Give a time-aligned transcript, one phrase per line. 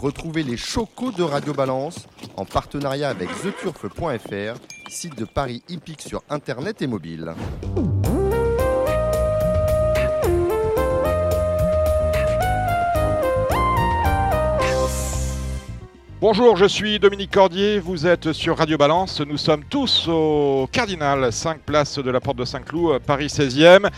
[0.00, 2.06] Retrouvez les chocos de Radio Balance
[2.36, 7.34] en partenariat avec theturf.fr, site de Paris hippique sur internet et mobile.
[16.20, 19.20] Bonjour, je suis Dominique Cordier, vous êtes sur Radio Balance.
[19.20, 23.88] Nous sommes tous au Cardinal, 5 places de la Porte de Saint-Cloud, Paris 16e.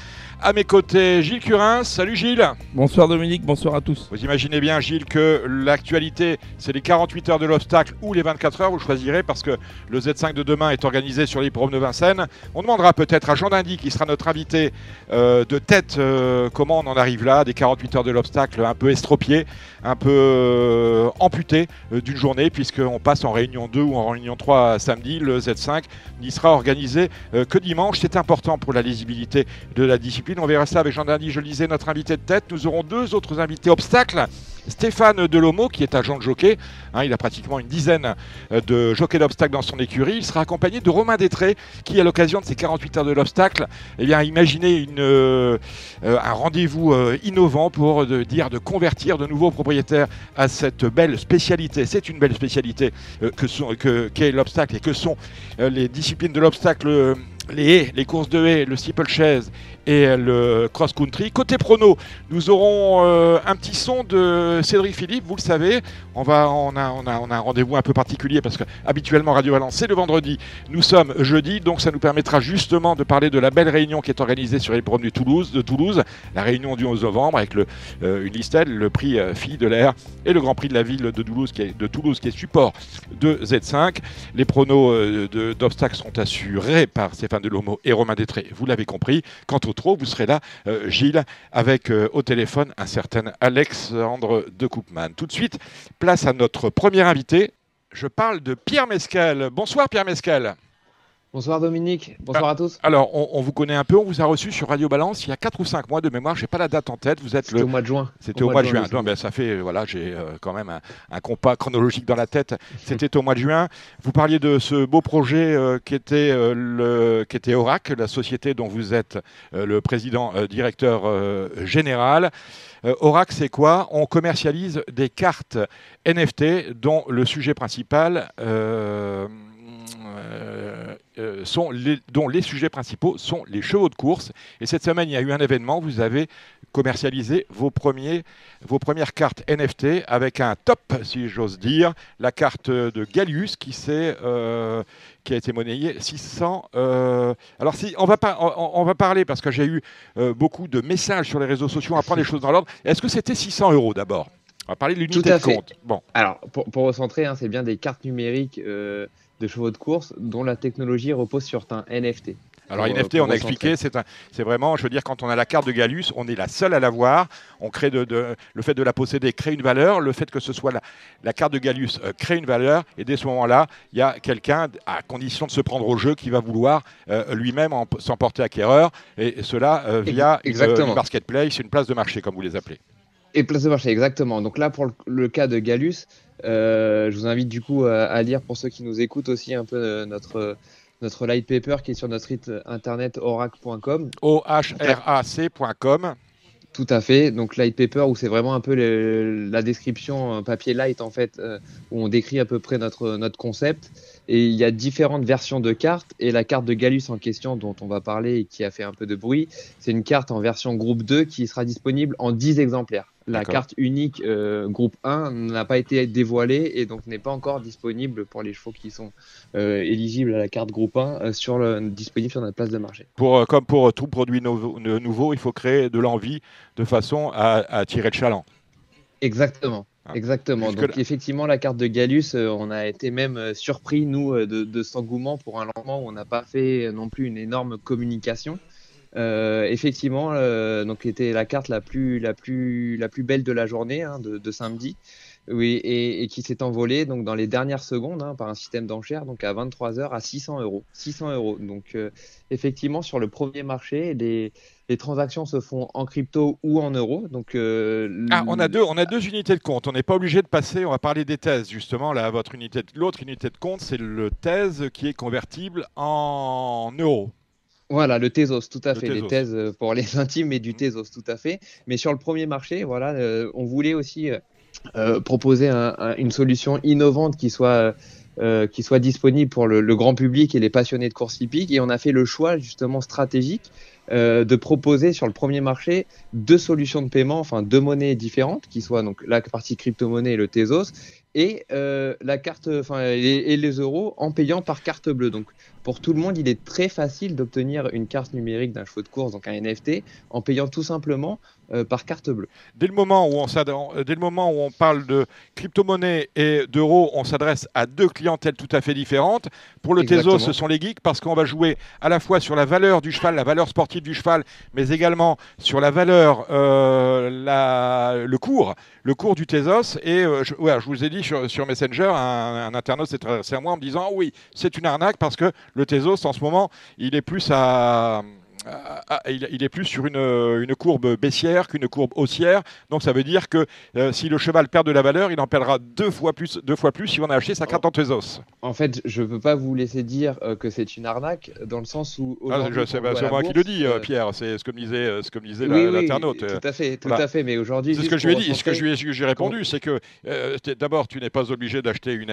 [0.43, 1.84] À mes côtés, Gilles Curin.
[1.84, 2.48] Salut Gilles.
[2.72, 4.09] Bonsoir Dominique, bonsoir à tous.
[4.11, 8.62] Vous imaginez bien Gilles que l'actualité, c'est les 48 heures de l'obstacle ou les 24
[8.62, 9.58] heures, vous choisirez parce que
[9.90, 12.26] le Z5 de demain est organisé sur l'hippodrome de Vincennes.
[12.54, 14.72] On demandera peut-être à Jean Dindy, qui sera notre invité
[15.12, 18.75] euh, de tête, euh, comment on en arrive là, des 48 heures de l'obstacle un
[18.75, 19.45] peu estropié,
[19.84, 24.79] un peu euh, amputé d'une journée, puisqu'on passe en réunion 2 ou en réunion 3
[24.79, 25.18] samedi.
[25.18, 25.82] Le Z5
[26.22, 27.98] n'y sera organisé que dimanche.
[28.00, 31.40] C'est important pour la lisibilité de la discipline on verra ça avec Jean Dindy, je
[31.40, 32.44] lisais notre invité de tête.
[32.50, 34.27] Nous aurons deux autres invités obstacles.
[34.69, 36.58] Stéphane Delomo, qui est agent de jockey,
[36.92, 38.14] hein, il a pratiquement une dizaine
[38.53, 40.19] euh, de jockeys d'obstacles dans son écurie.
[40.19, 43.67] Il sera accompagné de Romain Détré, qui, à l'occasion de ses 48 heures de l'obstacle,
[43.98, 45.59] eh a imaginé euh,
[46.05, 46.94] euh, un rendez-vous
[47.25, 50.06] innovant pour dire de convertir de nouveaux propriétaires
[50.37, 51.87] à cette belle spécialité.
[51.87, 52.92] C'est une belle spécialité
[54.15, 55.17] qu'est l'obstacle et que sont
[55.59, 57.17] les disciplines de l'obstacle
[57.53, 59.50] les haies, les courses de haies, le steeplechase
[59.91, 61.33] et le cross-country.
[61.33, 61.97] Côté prono,
[62.31, 65.81] nous aurons euh, un petit son de Cédric Philippe, vous le savez.
[66.15, 69.53] On, va, on a, on a, un rendez-vous un peu particulier parce que habituellement Radio
[69.53, 70.39] Valence, c'est le vendredi.
[70.71, 74.11] Nous sommes jeudi, donc ça nous permettra justement de parler de la belle réunion qui
[74.11, 76.03] est organisée sur les de Toulouse, de Toulouse,
[76.35, 77.67] la réunion du 11 novembre avec le,
[78.03, 80.83] euh, une listelle, le prix euh, Fille de l'air et le Grand Prix de la
[80.83, 82.73] ville de Toulouse qui est, de Toulouse qui est support
[83.21, 83.99] de Z5.
[84.35, 89.23] Les pronos d'obstacles seront assurés par Stéphane Delomo et Romain Détré, vous l'avez compris.
[89.47, 94.67] Quant au vous serez là, euh, Gilles, avec euh, au téléphone un certain Alexandre de
[94.67, 95.11] Coupman.
[95.17, 95.59] Tout de suite,
[95.98, 97.53] place à notre premier invité.
[97.92, 99.50] Je parle de Pierre Mescal.
[99.50, 100.55] Bonsoir Pierre Mescal.
[101.33, 102.81] Bonsoir Dominique, bonsoir ah, à tous.
[102.83, 105.32] Alors, on, vous connaît un peu, on vous a reçu sur Radio Balance il y
[105.32, 107.21] a 4 ou 5 mois de mémoire, je n'ai pas la date en tête.
[107.21, 107.62] Vous êtes le...
[107.62, 108.10] au mois de juin.
[108.19, 108.84] C'était au, mois de juin.
[109.05, 112.56] Ben, ça fait, voilà, j'ai euh, quand même un, compas chronologique dans la tête.
[112.84, 113.69] C'était au mois de juin.
[114.03, 118.09] Vous parliez de ce beau projet euh, qui, était, euh, le, qui était Orac, la
[118.09, 119.16] société dont vous êtes
[119.53, 121.03] le président directeur
[121.65, 122.32] général.
[122.82, 123.87] Orac, c'est quoi?
[123.93, 125.59] On commercialise des cartes
[126.05, 128.32] NFT dont le sujet principal
[130.00, 130.80] euh,
[131.20, 134.32] euh, sont les, dont les sujets principaux sont les chevaux de course.
[134.60, 136.28] Et cette semaine, il y a eu un événement, vous avez
[136.72, 138.22] commercialisé vos, premiers,
[138.66, 143.76] vos premières cartes NFT avec un top, si j'ose dire, la carte de Gallius qui,
[143.88, 144.82] euh,
[145.25, 146.70] qui a été monnayée 600.
[146.72, 149.82] alors si, on, va pas, on, va parler, parce que j'ai eu
[150.37, 152.69] beaucoup de messages sur les réseaux sociaux, à prendre les choses dans l'ordre.
[152.84, 154.28] Est-ce que c'était 600 euros d'abord?
[154.69, 155.72] On va parler de l'unité de compte.
[155.84, 156.00] Bon.
[156.14, 158.60] Alors, pour, pour recentrer, hein, c'est bien des cartes numériques
[159.41, 162.37] de chevaux de course dont la technologie repose sur un NFT.
[162.71, 165.67] Alors NFT, on a expliqué, c'est vraiment, je veux dire, quand on a la carte
[165.67, 167.27] de Galus, on est la seule à l'avoir.
[167.61, 168.06] On crée de,
[168.55, 169.99] le fait de la posséder crée une valeur.
[169.99, 170.81] Le fait que ce soit la,
[171.25, 172.84] la carte de Galus euh, crée une valeur.
[172.97, 176.15] Et dès ce moment-là, il y a quelqu'un, à condition de se prendre au jeu,
[176.15, 178.93] qui va vouloir euh, lui-même s'emporter acquéreur.
[179.19, 182.79] Et, cela euh, via une, une marketplace, une place de marché, comme vous les appelez.
[183.34, 184.43] Et place de marché, exactement.
[184.43, 188.41] Donc là, pour le, cas de Galus, euh, je vous invite du coup à, lire
[188.41, 190.56] pour ceux qui nous écoutent aussi un peu euh, notre
[191.03, 194.11] notre light paper qui est sur notre site internet orac.com.
[194.21, 196.15] O-H-R-A-C.com.
[196.73, 197.31] Tout à fait.
[197.31, 201.59] Donc light paper où c'est vraiment un peu la description papier light en fait euh,
[201.91, 203.91] où on décrit à peu près notre notre concept.
[204.29, 206.12] Et il y a différentes versions de cartes.
[206.21, 208.84] Et la carte de Galus en question, dont on va parler et qui a fait
[208.84, 209.49] un peu de bruit,
[209.81, 213.11] c'est une carte en version groupe 2 qui sera disponible en 10 exemplaires.
[213.31, 217.61] La carte unique euh, groupe 1 n'a pas été dévoilée et donc n'est pas encore
[217.61, 219.13] disponible pour les chevaux qui sont
[219.55, 222.79] euh, éligibles à la carte groupe 1 euh, sur le, disponible sur notre place de
[222.79, 223.07] marché.
[223.17, 226.41] Pour, comme pour tout produit nouveau, il faut créer de l'envie
[226.77, 228.45] de façon à, à tirer le chaland.
[229.21, 229.87] Exactement.
[230.07, 230.12] Ah.
[230.15, 230.73] Exactement.
[230.73, 234.47] Donc effectivement, la carte de Galus, euh, on a été même euh, surpris, nous, euh,
[234.47, 237.37] de, de, cet engouement pour un lancement où on n'a pas fait non plus une
[237.37, 238.59] énorme communication.
[239.17, 240.33] Effectivement,
[240.85, 244.19] donc était la carte la plus, la plus, la plus belle de la journée, hein,
[244.21, 244.97] de, samedi.
[245.49, 249.25] Oui, et, qui s'est envolée donc dans les dernières secondes hein, par un système d'enchères,
[249.25, 250.85] donc à 23 heures à 600 euros.
[250.93, 251.57] 600 euros.
[251.59, 251.97] Donc
[252.51, 254.53] effectivement sur le premier marché, les,
[254.97, 257.29] transactions se font en crypto ou en euros.
[257.29, 259.87] Donc, euh, ah, on a deux, on a deux unités de compte.
[259.87, 260.85] On n'est pas obligé de passer.
[260.85, 262.12] On va parler des thèses justement.
[262.12, 267.31] Là, votre unité, l'autre unité de compte, c'est le thèse qui est convertible en euros.
[267.90, 269.08] Voilà, le Tezos, tout à fait.
[269.08, 270.75] Les thèses euh, pour les intimes, mais du mmh.
[270.75, 271.60] Tezos, tout à fait.
[271.87, 274.31] Mais sur le premier marché, voilà, euh, on voulait aussi
[275.25, 275.69] proposer
[276.16, 277.96] une solution innovante qui soit
[278.70, 281.70] qui soit disponible pour le, grand public et les passionnés de course hippique.
[281.72, 283.72] Et on a fait le choix justement stratégique
[284.10, 288.81] de proposer sur le premier marché deux solutions de paiement, enfin deux monnaies différentes, qui
[288.81, 290.92] soient donc la partie crypto-monnaie et le Tezos,
[291.35, 295.31] et la carte, enfin et, les euros en payant par carte bleue.
[295.31, 295.47] Donc
[295.82, 299.09] pour tout le monde, il est très facile d'obtenir une carte numérique d'un cheveu de
[299.09, 301.38] course, donc un NFT, en payant tout simplement
[301.73, 302.49] euh, par carte bleue.
[302.75, 303.47] Dès le moment où on,
[304.03, 305.25] dès le moment où on parle de
[305.55, 309.49] crypto-monnaie et d'euros, on s'adresse à deux clientèles tout à fait différentes.
[309.81, 312.56] Pour le Tezos, ce sont les geeks parce qu'on va jouer à la fois sur
[312.56, 314.44] la valeur du cheval, la valeur sportive du cheval,
[314.75, 318.75] mais également sur la valeur, euh, la, le cours,
[319.05, 319.99] le cours du Tezos.
[320.03, 323.72] Et euh, je, je, vous ai dit sur, Messenger, un, internaute s'est adressé à moi
[323.72, 327.14] en me disant oui, c'est une arnaque parce que le Tezos, en ce moment, il
[327.14, 328.22] est plus à
[328.67, 332.62] ah, ah, il, est plus sur une, une courbe baissière qu'une courbe haussière.
[332.91, 333.67] Donc ça veut dire que
[333.97, 336.77] euh, si le cheval perd de la valeur, il en perdra deux fois plus, deux
[336.77, 338.41] fois plus si on a acheté sa carte en Tezos.
[338.62, 341.79] En fait, je ne peux pas vous laisser dire euh, que c'est une arnaque dans
[341.79, 342.39] le sens où.
[342.51, 344.31] Ah, c'est moi qui le dis, euh, Pierre.
[344.33, 346.39] C'est ce que me disait, ce que me disait l'internaute.
[346.39, 347.43] tout à fait, tout à fait.
[347.43, 348.55] Mais aujourd'hui, c'est ce que je lui ai dit.
[348.55, 350.01] Ce que je lui ai, répondu, c'est que
[350.75, 352.31] d'abord, tu n'es pas obligé d'acheter une,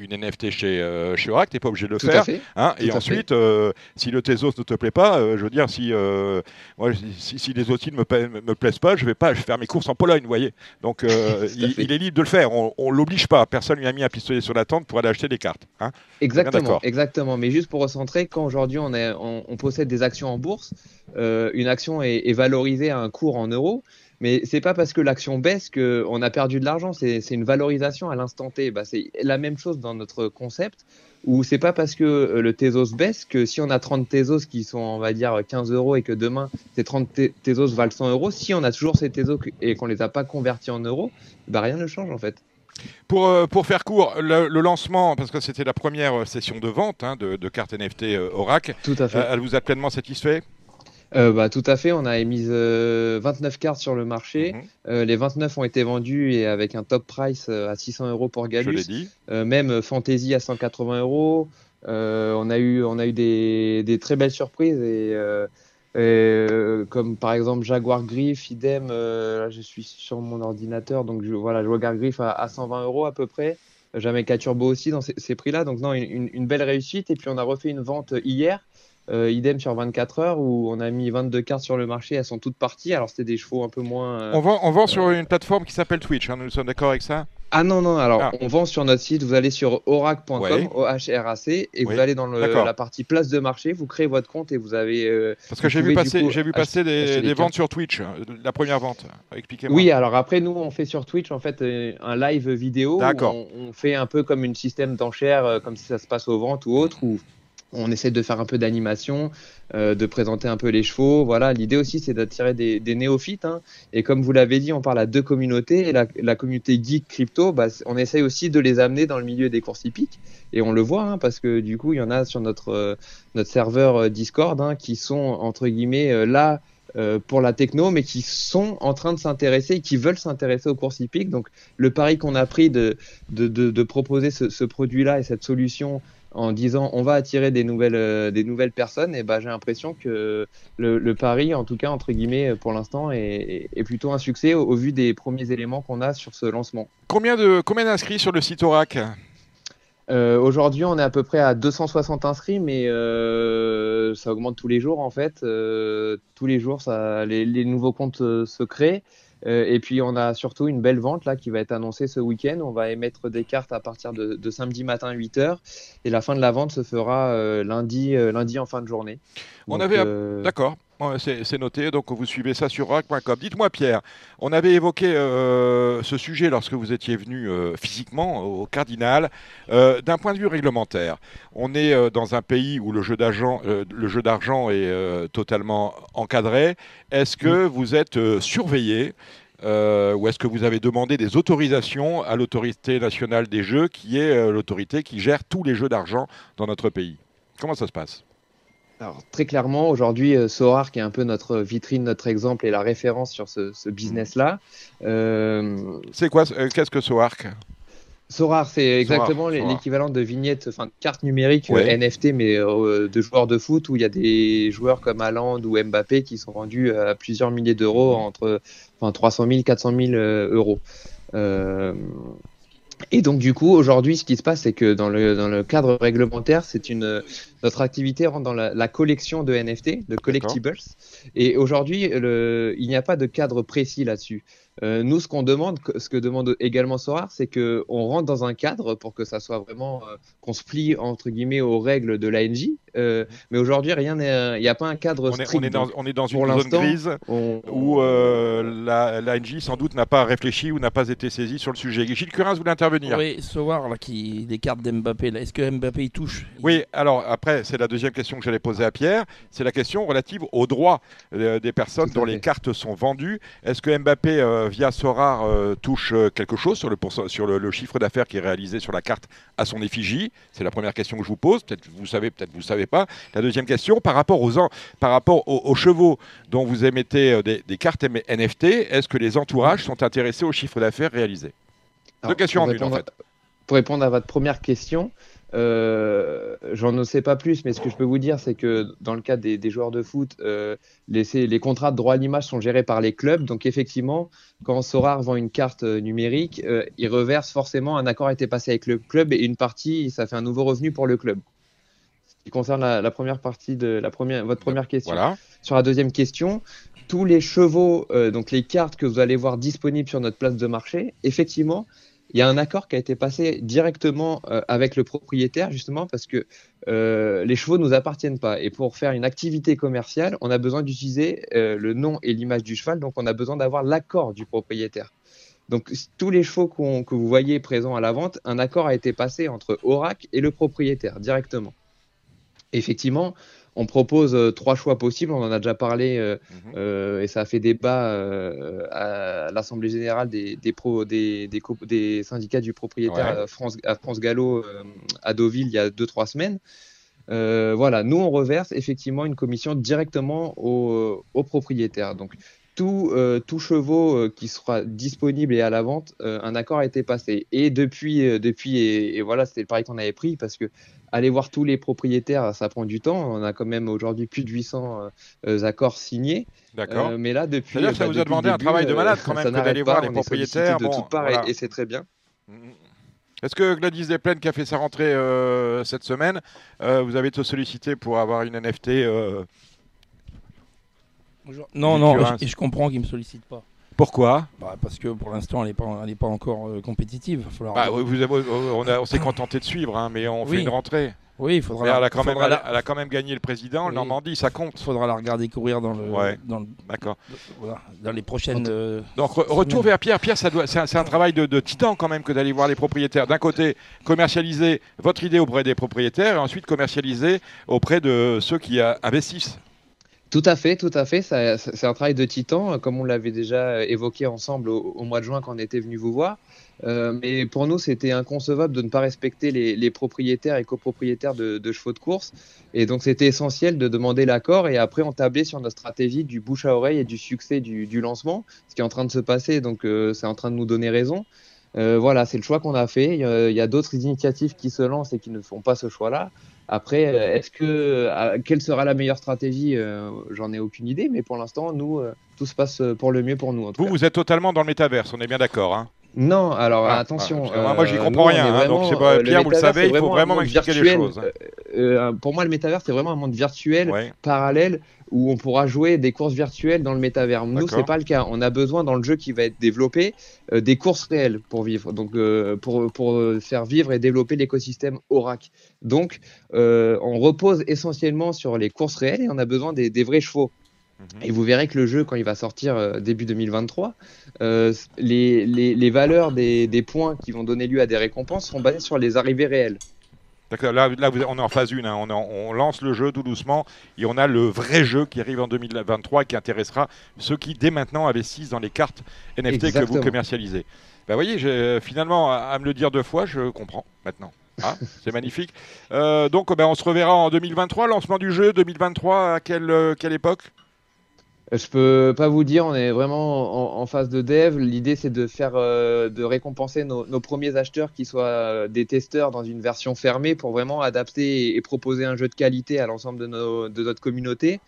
[0.00, 1.50] une, NFT chez chez Oracle.
[1.50, 2.24] Tu n'es pas obligé de le faire.
[2.56, 3.32] Hein, et ensuite
[3.96, 6.42] si le Tezos ne te plaît pas, euh, je veux dire, si, euh,
[7.18, 9.94] si, les outils ne me, me, plaisent pas, je vais pas faire mes courses en
[9.94, 10.52] Pologne, vous voyez.
[10.82, 12.52] Donc, euh, il, est libre de le faire.
[12.52, 13.46] On, ne l'oblige pas.
[13.46, 15.66] Personne lui a mis un pistolet sur la tente pour aller acheter des cartes.
[15.80, 15.92] Hein.
[16.20, 17.36] exactement, exactement.
[17.36, 20.74] Mais juste pour recentrer, quand aujourd'hui on, on, possède des actions en bourse,
[21.16, 23.82] une action est, est valorisée à un cours en euros.
[24.22, 28.08] Mais c'est pas parce que l'action baisse qu'on a perdu de l'argent, c'est une valorisation
[28.08, 28.70] à l'instant T.
[28.70, 30.86] Bah, c'est la même chose dans notre concept,
[31.24, 34.46] où c'est pas parce que euh, le Tezos baisse que si on a 30 Tezos
[34.48, 37.08] qui sont, on va dire, 15 euros et que demain ces 30
[37.42, 40.24] Tezos valent 100 euros, si on a toujours ces Tezos et qu'on les a pas
[40.24, 41.10] convertis en euros,
[41.48, 42.36] bah rien ne change en fait.
[43.06, 47.04] Pour, euh, pour, faire court, le, lancement, parce que c'était la première session de vente
[47.04, 49.24] hein, de, de, cartes NFT euh, Oracle, Tout à fait.
[49.28, 50.42] elle vous a pleinement satisfait?
[51.14, 54.54] Euh, bah, tout à fait, on a émis 29 euh, cartes sur le marché.
[54.88, 58.48] Euh, les 29 ont été vendus et avec un top price à 600 euros pour
[58.48, 58.84] Galus.
[59.28, 61.48] même Fantasy à 180 euros.
[61.86, 65.16] on a eu, on a eu des, des très belles surprises et,
[66.88, 68.88] comme par exemple Jaguar Griff, idem.
[68.88, 73.06] là, je suis sur mon ordinateur, donc je, voilà, Jaguar Griff à, à 120 euros
[73.06, 73.58] à peu près.
[73.94, 75.64] Jamaica Turbo aussi dans ces, ces prix-là.
[75.64, 77.10] Donc non, une, une, belle réussite.
[77.10, 78.64] Et puis on a refait une vente hier
[79.10, 82.24] euh, idem sur 24 heures où on a mis 22 cartes sur le marché, elles
[82.24, 82.94] sont toutes parties.
[82.94, 84.20] Alors c'était des chevaux un peu moins.
[84.20, 86.90] Euh, on vend, on vend sur une plateforme qui s'appelle Twitch, hein, nous sommes d'accord
[86.90, 87.26] avec ça?
[87.54, 88.32] Ah non, non, alors ah.
[88.40, 92.74] on vend sur notre site, vous allez sur orac.com, O-H-R-A-C, et vous allez dans la
[92.74, 95.06] partie place de marché, vous créez votre compte et vous avez.
[95.06, 98.00] Euh, Parce que j'ai vu, passer, j'ai vu passer des, ventes sur Twitch,
[98.44, 99.04] la première vente.
[99.34, 99.76] Expliquez-moi.
[99.76, 102.98] Oui, alors après, nous on fait sur Twitch en fait un live vidéo.
[102.98, 103.34] D'accord.
[103.34, 106.38] On, on, fait un peu comme une système d'enchères, comme si ça se passe aux
[106.38, 107.18] ventes ou autre, où
[107.72, 109.30] on essaie de faire un peu d'animation,
[109.74, 111.24] euh, de présenter un peu les chevaux.
[111.24, 113.44] Voilà, l'idée aussi c'est d'attirer des, néophytes.
[113.44, 113.60] Hein.
[113.92, 115.88] Et comme vous l'avez dit, on parle à deux communautés.
[115.88, 119.48] Et la, communauté geek crypto, bah, on essaye aussi de les amener dans le milieu
[119.48, 120.18] des courses hippiques.
[120.52, 122.68] Et on le voit hein, parce que du coup, il y en a sur notre
[122.68, 122.96] euh,
[123.34, 126.60] notre serveur euh, Discord hein, qui sont entre guillemets là.
[127.26, 131.00] pour la techno, mais qui sont en train de s'intéresser, qui veulent s'intéresser aux courses
[131.00, 131.30] hippiques.
[131.30, 131.48] Donc,
[131.78, 132.98] le pari qu'on a pris de,
[133.30, 136.02] de, proposer ce, ce produit-là et cette solution
[136.34, 139.94] en disant on va attirer des nouvelles, euh, des nouvelles personnes, et ben j'ai l'impression
[139.94, 140.46] que
[140.78, 144.92] le, pari, en tout cas entre guillemets pour l'instant, est, plutôt un succès au, vu
[144.92, 146.88] des premiers éléments qu'on a sur ce lancement.
[147.08, 148.98] Combien de combien d'inscrits sur le site Orac
[150.10, 154.68] euh, Aujourd'hui, on est à peu près à 260 inscrits, mais euh, ça augmente tous
[154.68, 155.40] les jours en fait.
[155.40, 159.02] tous les jours, ça, les, les nouveaux comptes se créent.
[159.46, 162.20] Euh, et puis on a surtout une belle vente là qui va être annoncée ce
[162.20, 162.58] week-end.
[162.62, 165.58] On va émettre des cartes à partir de, samedi matin 8h
[166.04, 168.88] et la fin de la vente se fera euh, lundi, euh, lundi en fin de
[168.88, 169.18] journée.
[169.68, 170.04] On avait
[170.42, 170.76] d'accord.
[171.18, 173.36] C'est noté, donc vous suivez ça sur rock.com.
[173.38, 174.00] Dites-moi Pierre,
[174.38, 179.30] on avait évoqué ce sujet lorsque vous étiez venu physiquement au Cardinal.
[179.68, 181.16] D'un point de vue réglementaire,
[181.54, 183.60] on est dans un pays où le jeu d'argent
[184.70, 186.76] est totalement encadré.
[187.10, 189.14] Est-ce que vous êtes surveillé
[189.64, 194.18] euh, ou est-ce que vous avez demandé des autorisations à l'autorité nationale des jeux, qui
[194.18, 197.16] est euh, l'autorité qui gère tous les jeux d'argent dans notre pays?
[197.60, 198.24] Comment ça se passe?
[199.02, 202.70] Alors, très clairement, aujourd'hui, euh, Sorar, qui est un peu notre vitrine, notre exemple et
[202.70, 204.60] la référence sur ce, business-là.
[205.00, 207.48] C'est quoi Qu'est-ce que Soark
[208.28, 213.58] Sorar, c'est exactement l'équivalent de vignette, enfin de carte numérique NFT, mais de joueurs de
[213.58, 217.14] foot où il y a des joueurs comme Haaland ou Mbappé qui sont vendus à
[217.16, 218.62] plusieurs milliers d'euros, entre
[219.00, 220.78] enfin, 300 000, 400 000 euros.
[223.10, 225.62] Et donc du coup, aujourd'hui, ce qui se passe, c'est que dans le, dans le
[225.62, 227.22] cadre réglementaire, c'est une
[227.62, 230.74] notre activité rentre dans la, collection de NFT, de collectibles.
[231.34, 234.44] Et aujourd'hui, il n'y a pas de cadre précis là-dessus.
[234.82, 238.54] Euh, nous, ce qu'on demande, ce que demande également Sorar, c'est qu'on rentre dans un
[238.54, 242.28] cadre pour que ça soit vraiment euh, qu'on se plie entre guillemets aux règles de
[242.28, 242.70] l'ANJ.
[242.96, 245.54] Euh, mais aujourd'hui, rien n'est, il n'y a pas un cadre on strict.
[245.54, 250.24] on, est dans, on est dans une zone grise où l'ANJ sans doute n'a pas
[250.24, 252.06] réfléchi ou n'a pas été saisi sur le sujet.
[252.06, 255.28] Gilles Curin, vous voulez intervenir Oui, Sorar, là, qui des cartes d'Mbappé.
[255.28, 256.46] Est-ce que Mbappé y touche?
[256.62, 259.24] Oui, alors après, c'est la deuxième question que j'allais poser à Pierre.
[259.50, 261.00] C'est la question relative aux droits
[261.32, 263.38] des personnes dont les cartes sont vendues.
[263.62, 266.96] Est-ce que Mbappé euh, via Sorar euh, touche euh, quelque chose sur le,
[267.28, 270.70] sur le, chiffre d'affaires qui est réalisé sur la carte à son effigie C'est la
[270.70, 271.62] première question que je vous pose.
[271.62, 273.06] Peut-être vous savez, peut-être vous savez pas.
[273.34, 274.52] La deuxième question, par rapport aux,
[274.98, 280.02] par rapport aux, chevaux dont vous émettez des, cartes NFT, est-ce que les entourages sont
[280.02, 281.52] intéressés au chiffre d'affaires réalisé?
[282.26, 283.10] Deux questions en une en fait.
[283.66, 285.10] Pour répondre à votre première question,
[285.54, 288.94] euh, J'en ne sais pas plus, mais ce que je peux vous dire, c'est que
[289.00, 290.76] dans le cas des, joueurs de foot, euh,
[291.08, 293.44] les, les, contrats de droit à l'image sont gérés par les clubs.
[293.44, 294.30] Donc effectivement,
[294.64, 298.46] quand Sorar vend une carte euh, numérique, euh, il reverse forcément un accord a été
[298.46, 301.40] passé avec le club et une partie, ça fait un nouveau revenu pour le club.
[302.26, 305.14] Ce qui concerne la, première partie de la première, votre première question.
[305.60, 306.62] Sur la deuxième question,
[307.06, 310.66] tous les chevaux, donc les cartes que vous allez voir disponibles sur notre place de
[310.66, 311.86] marché, effectivement,
[312.32, 316.06] il y a un accord qui a été passé directement euh, avec le propriétaire, justement,
[316.06, 316.46] parce que
[316.88, 318.60] euh, les chevaux ne nous appartiennent pas.
[318.60, 322.62] Et pour faire une activité commerciale, on a besoin d'utiliser euh, le nom et l'image
[322.62, 325.12] du cheval, donc on a besoin d'avoir l'accord du propriétaire.
[325.68, 329.12] Donc tous les chevaux que vous voyez présents à la vente, un accord a été
[329.12, 331.72] passé entre Orac et le propriétaire directement.
[332.72, 333.34] Effectivement,
[333.74, 336.72] on propose euh, trois choix possibles, on en a déjà parlé euh, mhm.
[336.76, 338.12] euh, et ça a fait débat
[338.90, 344.64] à l'Assemblée générale des, des, syndicats du propriétaire France, à France Gallo
[345.22, 346.58] à Deauville il y a deux trois semaines.
[347.28, 352.14] voilà, nous on reverse effectivement une commission directement au, au propriétaire.
[352.14, 352.34] Donc
[352.74, 353.12] tout,
[353.46, 357.46] tout chevaux qui sera disponible et à la vente, un accord a été passé.
[357.52, 360.70] Et depuis, depuis et, et voilà, c'était le pari qu'on avait pris parce que
[361.12, 363.32] aller voir tous les propriétaires, ça prend du temps.
[363.32, 365.10] On a quand même aujourd'hui plus de 800
[365.46, 366.46] euh, accords signés.
[366.74, 367.08] D'accord.
[367.08, 367.78] Euh, mais là, depuis.
[367.84, 370.10] à ça bah, vous a demandé un travail de malade quand même d'aller voir les
[370.10, 370.78] propriétaires.
[370.78, 372.04] De toutes parts et, c'est très bien.
[372.48, 372.72] Mm, mm.
[373.42, 376.40] Est-ce que Gladys Desplaines, qui a fait sa rentrée euh, cette semaine,
[376.80, 378.88] vous avez été sollicité pour avoir une NFT
[381.74, 383.62] Non, non, et je comprends qu'il ne me sollicite pas.
[383.96, 384.48] Pourquoi?
[384.60, 387.46] Bah, Parce que pour l'instant, elle n'est pas, pas encore euh, compétitive.
[387.60, 391.14] Bah, vous avez, on, s'est contenté de suivre, hein, mais on fait une rentrée.
[391.38, 391.96] Oui, il faudra.
[391.98, 394.74] elle, a quand même, elle, a, quand même gagné le président, le Normandie, ça compte.
[394.78, 396.36] Il faudra la regarder courir dans le.
[396.44, 397.16] Dans, D'accord.
[398.00, 398.66] dans les prochaines.
[398.68, 400.20] Euh, Donc retour vers Pierre.
[400.20, 403.26] Pierre, c'est un, travail de, titan quand même que d'aller voir les propriétaires.
[403.26, 408.80] D'un côté, commercialiser votre idée auprès des propriétaires, et ensuite commercialiser auprès de ceux qui
[409.02, 409.58] investissent.
[410.32, 411.20] Tout à fait, tout à fait.
[411.20, 415.42] C'est un travail de titan, comme on l'avait déjà évoqué ensemble au, mois de juin
[415.42, 416.38] quand on était venu vous voir.
[416.84, 421.72] Euh, mais pour nous, c'était inconcevable de ne pas respecter les, propriétaires et copropriétaires de,
[421.72, 422.32] chevaux de course.
[422.72, 424.68] Et donc, c'était essentiel de demander l'accord.
[424.68, 428.00] Et après, on tablait sur notre stratégie du bouche à oreille et du succès du,
[428.00, 429.60] lancement, ce qui est en train de se passer.
[429.60, 431.26] Donc, euh, c'est en train de nous donner raison.
[431.76, 433.18] Euh, voilà, c'est le choix qu'on a fait.
[433.18, 436.30] Il y a d'autres initiatives qui se lancent et qui ne font pas ce choix-là.
[436.68, 441.08] Après, euh, est-ce que euh, quelle sera la meilleure stratégie euh, J'en ai aucune idée,
[441.10, 442.02] mais pour l'instant, nous,
[442.36, 443.72] tout se passe pour le mieux pour nous.
[443.76, 445.74] vous, vous êtes totalement dans le métaverse, on est bien d'accord.
[445.74, 447.50] Hein non, alors ah, attention.
[447.54, 448.54] Ah, moi, j'y comprends rien.
[448.54, 451.20] Hein, donc, c'est pas, Pierre, vous le savez, il faut vraiment m'expliquer les choses.
[451.74, 452.12] Hein.
[452.20, 454.80] pour moi, le métaverse, c'est vraiment un monde virtuel, parallèle,
[455.12, 457.46] où on pourra jouer des courses virtuelles dans le métavers.
[457.46, 458.26] Nous, c'est pas le cas.
[458.28, 460.14] On a besoin dans le jeu qui va être développé
[460.52, 462.16] des courses réelles pour vivre, donc
[462.60, 465.50] pour, pour faire vivre et développer l'écosystème Orac.
[465.82, 466.20] Donc,
[466.54, 470.50] euh, on repose essentiellement sur les courses réelles et on a besoin des, vrais chevaux.
[471.00, 471.06] Mhm.
[471.22, 473.94] Et vous verrez que le jeu, quand il va sortir euh, début 2023,
[474.40, 478.98] euh, les, valeurs des, points qui vont donner lieu à des récompenses seront basées sur
[478.98, 479.78] les arrivées réelles.
[480.52, 482.06] D'accord, là, là on est en phase 1, hein.
[482.10, 483.64] on, lance le jeu tout doucement
[483.96, 487.54] et on a le vrai jeu qui arrive en 2023 et qui intéressera ceux qui
[487.54, 489.02] dès maintenant investissent dans les cartes
[489.38, 490.66] NFT que vous commercialisez.
[491.08, 494.30] Bah, vous voyez, finalement, à me le dire deux fois, je comprends maintenant.
[494.62, 495.54] Ah, c'est magnifique.
[495.90, 497.86] Euh, donc, ben, on se reverra en 2023.
[497.86, 500.52] Lancement du jeu 2023 à quelle, euh, quelle époque?
[501.52, 504.58] Je peux pas vous dire, on est vraiment en, phase de dev.
[504.58, 509.30] L'idée, c'est de faire, euh, de récompenser nos, premiers acheteurs qui soient euh, des testeurs
[509.30, 513.18] dans une version fermée pour vraiment adapter et, proposer un jeu de qualité à l'ensemble
[513.18, 514.60] de, de, notre communauté.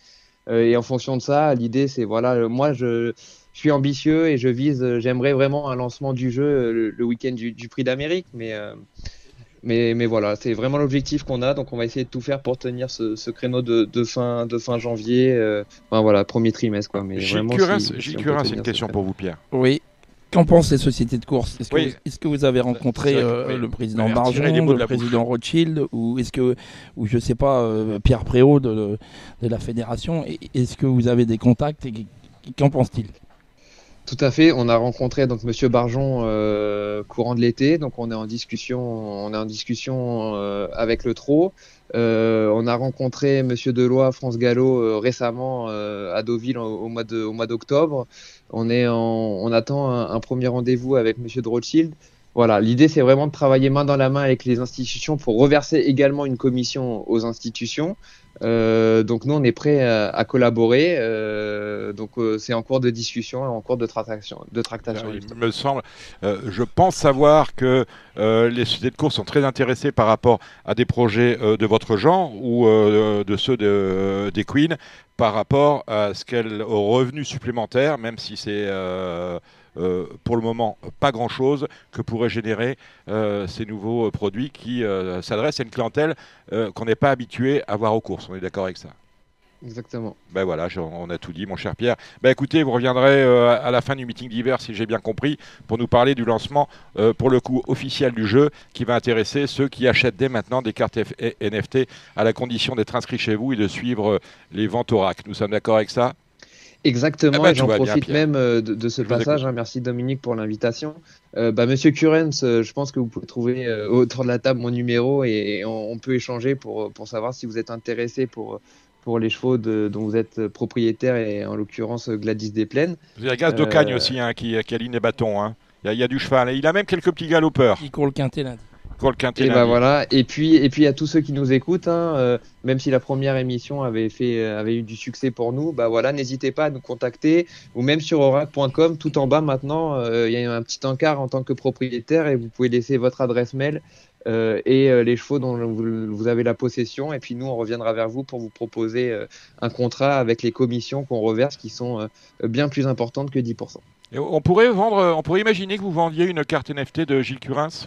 [0.50, 3.14] Euh, et en fonction de ça, l'idée, c'est voilà, moi, je,
[3.54, 7.68] suis ambitieux et je vise, j'aimerais vraiment un lancement du jeu le, week-end du, du,
[7.68, 8.52] Prix d'Amérique, mais
[9.64, 11.54] mais, mais voilà, c'est vraiment l'objectif qu'on a.
[11.54, 14.46] Donc on va essayer de tout faire pour tenir ce, ce créneau de, de, fin,
[14.46, 15.32] de fin janvier.
[15.32, 16.90] Euh, enfin voilà, premier trimestre.
[16.90, 17.02] Quoi.
[17.02, 19.38] Mais Gilles Curin, c'est une question pour vous, Pierre.
[19.52, 19.80] Oui.
[20.30, 21.60] Qu'en pensent les sociétés de course?
[21.60, 26.18] Est-ce que, est que, vous avez rencontré euh, le président Barjon, le président Rothschild, ou
[26.18, 26.56] est-ce que,
[26.96, 28.98] ou je sais pas, euh, Pierre Préau de,
[29.42, 31.92] de la fédération Est-ce que vous avez des contacts et
[32.58, 33.06] qu'en pense-t-il
[34.06, 34.52] tout à fait.
[34.52, 38.80] On a rencontré donc Monsieur Barjon euh, courant de l'été, donc on est en discussion,
[38.80, 41.52] on est en discussion euh, avec le TRO.
[41.94, 47.46] Euh, on a rencontré Monsieur Deloy, France Gallo récemment à Deauville au, mois de, au
[47.46, 48.06] d'octobre.
[48.50, 51.94] On est en, on attend un, premier rendez-vous avec Monsieur de Rothschild.
[52.34, 55.78] Voilà, l'idée c'est vraiment de travailler main dans la main avec les institutions pour reverser
[55.78, 57.96] également une commission aux institutions.
[58.42, 60.96] Euh, donc nous on est prêt à, collaborer.
[60.98, 64.44] Euh, donc euh, c'est en cours de discussion, en cours de tractation.
[64.50, 65.82] De tractation il me semble,
[66.22, 67.86] je pense savoir que
[68.16, 72.32] les sociétés de course sont très intéressées par rapport à des projets de votre genre
[72.34, 74.76] ou de ceux de, des Queens
[75.16, 78.68] par rapport à ce qu'elles au revenu supplémentaire, même si c'est
[79.76, 82.78] euh, pour le moment pas grand-chose que pourraient générer
[83.08, 84.84] euh, ces nouveaux euh, produits qui
[85.22, 86.14] s'adressent à une clientèle
[86.74, 88.28] qu'on n'est pas habitué à voir aux courses.
[88.30, 88.90] On est d'accord avec ça
[89.64, 90.14] Exactement.
[90.30, 91.96] Ben voilà, on a tout dit, mon cher Pierre.
[92.20, 95.78] Ben écoutez, vous reviendrez à la fin du meeting d'hiver, si j'ai bien compris, pour
[95.78, 96.68] nous parler du lancement,
[97.16, 100.74] pour le coup, officiel du jeu, qui va intéresser ceux qui achètent dès maintenant des
[100.74, 100.98] cartes
[101.40, 104.20] NFT à la condition d'être inscrits chez vous et de suivre
[104.52, 105.26] les ventes au rack.
[105.26, 106.14] Nous sommes d'accord avec ça?
[106.84, 109.44] Exactement, ah bah, j'en profite même euh, de, ce passage.
[109.44, 110.94] Hein, merci Dominique pour l'invitation.
[111.36, 114.60] Euh, bah, Monsieur Curens, euh, je pense que vous pouvez trouver autour de la table
[114.60, 118.60] mon numéro et, on, peut échanger pour, pour savoir si vous êtes intéressé pour,
[119.02, 122.96] pour les chevaux de, dont vous êtes propriétaire et en l'occurrence Gladys Desplaines.
[123.18, 125.40] Vous avez Gaz de Cagne aussi hein, qui, qui aligne les bâtons.
[125.40, 125.56] Hein.
[125.82, 126.54] Il, y a, il y, a, du cheval.
[126.54, 127.78] Il a même quelques petits galopeurs.
[127.82, 128.60] Il court le quintet lundi.
[129.36, 130.06] Et bah voilà.
[130.10, 133.00] Et puis et puis à tous ceux qui nous écoutent, hein, euh, même si la
[133.00, 136.66] première émission avait fait euh, avait eu du succès pour nous, bah voilà, n'hésitez pas
[136.66, 138.96] à nous contacter ou même sur orac.com.
[138.96, 142.26] Tout en bas maintenant, euh, il y a un petit encart en tant que propriétaire
[142.26, 143.82] et vous pouvez laisser votre adresse mail
[144.26, 147.12] et les chevaux dont vous, avez la possession.
[147.12, 149.14] Et puis nous, on reviendra vers vous pour vous proposer
[149.60, 152.08] un contrat avec les commissions qu'on reverse qui sont
[152.42, 153.76] bien plus importantes que 10%.
[154.12, 157.38] Et on pourrait vendre, on pourrait imaginer que vous vendiez une carte NFT de Gilles
[157.38, 157.86] Curins?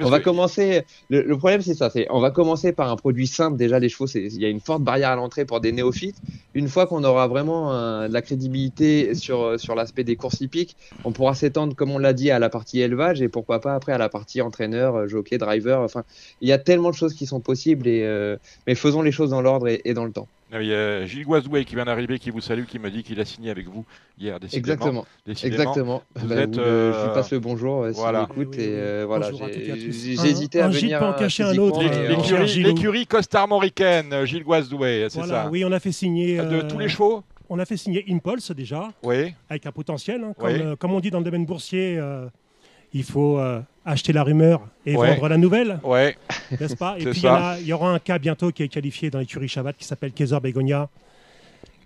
[0.00, 0.82] on va commencer.
[1.10, 1.90] Le, problème, c'est ça.
[1.90, 3.56] C'est on va commencer par un produit simple.
[3.56, 6.16] Déjà, les chevaux, il y a une forte barrière à l'entrée pour des néophytes.
[6.54, 11.12] Une fois qu'on aura vraiment de la crédibilité sur sur l'aspect des courses hippiques, on
[11.12, 13.98] pourra s'étendre, comme on l'a dit, à la partie élevage et pourquoi pas après à
[13.98, 15.80] la partie entraîneur, euh, jockey, driver.
[15.80, 16.04] Enfin,
[16.40, 19.30] il y a tellement de choses qui sont possibles et euh, mais faisons les choses
[19.30, 20.28] dans l'ordre et dans le temps.
[20.60, 23.18] Il y a Gilles Guazdoué qui vient d'arriver, qui vous salue, qui me dit qu'il
[23.20, 23.84] a signé avec vous
[24.18, 24.38] hier.
[24.38, 25.04] Décidément.
[25.26, 26.02] Exactement.
[26.14, 28.26] Vous bah, êtes, euh, je vous passe le bonjour euh, voilà.
[28.26, 28.58] si écoute.
[28.58, 31.02] Et euh, voilà, j'ai hésité à venir.
[31.02, 31.82] Un, en cacher un autre.
[32.56, 36.38] L'écurie costarmoricaine, Gilles Guazdoué, c'est ça Oui, on a fait signer.
[36.38, 38.88] De tous les chevaux On a fait signer Impulse déjà.
[39.02, 39.34] Oui.
[39.48, 40.22] Avec un potentiel.
[40.24, 42.00] Hein, comme, comme, on dit dans le domaine boursier
[42.94, 45.80] il faut euh, acheter la rumeur et vendre la nouvelle.
[45.82, 46.16] Ouais.
[46.58, 46.96] N'est-ce pas?
[46.98, 47.24] Et puis
[47.60, 50.38] il y, aura un cas bientôt qui est qualifié dans l'écurie Shabbat qui s'appelle Kaiser
[50.40, 50.88] Begonia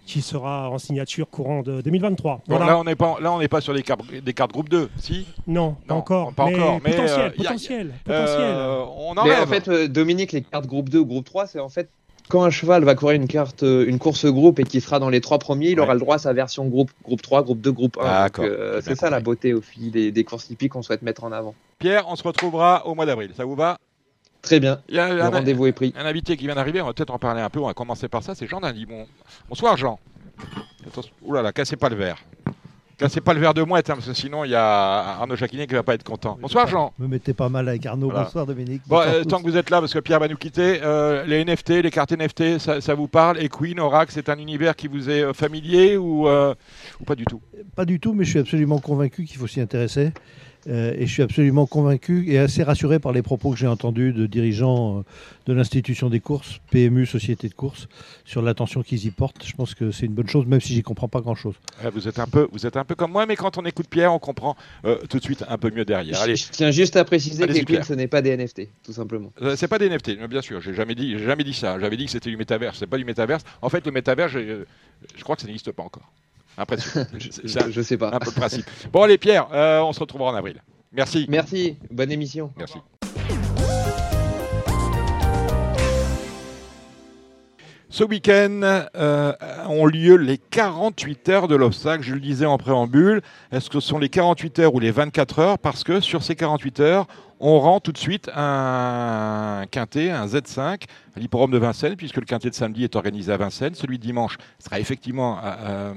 [0.09, 2.43] qui sera en signature courant de 2023.
[2.49, 4.89] là, on n'est pas, là, on n'est pas sur les cartes, des cartes groupe 2,
[4.97, 5.27] si?
[5.47, 6.33] Non, pas encore.
[6.33, 6.81] Pas mais encore.
[6.81, 8.53] Potentiel, euh, potentiel, potentiel.
[8.55, 11.61] Euh, on en mais en fait, Dominique, les cartes groupe 2 ou groupe 3, c'est
[11.61, 11.89] en fait
[12.29, 15.09] quand un cheval va courir une carte, euh, une course groupe et qui sera dans
[15.09, 17.73] les trois premiers, il aura le droit à sa version groupe, groupe 3, groupe 2,
[17.73, 18.29] groupe 1.
[18.41, 21.55] Euh, c'est ça la beauté au fil des, courses hippiques qu'on souhaite mettre en avant.
[21.79, 23.31] Pierre, on se retrouvera au mois d'avril.
[23.37, 23.79] Ça vous va?
[24.43, 24.81] Très bien.
[24.89, 25.93] Il y a le rendez-vous est pris.
[25.97, 27.61] Un invité qui vient d'arriver, on va peut-être en parler un peu.
[27.61, 28.35] On va commencer par ça.
[28.35, 28.87] C'est Jean Dindy.
[29.49, 29.99] Bonsoir Jean.
[31.23, 32.19] Ouh là là, cassez pas le verre.
[32.99, 35.69] Cassez pas le verre de mouette, hein, parce que sinon il y a Arnaud Jacquinet
[35.69, 36.37] qui va pas être content.
[36.41, 36.93] Bonsoir Jean.
[36.99, 38.11] Me mettez pas mal avec Arnaud.
[38.11, 38.83] Bonsoir Dominique.
[38.89, 41.45] Bon, euh, tant que vous êtes là, parce que Pierre va nous quitter, euh, les
[41.45, 43.41] NFT, les cartes NFT, ça, vous parle?
[43.41, 47.25] Et Queen, Oracle, c'est un univers qui vous est euh, familier ou, ou pas du
[47.25, 47.41] tout?
[47.77, 50.13] Pas du tout, mais je suis absolument convaincu qu'il faut s'y intéresser.
[50.69, 54.13] Euh, et je suis absolument convaincu et assez rassuré par les propos que j'ai entendus
[54.13, 55.03] de dirigeants euh,
[55.47, 57.89] de l'institution des courses, PMU, Société de courses,
[58.25, 59.45] sur l'attention qu'ils y portent.
[59.45, 61.55] Je pense que c'est une bonne chose, même si j'y comprends pas grand-chose.
[61.95, 64.13] vous, êtes un peu, vous êtes un peu comme moi, mais quand on écoute Pierre,
[64.13, 66.21] on comprend euh, tout de suite un peu mieux derrière.
[66.21, 66.37] Allez.
[66.37, 69.33] Je tiens juste à préciser que ce n'est pas des NFT, tout simplement.
[69.57, 70.61] c'est pas des NFT, bien sûr.
[70.61, 71.79] J'ai jamais dit, jamais dit ça.
[71.81, 72.79] J'avais dit que c'était du métaverse.
[72.79, 73.45] C'est pas du métaverse.
[73.63, 74.65] En fait, le métaverse, je
[75.23, 76.11] crois que ça n'existe pas encore.
[76.59, 77.07] Impression.
[77.19, 78.09] je, je, sais pas.
[78.13, 78.67] Un peu le principe.
[78.93, 80.63] Bon, allez, Pierre, on se retrouvera en avril.
[80.93, 81.27] Merci.
[81.29, 81.77] Merci.
[81.91, 82.53] Bonne émission.
[82.57, 82.79] Merci.
[87.91, 89.33] Ce week-end euh,
[89.67, 92.03] ont lieu les 48 heures de l'obstacle.
[92.03, 93.23] Je le disais en préambule.
[93.51, 95.59] Est-ce que ce sont les 48 heures ou les 24 heures?
[95.59, 97.07] Parce que sur ces 48 heures,
[97.41, 100.83] on rend tout de suite un quintet, un Z5,
[101.17, 103.75] à l'hipporome de Vincennes, puisque le quintet de samedi est organisé à Vincennes.
[103.75, 105.95] Celui de dimanche sera effectivement euh,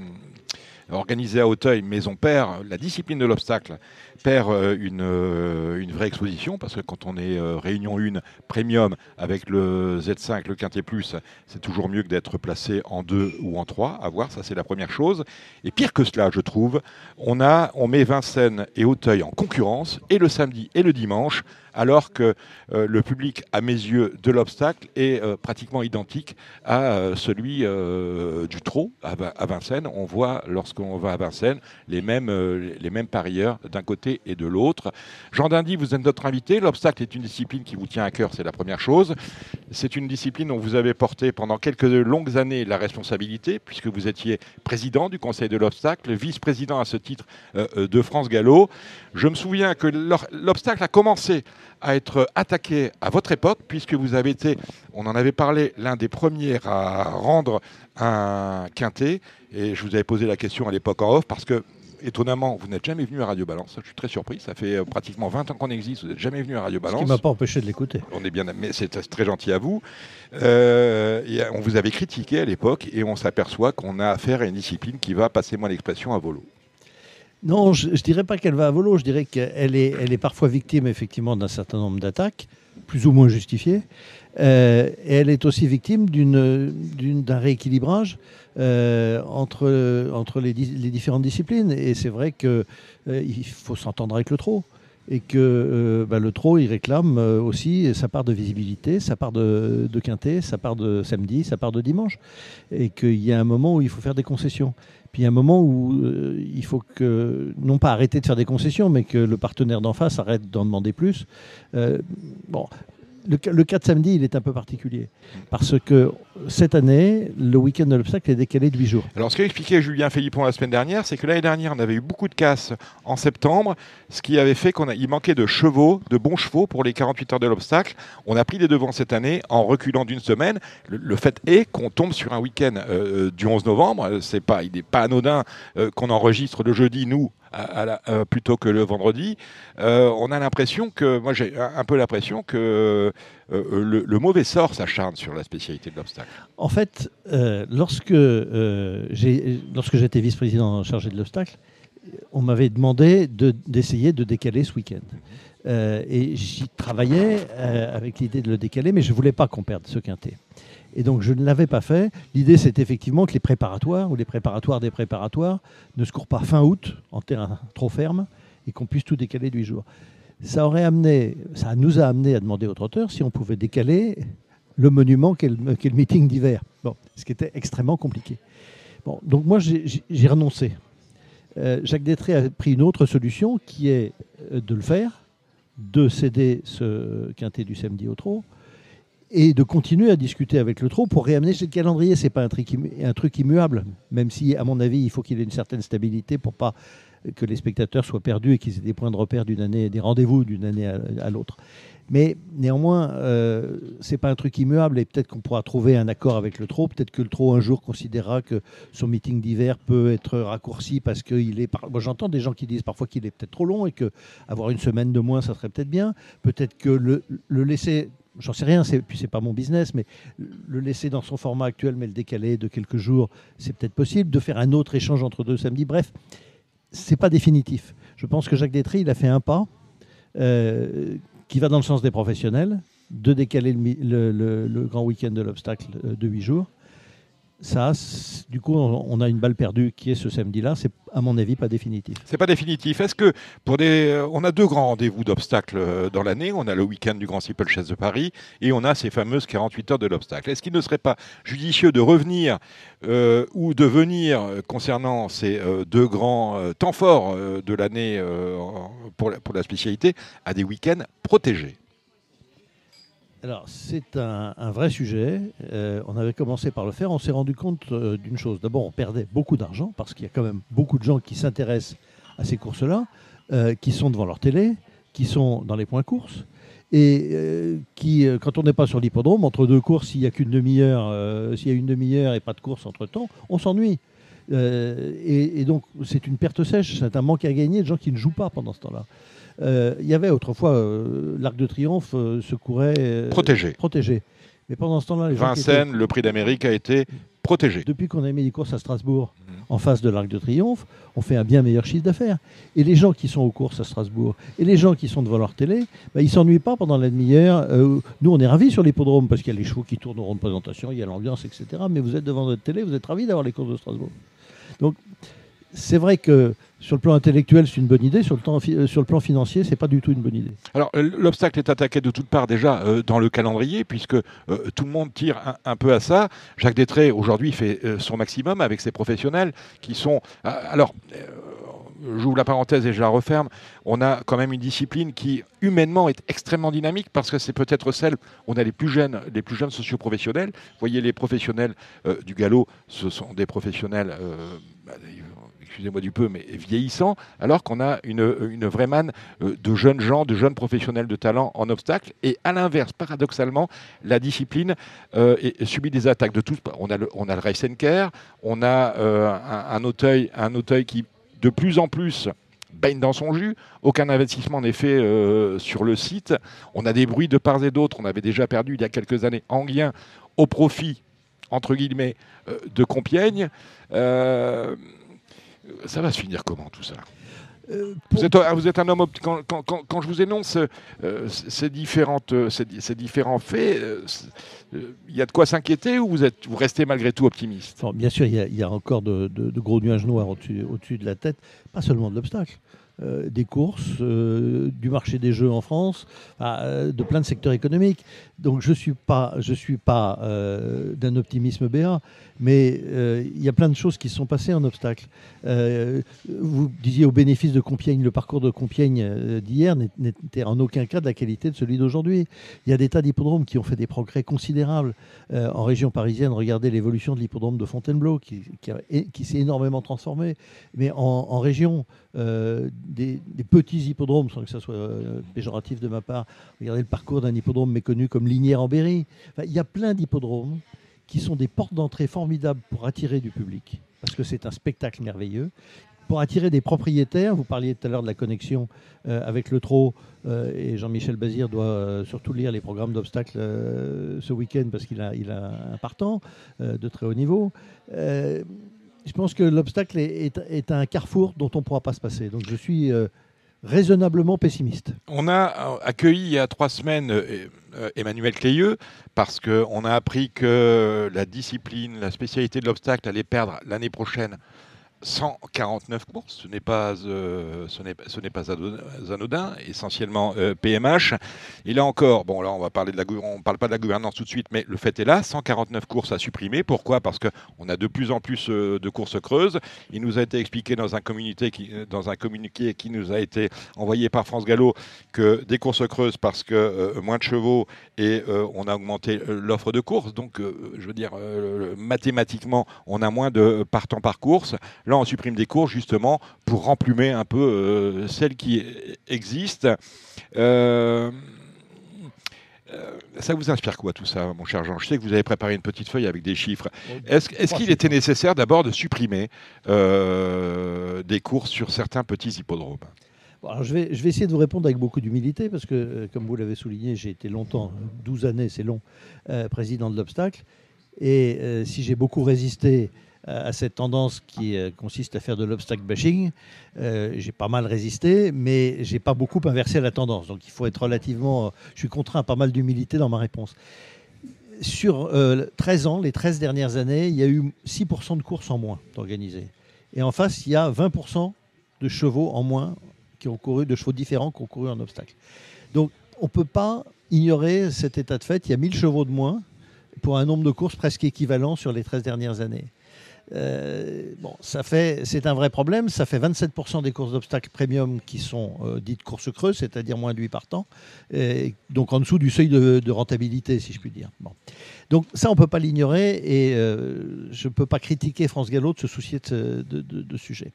[0.92, 3.78] organisé à Auteuil, mais on perd la discipline de l'obstacle
[4.24, 8.20] perd euh, une, euh, une, vraie exposition parce que quand on est euh, réunion 1
[8.48, 11.16] premium avec le Z5, le Quintet Plus,
[11.48, 14.00] c'est toujours mieux que d'être placé en 2 ou en 3.
[14.02, 15.24] À voir, ça c'est la première chose.
[15.64, 16.82] Et pire que cela, je trouve,
[17.18, 21.44] on, a, on met Vincennes et Auteuil en concurrence et le samedi et le dimanche
[21.74, 22.36] alors que
[22.70, 29.46] le public, à mes yeux, de l'obstacle est pratiquement identique à celui du trot à,
[29.46, 29.88] Vincennes.
[29.88, 34.46] On voit, lorsqu'on va à Vincennes, les mêmes, les mêmes parieurs d'un côté et de
[34.46, 34.92] l'autre.
[35.32, 36.60] Jean Dindy, vous êtes notre invité.
[36.60, 39.16] L'obstacle est une discipline qui vous tient à cœur, c'est la première chose.
[39.72, 44.08] C'est une discipline dont vous avez porté pendant quelques longues années la responsabilité, puisque vous
[44.08, 48.70] étiez président du Conseil de l'obstacle, vice-président à ce titre euh, euh, de France Gallo.
[49.14, 51.44] Je me souviens que l'obstacle a commencé
[51.82, 54.58] à être attaqué à votre époque, puisque vous avez été,
[54.94, 57.62] on en avait parlé, l'un des premiers à rendre
[57.98, 59.22] un quintet.
[59.52, 61.64] Et je vous avais posé la question à l'époque en off, parce que
[62.04, 63.76] étonnamment, vous n'êtes jamais venu à Radio Balance.
[63.80, 64.40] Je suis très surpris.
[64.40, 66.04] Ça fait euh, pratiquement 20 ans qu'on existe.
[66.04, 67.00] Vous n'êtes jamais venu à Radio Balance.
[67.00, 68.02] Ce qui ne m'a pas empêché de l'écouter.
[68.12, 69.82] On est bien, mais c'est très gentil à vous.
[70.34, 74.56] Euh, on vous avait critiqué à l'époque et on s'aperçoit qu'on a affaire à une
[74.56, 76.44] discipline qui va, passer moi l'expression, à volo.
[77.44, 78.98] Non, je ne dirais pas qu'elle va à volo.
[78.98, 82.48] Je dirais qu'elle est, elle est parfois victime effectivement d'un certain nombre d'attaques,
[82.92, 83.84] plus ou moins justifiées.
[84.38, 88.18] Euh, elle est aussi victime d'un rééquilibrage
[88.60, 91.72] euh, entre, entre les, différentes disciplines.
[91.72, 92.66] Et c'est vrai qu'il
[93.08, 94.66] euh, faut s'entendre avec le trot.
[95.10, 99.88] Et que bah, le trot, il réclame aussi sa part de visibilité, sa part de,
[99.92, 102.20] de quintet, sa part de samedi, sa part de dimanche.
[102.72, 104.74] Et qu'il y a un moment où il faut faire des concessions.
[105.12, 105.94] Puis il y a un moment où
[106.38, 109.94] il faut que, non pas arrêter de faire des concessions, mais que le partenaire d'en
[109.94, 111.26] face arrête d'en demander plus.
[111.74, 112.68] bon,
[113.28, 115.10] le, cas de samedi, il est un peu particulier.
[115.50, 116.12] Parce que
[116.48, 119.04] cette année, le week-end de l'obstacle est décalé de 8 jours.
[119.16, 121.96] Alors, ce qu'a expliqué Julien Philippon la semaine dernière, c'est que l'année dernière, on avait
[121.96, 122.74] eu beaucoup de casses
[123.06, 123.76] en septembre,
[124.10, 127.40] ce qui avait fait qu'il manquait de chevaux, de bons chevaux pour les 48 heures
[127.40, 127.96] de l'obstacle.
[128.26, 130.60] On a pris les devants cette année en reculant d'une semaine.
[130.88, 134.20] Le, fait est qu'on tombe sur un week-end euh, du 11 novembre.
[134.22, 135.44] C'est pas, il n'est pas anodin
[135.78, 139.38] euh, qu'on enregistre le jeudi, nous, euh, plutôt que le vendredi,
[139.80, 143.12] euh, on a l'impression que, moi j'ai un peu l'impression que
[143.52, 146.30] euh, le, mauvais sort s'acharne sur la spécialité de l'obstacle.
[146.58, 147.10] En fait,
[147.70, 151.58] lorsque lorsque j'étais vice-président chargé de l'obstacle,
[152.32, 155.02] on m'avait demandé d'essayer de, décaler ce week-end.
[155.66, 159.88] et j'y travaillais avec l'idée de le décaler, mais je ne voulais pas qu'on perde
[159.88, 160.38] ce quintet.
[160.96, 162.12] Et donc je ne l'avais pas fait.
[162.34, 165.60] L'idée, c'est effectivement que les préparatoires ou les préparatoires des préparatoires
[165.98, 168.28] ne se courent pas fin août en terrain trop ferme
[168.68, 169.86] et qu'on puisse tout décaler de 8 jours.
[170.44, 174.18] Ça, aurait amené, ça nous a amené à demander aux trotteurs si on pouvait décaler
[174.76, 176.64] le monument qu'est le, meeting d'hiver.
[176.84, 178.38] Bon, ce qui était extrêmement compliqué.
[179.06, 180.74] Bon, donc moi, j'ai renoncé.
[181.58, 184.14] Euh, Jacques Détré a pris une autre solution qui est
[184.52, 185.24] euh, de le faire,
[185.78, 188.44] de céder ce quintet du samedi au trot,
[189.32, 192.16] et de continuer à discuter avec le trot pour réamener ce calendrier.
[192.16, 195.44] Ce n'est pas un truc, immuable, même si, à mon avis, il faut qu'il ait
[195.44, 196.74] une certaine stabilité pour pas
[197.36, 200.00] que les spectateurs soient perdus et qu'ils aient des points de repère d'une année, des
[200.00, 201.56] rendez-vous d'une année à, l'autre.
[202.10, 206.10] Mais néanmoins, euh, ce n'est pas un truc immuable et peut-être qu'on pourra trouver un
[206.10, 206.90] accord avec le trot.
[206.90, 211.24] Peut-être que le trot un jour considérera que son meeting d'hiver peut être raccourci parce
[211.24, 211.72] qu'il est.
[211.90, 214.12] Moi, j'entends des gens qui disent parfois qu'il est peut-être trop long et que
[214.48, 216.16] avoir une semaine de moins, ça serait peut-être bien.
[216.42, 218.10] Peut-être que le laisser
[218.42, 220.06] j'en sais rien, puis c'est pas mon business, mais
[220.38, 224.30] le laisser dans son format actuel, mais le décaler de quelques jours, c'est peut-être possible.
[224.30, 226.12] De faire un autre échange entre deux samedis, bref,
[226.92, 227.96] c'est pas définitif.
[228.18, 229.66] Je pense que Jacques Détry, il a fait un pas
[230.38, 231.16] euh,
[231.48, 236.16] qui va dans le sens des professionnels, de décaler le, grand week-end de l'obstacle euh,
[236.16, 236.70] de huit jours.
[237.62, 237.92] Ça,
[238.50, 240.74] du coup, on a une balle perdue qui est ce samedi-là.
[240.76, 242.18] C'est, à mon avis, pas définitif.
[242.26, 243.00] C'est pas définitif.
[243.00, 246.52] Est-ce que pour des, euh, on a deux grands rendez-vous d'obstacles euh, dans l'année.
[246.52, 249.92] On a le week-end du Grand Steeplechase de Paris et on a ces fameuses 48
[249.92, 250.50] heures de l'obstacle.
[250.50, 252.58] Est-ce qu'il ne serait pas judicieux de revenir
[253.06, 258.22] euh, ou de venir concernant ces deux grands temps forts de l'année
[259.18, 260.14] pour, pour la spécialité
[260.46, 261.76] à des week-ends protégés?
[263.44, 265.42] Alors, c'est un, vrai sujet.
[265.74, 267.10] Euh, on avait commencé par le faire.
[267.10, 268.60] On s'est rendu compte euh, d'une chose.
[268.62, 271.34] D'abord, on perdait beaucoup d'argent parce qu'il y a quand même beaucoup de gens qui
[271.34, 271.98] s'intéressent
[272.38, 273.08] à ces courses-là,
[273.52, 274.76] euh, qui sont devant leur télé,
[275.12, 276.46] qui sont dans les points courses
[276.94, 280.50] et qui, quand on n'est pas sur l'hippodrome, entre deux courses, s'il n'y a qu'une
[280.50, 283.98] demi-heure, s'il y a une demi-heure et pas de course entre-temps, on s'ennuie.
[284.52, 288.18] Et, donc, c'est une perte sèche, c'est un manque à gagner de gens qui ne
[288.18, 289.06] jouent pas pendant ce temps-là.
[289.62, 293.72] Euh, il y avait autrefois euh, l'Arc de Triomphe euh, se courait protégé.
[293.72, 294.24] protégé.
[294.70, 297.06] Mais pendant ce temps-là, les Vincennes, le prix d'Amérique a été
[297.44, 297.84] protégé.
[297.86, 299.54] Depuis qu'on a mis les courses à Strasbourg mhm.
[299.70, 302.38] en face de l'Arc de Triomphe, on fait un bien meilleur chiffre d'affaires.
[302.76, 305.38] Et les gens qui sont aux courses à Strasbourg et les gens qui sont devant
[305.38, 305.84] leur télé,
[306.16, 307.68] bah, ils ne s'ennuient pas pendant la demi-heure.
[308.22, 310.24] nous, on est ravis sur l'hippodrome parce qu'il y a les chevaux qui tournent au
[310.24, 311.66] rond de présentation, il y a l'ambiance, etc.
[311.90, 314.10] Mais vous êtes devant votre télé, vous êtes ravis d'avoir les courses de Strasbourg.
[314.80, 314.96] Donc,
[315.74, 318.24] c'est vrai que sur le plan intellectuel, c'est une bonne idée.
[318.24, 320.52] Sur le, plan, euh, sur le plan financier, c'est pas du tout une bonne idée.
[320.74, 324.16] Alors, euh, l'obstacle est attaqué de toutes parts déjà euh, dans le calendrier, puisque
[324.76, 326.30] tout le monde tire un, peu à ça.
[326.58, 330.22] Jacques Détré, aujourd'hui, fait son maximum avec ses professionnels qui sont.
[330.44, 330.94] alors.
[332.18, 333.48] J'ouvre la parenthèse et je la referme.
[333.86, 337.92] On a quand même une discipline qui, humainement, est extrêmement dynamique parce que c'est peut-être
[337.92, 340.48] celle où on a les plus jeunes, les plus jeunes socioprofessionnels.
[340.48, 341.76] Vous voyez, les professionnels
[342.26, 344.18] du galop, ce sont des professionnels
[344.84, 344.94] bah,
[345.72, 348.22] excusez-moi du peu, mais vieillissant, alors qu'on a une,
[348.66, 352.12] vraie manne euh, de jeunes gens, de jeunes professionnels de talent en obstacle.
[352.24, 353.70] Et à l'inverse, paradoxalement,
[354.04, 354.76] la discipline
[355.16, 356.58] euh, subit des attaques de tous.
[356.78, 358.12] On a le, le care,
[358.44, 359.34] on a euh,
[359.70, 361.06] un, auteuil, un auteuil qui,
[361.42, 362.28] de plus en plus,
[362.74, 363.56] baigne dans son jus.
[363.82, 365.00] Aucun investissement n'est fait
[365.58, 366.34] sur le site.
[366.74, 367.98] On a des bruits de part et d'autre.
[368.02, 369.94] On avait déjà perdu il y a quelques années Anguien
[370.36, 371.02] au profit,
[371.50, 372.16] entre guillemets,
[372.76, 373.50] de Compiègne
[375.86, 376.96] ça va se finir comment tout ça?
[377.70, 380.58] Euh, vous, êtes, vous, êtes, un homme quand, quand, quand, je vous énonce
[381.04, 383.82] euh, ces, différentes, euh, ces, différents faits,
[384.74, 387.84] il y a de quoi s'inquiéter ou vous, êtes, vous restez malgré tout optimiste?
[387.94, 391.16] Bien sûr, il y, a, encore de, de, gros nuages noirs au-dessus au de la
[391.16, 391.38] tête,
[391.72, 392.58] pas seulement de l'obstacle.
[393.02, 396.06] Euh, des courses, euh, du marché des jeux en France,
[396.40, 398.06] euh, de plein de secteurs économiques.
[398.38, 400.20] Donc je ne suis pas, je suis pas
[400.98, 402.02] d'un optimisme béat,
[402.40, 402.82] mais
[403.36, 405.08] il y a plein de choses qui se sont passées en obstacle.
[405.44, 411.02] vous disiez au bénéfice de Compiègne, le parcours de Compiègne d'hier n'était en aucun cas
[411.02, 412.26] de la qualité de celui d'aujourd'hui.
[412.66, 414.96] Il y a des tas d'hippodromes qui ont fait des progrès considérables
[415.32, 416.32] en région parisienne.
[416.32, 420.36] Regardez l'évolution de l'hippodrome de Fontainebleau qui, s'est énormément transformé.
[420.76, 421.86] Mais en région,
[422.86, 426.26] des, petits hippodromes, sans que ça soit euh, péjoratif de ma part.
[426.60, 429.06] Regardez le parcours d'un hippodrome méconnu comme Linière en Berry.
[429.44, 430.60] il y a plein d'hippodromes
[431.08, 435.04] qui sont des portes d'entrée formidables pour attirer du public, parce que c'est un spectacle
[435.04, 435.52] merveilleux.
[436.08, 438.68] Pour attirer des propriétaires, vous parliez tout à l'heure de la connexion
[439.08, 439.94] euh, avec le trot,
[440.26, 443.40] euh, et Jean-Michel Bazir doit surtout lire les programmes d'obstacles
[444.20, 446.22] ce week-end parce qu'il a, il a un partant
[446.60, 447.52] de très haut niveau
[449.06, 452.30] je pense que l'obstacle est, un carrefour dont on ne pourra pas se passer.
[452.30, 453.08] Donc je suis euh,
[453.64, 454.94] raisonnablement pessimiste.
[455.08, 458.78] On a euh, accueilli il y a trois semaines euh, Emmanuel Clayeux
[459.16, 464.38] parce qu'on a appris que la discipline, la spécialité de l'obstacle allait perdre l'année prochaine
[465.04, 471.14] 149 courses, ce n'est pas, euh, ce n'est, pas anodin, essentiellement PMH.
[471.14, 471.18] Euh,
[471.66, 473.78] Et là encore, bon là on va parler de la, on parle pas de la
[473.78, 476.64] gouvernance tout de suite, mais le fait est là, 149 courses à supprimer.
[476.64, 477.02] Pourquoi?
[477.02, 479.60] Parce qu'on a de plus en plus euh, de courses creuses.
[479.92, 483.20] Il nous a été expliqué dans un communiqué qui, dans un communiqué qui nous a
[483.20, 484.74] été envoyé par France Gallo
[485.12, 489.80] que des courses creuses parce que moins de chevaux et on a augmenté l'offre de
[489.80, 490.14] courses.
[490.14, 491.12] Donc je veux dire
[491.78, 494.56] mathématiquement, on a moins de partants par course.
[494.92, 498.62] Là, on supprime des cours justement pour remplumer un peu euh, celles qui
[499.08, 499.78] existent.
[500.36, 501.10] Euh,
[502.74, 504.78] euh, ça vous inspire quoi tout ça, mon cher Jean?
[504.80, 506.68] Je sais que vous avez préparé une petite feuille avec des chiffres.
[507.06, 509.30] Est-ce qu'il était nécessaire d'abord de supprimer
[509.66, 512.80] des cours sur certains petits hippodromes?
[513.62, 516.36] Je, vais, je vais essayer de vous répondre avec beaucoup d'humilité parce que, comme vous
[516.36, 517.72] l'avez souligné, j'ai été longtemps,
[518.04, 518.82] 12 années, c'est long,
[519.52, 520.44] président de l'obstacle.
[521.00, 522.92] Et si j'ai beaucoup résisté
[523.26, 526.32] à cette tendance qui euh, consiste à faire de l'obstacle bashing.
[526.78, 530.28] Euh, j'ai pas mal résisté, mais j'ai pas beaucoup inversé la tendance.
[530.28, 531.54] Donc il faut être relativement.
[531.76, 533.56] Je suis contraint à pas mal d'humilité dans ma réponse.
[534.62, 535.12] sur
[535.58, 538.80] 13 ans, les 13 dernières années, il y a eu 6% de courses en moins
[538.96, 539.48] organisées.
[539.94, 541.34] Et en face, il y a 20%
[541.82, 542.76] de chevaux en moins
[543.20, 545.16] qui ont couru, de chevaux différents qui ont couru en obstacle.
[545.74, 548.48] Donc, on ne peut pas ignorer cet état de fait.
[548.48, 549.42] Il y a 1000 chevaux de moins
[550.02, 552.66] pour un nombre de courses presque équivalent sur les 13 dernières années.
[553.34, 555.90] Euh, bon, ça fait, c'est un vrai problème.
[555.90, 560.14] Ça fait 27% des courses d'obstacles premium qui sont euh, dites courses creuses, c'est-à-dire moins
[560.14, 560.68] de 8 par temps,
[561.70, 564.10] donc en dessous du seuil de, rentabilité, si je puis dire.
[564.90, 568.50] Donc ça, on ne peut pas l'ignorer, et euh, je ne peux pas critiquer France
[568.50, 570.52] Gallo de se soucier de, de sujet.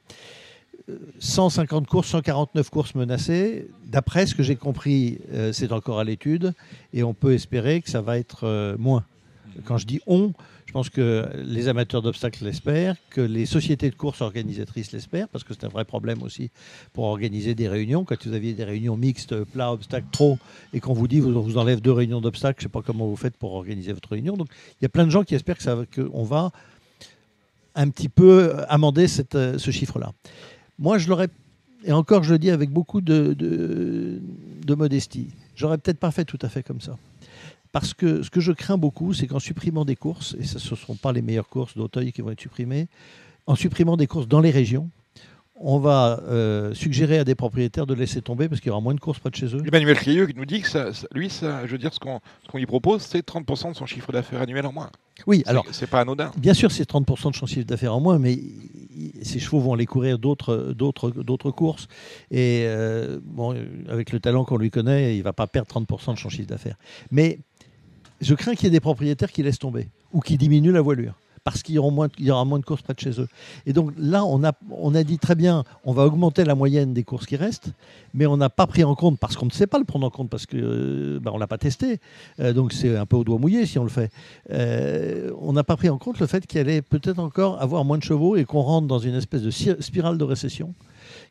[1.18, 3.68] 150 courses, 149 courses menacées.
[3.86, 5.18] D'après ce que j'ai compris,
[5.52, 6.52] c'est encore à l'étude,
[6.92, 9.04] et on peut espérer que ça va être moins.
[9.64, 10.32] Quand je dis on,
[10.76, 15.54] pense que les amateurs d'obstacles l'espèrent, que les sociétés de courses organisatrices l'espèrent, parce que
[15.54, 16.50] c'est un vrai problème aussi
[16.92, 18.04] pour organiser des réunions.
[18.04, 20.38] Quand vous aviez des réunions mixtes, plat, obstacle, trop,
[20.74, 23.06] et qu'on vous dit vous, vous enlève deux réunions d'obstacles, je ne sais pas comment
[23.06, 24.36] vous faites pour organiser votre réunion.
[24.36, 25.56] Donc il y a plein de gens qui espèrent
[25.94, 26.50] qu'on va
[27.74, 30.12] un petit peu amender cette, ce chiffre-là.
[30.78, 31.28] Moi, je l'aurais,
[31.86, 34.20] et encore je le dis avec beaucoup de, de,
[34.66, 36.98] de modestie, j'aurais peut-être pas fait tout à fait comme ça.
[37.76, 40.76] Parce que ce que je crains beaucoup, c'est qu'en supprimant des courses, et ce ne
[40.76, 42.88] seront pas les meilleures courses d'Auteuil qui vont être supprimées,
[43.46, 44.88] en supprimant des courses dans les régions,
[45.60, 48.94] on va euh, suggérer à des propriétaires de laisser tomber parce qu'il y aura moins
[48.94, 49.62] de courses près de chez eux.
[49.66, 52.20] Emmanuel Crieux qui nous dit que ça, lui, ça, je veux dire, ce qu'on
[52.54, 54.90] lui propose, c'est 30% de son chiffre d'affaires annuel en moins.
[55.26, 55.66] Oui, alors.
[55.70, 56.32] C'est pas anodin.
[56.38, 58.38] Bien sûr, c'est 30% de son chiffre d'affaires en moins, mais
[59.20, 61.88] ces chevaux vont aller courir d'autres courses.
[62.30, 63.54] Et euh, bon,
[63.86, 66.48] avec le talent qu'on lui connaît, il ne va pas perdre 30% de son chiffre
[66.48, 66.78] d'affaires.
[67.10, 67.40] Mais
[68.20, 71.14] je crains qu'il y ait des propriétaires qui laissent tomber ou qui diminuent la voilure
[71.46, 73.28] parce qu'il y, aura moins, y de courses près de chez eux.
[73.66, 77.24] Et donc là, on a, dit très bien, on va augmenter la moyenne des courses
[77.24, 77.70] qui restent,
[78.14, 80.10] mais on n'a pas pris en compte, parce qu'on ne sait pas le prendre en
[80.10, 82.00] compte, parce qu'on euh, bah, on ne l'a pas testé,
[82.40, 84.10] euh, donc c'est un peu au doigt mouillé si on le fait.
[84.50, 87.98] Euh, on n'a pas pris en compte le fait qu'il allait peut-être encore avoir moins
[87.98, 90.74] de chevaux et qu'on rentre dans une espèce de spirale de récession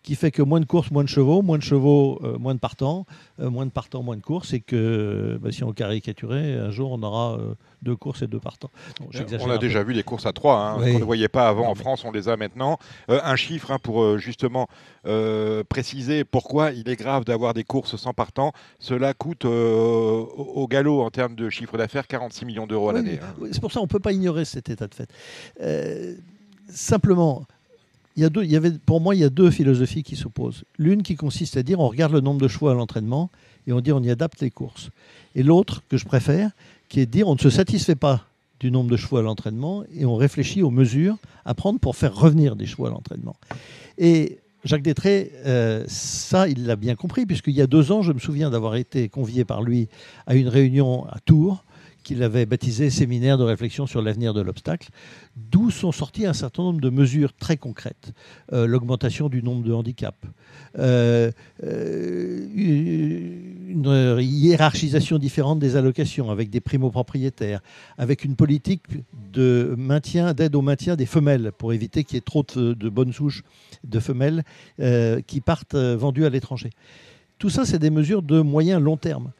[0.06, 2.60] qui fait que moins de courses, moins de chevaux, moins de chevaux, euh, moins de
[2.60, 3.08] partants,
[3.39, 6.91] euh, moins de partants, moins de courses, et que bah, si on caricaturait, un jour
[6.91, 8.70] on aura euh, deux courses et deux partants.
[9.12, 11.76] on a déjà vu les courses à trois, hein, on ne voyait pas avant en
[11.76, 12.78] France, on les a maintenant.
[13.10, 14.68] un chiffre hein, pour justement
[15.70, 21.10] préciser pourquoi il est grave d'avoir des courses sans partant, cela coûte au galop en
[21.10, 23.20] termes de chiffre d'affaires 46 millions d'euros à l'année.
[23.22, 23.48] Hein.
[23.52, 25.10] C'est pour ça qu'on ne peut pas ignorer cet état de fait.
[26.70, 27.46] simplement,
[28.15, 30.15] il y, a deux, il y avait, pour moi, il y a deux philosophies qui
[30.15, 30.63] s'opposent.
[30.78, 33.30] L'une qui consiste à dire on regarde le nombre de chevaux à l'entraînement
[33.67, 34.89] et on dit on y adapte les courses.
[35.36, 36.51] Et l'autre que je préfère,
[36.88, 38.25] qui est de dire on ne se satisfait pas
[38.60, 42.15] du nombre de chevaux à l'entraînement et on réfléchit aux mesures à prendre pour faire
[42.15, 43.36] revenir des chevaux à l'entraînement.
[43.97, 48.12] Et Jacques Détré, euh, ça, il l'a bien compris, puisqu'il y a deux ans, je
[48.12, 49.89] me souviens d'avoir été convié par lui
[50.25, 51.63] à une réunion à Tours
[52.06, 54.89] qu'il avait baptisé Séminaire de réflexion sur l'avenir de l'obstacle,
[55.36, 58.13] d'où sont sorties un certain nombre de mesures très concrètes.
[58.54, 60.18] Euh, l'augmentation du nombre de handicaps,
[60.78, 61.32] euh,
[61.63, 67.62] euh, une hiérarchisation différente des allocations avec des primo-propriétaires,
[67.98, 68.84] avec une politique
[69.34, 73.13] de maintien, d'aide au maintien des femelles pour éviter qu'il y ait trop de, bonnes
[73.13, 73.44] souches
[73.84, 74.44] de femelles
[75.26, 76.70] qui partent vendues à l'étranger.
[77.39, 79.32] Tout ça, c'est des mesures de moyen long terme.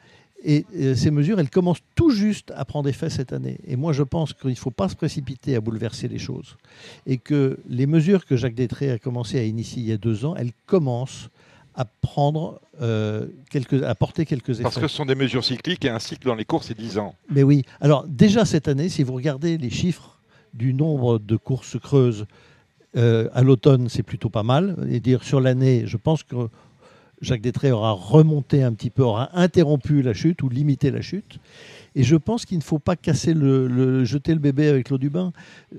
[0.44, 3.58] Et ces mesures, elles commencent tout juste à prendre effet cette année.
[3.66, 6.56] Et moi, je pense qu'il ne faut pas se précipiter à bouleverser les choses.
[7.06, 10.24] Et que les mesures que Jacques Détré a commencé à initier il y a deux
[10.24, 11.30] ans, elles commencent
[11.76, 14.62] à prendre euh, quelques, à porter quelques effets.
[14.62, 16.98] Parce que ce sont des mesures cycliques et un cycle dans les courses, c'est 10
[16.98, 17.14] ans.
[17.30, 17.64] Mais oui.
[17.80, 20.18] Alors, déjà cette année, si vous regardez les chiffres
[20.54, 22.26] du nombre de courses creuses
[22.96, 24.86] euh, à l'automne, c'est plutôt pas mal.
[24.88, 26.48] Et dire sur l'année, je pense que
[27.20, 31.38] Jacques Détré aura remonté un petit peu, aura interrompu la chute ou limité la chute.
[31.94, 35.08] Et je pense qu'il ne faut pas casser le, jeter le bébé avec l'eau du
[35.08, 35.32] bain.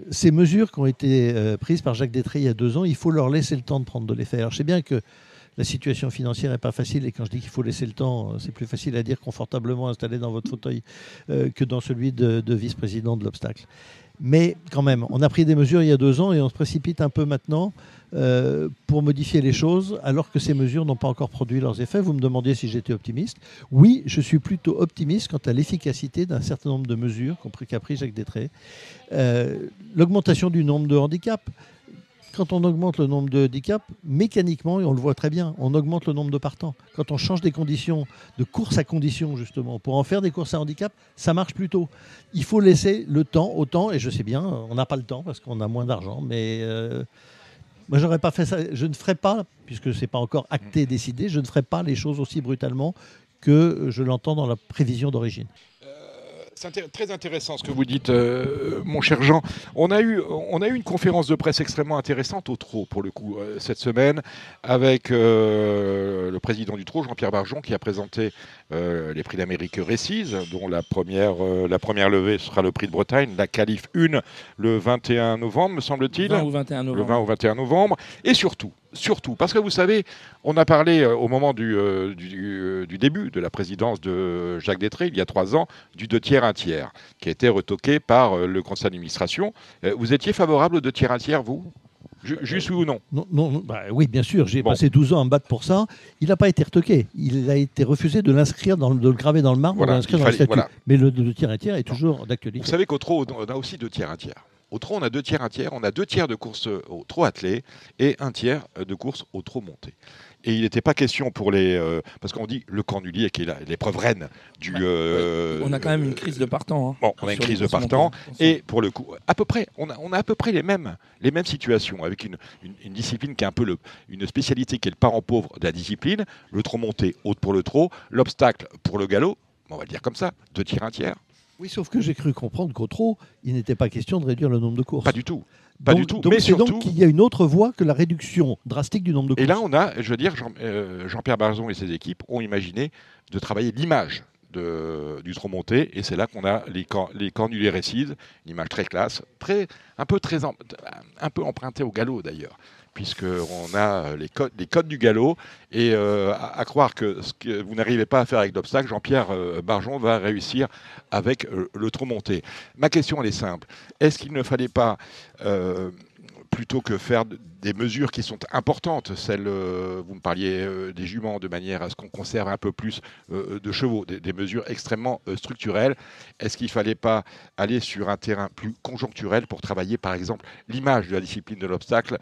[0.10, 2.86] Ces mesures qui ont été euh, prises par Jacques Détré il y a deux ans,
[2.86, 4.38] il faut leur laisser le temps de prendre de l'effet.
[4.38, 5.00] Alors je sais bien que
[5.58, 8.38] la situation financière n'est pas facile et quand je dis qu'il faut laisser le temps,
[8.40, 10.84] c'est plus facile à dire confortablement installé dans votre fauteuil
[11.30, 13.66] euh, que dans celui de, de vice-président de l'obstacle.
[14.20, 16.50] Mais quand même, on a pris des mesures il y a deux ans et on
[16.50, 17.72] se précipite un peu maintenant
[18.16, 22.02] euh, pour modifier les choses alors que ces mesures n'ont pas encore produit leurs effets.
[22.02, 23.38] Vous me demandiez si j'étais optimiste.
[23.72, 27.36] Oui, je suis plutôt optimiste quant à l'efficacité d'un certain nombre de mesures
[27.68, 28.50] qu'a pris Jacques Détré.
[29.14, 31.46] Euh, l'augmentation du nombre de handicaps.
[32.38, 35.74] Quand on augmente le nombre de handicaps, mécaniquement, et on le voit très bien, on
[35.74, 36.76] augmente le nombre de partants.
[36.96, 38.06] Quand on change des conditions
[38.38, 41.90] de course à condition, justement, pour en faire des courses à handicap, ça marche plutôt.
[42.36, 45.02] Il faut laisser le temps au temps, et je sais bien, on n'a pas le
[45.02, 47.04] temps parce qu'on a moins d'argent, mais euh,
[47.90, 48.58] moi, j'aurais pas fait ça.
[48.72, 50.86] Je ne ferai pas, puisque ce n'est pas encore acté, mm.
[50.86, 52.94] décidé, je ne ferai pas les choses aussi brutalement
[53.42, 55.48] que je l'entends dans la prévision d'origine.
[56.60, 59.44] C'est très intéressant ce que vous dites, euh, mon cher Jean.
[59.76, 63.04] On a, eu, on a eu une conférence de presse extrêmement intéressante au TRO, pour
[63.04, 64.24] le coup, euh, cette semaine,
[64.64, 68.34] avec euh, le président du TRO, Jean-Pierre Barjon, qui a présenté
[68.72, 71.36] les prix d'Amérique Récise, dont la première,
[71.70, 74.22] la première levée sera le prix de Bretagne, la Calif 1,
[74.58, 76.32] le 21 novembre, me semble-t-il.
[76.32, 76.98] Le 21 novembre.
[76.98, 77.98] Le 20 au 21 novembre.
[78.24, 80.04] Et surtout, surtout, parce que vous savez,
[80.44, 81.76] on a parlé au moment du,
[82.16, 86.08] du, du, début de la présidence de Jacques Détré, il y a trois ans, du
[86.08, 89.54] deux tiers, un tiers, qui a été retoqué par le conseil d'administration.
[89.98, 91.64] vous étiez favorable au deux tiers, un tiers, vous?
[92.24, 94.48] Juste oui ou non Non, non bah oui, bien sûr.
[94.48, 95.86] J'ai passé 12 ans à me battre pour ça.
[96.22, 97.08] Il n'a pas été retoqué.
[97.16, 100.26] Il a été refusé de l'inscrire, de le graver dans le marbre, de l'inscrire dans
[100.26, 100.60] le statut.
[100.88, 102.66] Mais le, tiers un tiers est toujours d'actualité.
[102.66, 104.46] Vous savez qu'au trot, on a aussi deux tiers un tiers.
[104.70, 105.72] Au trot, on a deux tiers un tiers.
[105.72, 107.64] On a deux tiers de course au trot attelé
[108.00, 109.94] et un tiers de course au trot monté.
[110.44, 111.76] Et il n'était pas question pour les.
[111.76, 114.30] Euh, parce qu'on dit le Cornulier, qui est l'épreuve reine
[114.60, 114.74] du.
[114.80, 116.92] Euh, on a quand même une crise de partant.
[116.92, 118.12] Hein, bon, on a une crise de partant.
[118.40, 120.64] Et pour le coup, à peu près, on a, on a à peu près les
[120.64, 123.78] mêmes, les mêmes situations, avec une, une, discipline qui est un peu le,
[124.10, 126.24] une spécialité qui est le parent pauvre de la discipline.
[126.52, 127.90] Le trot monté, haute pour le trot.
[128.10, 129.38] L'obstacle pour le galop.
[129.70, 131.16] On va le dire comme ça, deux tiers, un tiers.
[131.60, 134.60] Oui, sauf que j'ai cru comprendre qu'au trot, il n'était pas question de réduire le
[134.60, 135.04] nombre de courses.
[135.04, 135.44] Pas du tout.
[135.84, 136.20] Pas donc, du tout.
[136.20, 136.66] Donc mais surtout...
[136.66, 139.44] donc qu'il y a une autre voie que la réduction drastique du nombre de courses.
[139.44, 142.92] Et là, on a, je veux dire, euh, Jean-Pierre Barzon et ses équipes ont imaginé
[143.32, 144.24] de travailler l'image
[145.24, 148.16] du trop monté et c'est là qu'on a les, cor les cornulés récides,
[148.46, 149.68] une image très classe, très,
[150.00, 152.58] un, peu très un peu empruntée au galop d'ailleurs
[152.98, 155.38] puisqu'on a les codes, les codes du galop.
[155.72, 159.28] Et euh, à, croire que ce que vous n'arrivez pas à faire avec l'obstacle, Jean-Pierre
[159.30, 160.68] euh, Barjon va réussir
[161.12, 162.42] avec euh, le trop monté.
[162.76, 163.68] Ma question, elle est simple.
[164.00, 164.98] Est-ce qu'il ne fallait pas
[166.50, 167.24] plutôt que faire
[167.62, 171.82] des mesures qui sont importantes, celles, euh, vous me parliez euh, des juments, de manière
[171.82, 173.02] à ce qu'on conserve un peu plus
[173.32, 175.96] euh, de chevaux, des, mesures extrêmement structurelles.
[176.40, 177.24] Est-ce qu'il ne fallait pas
[177.56, 181.66] aller sur un terrain plus conjoncturel pour travailler, par exemple, l'image de la discipline de
[181.66, 182.18] l'obstacle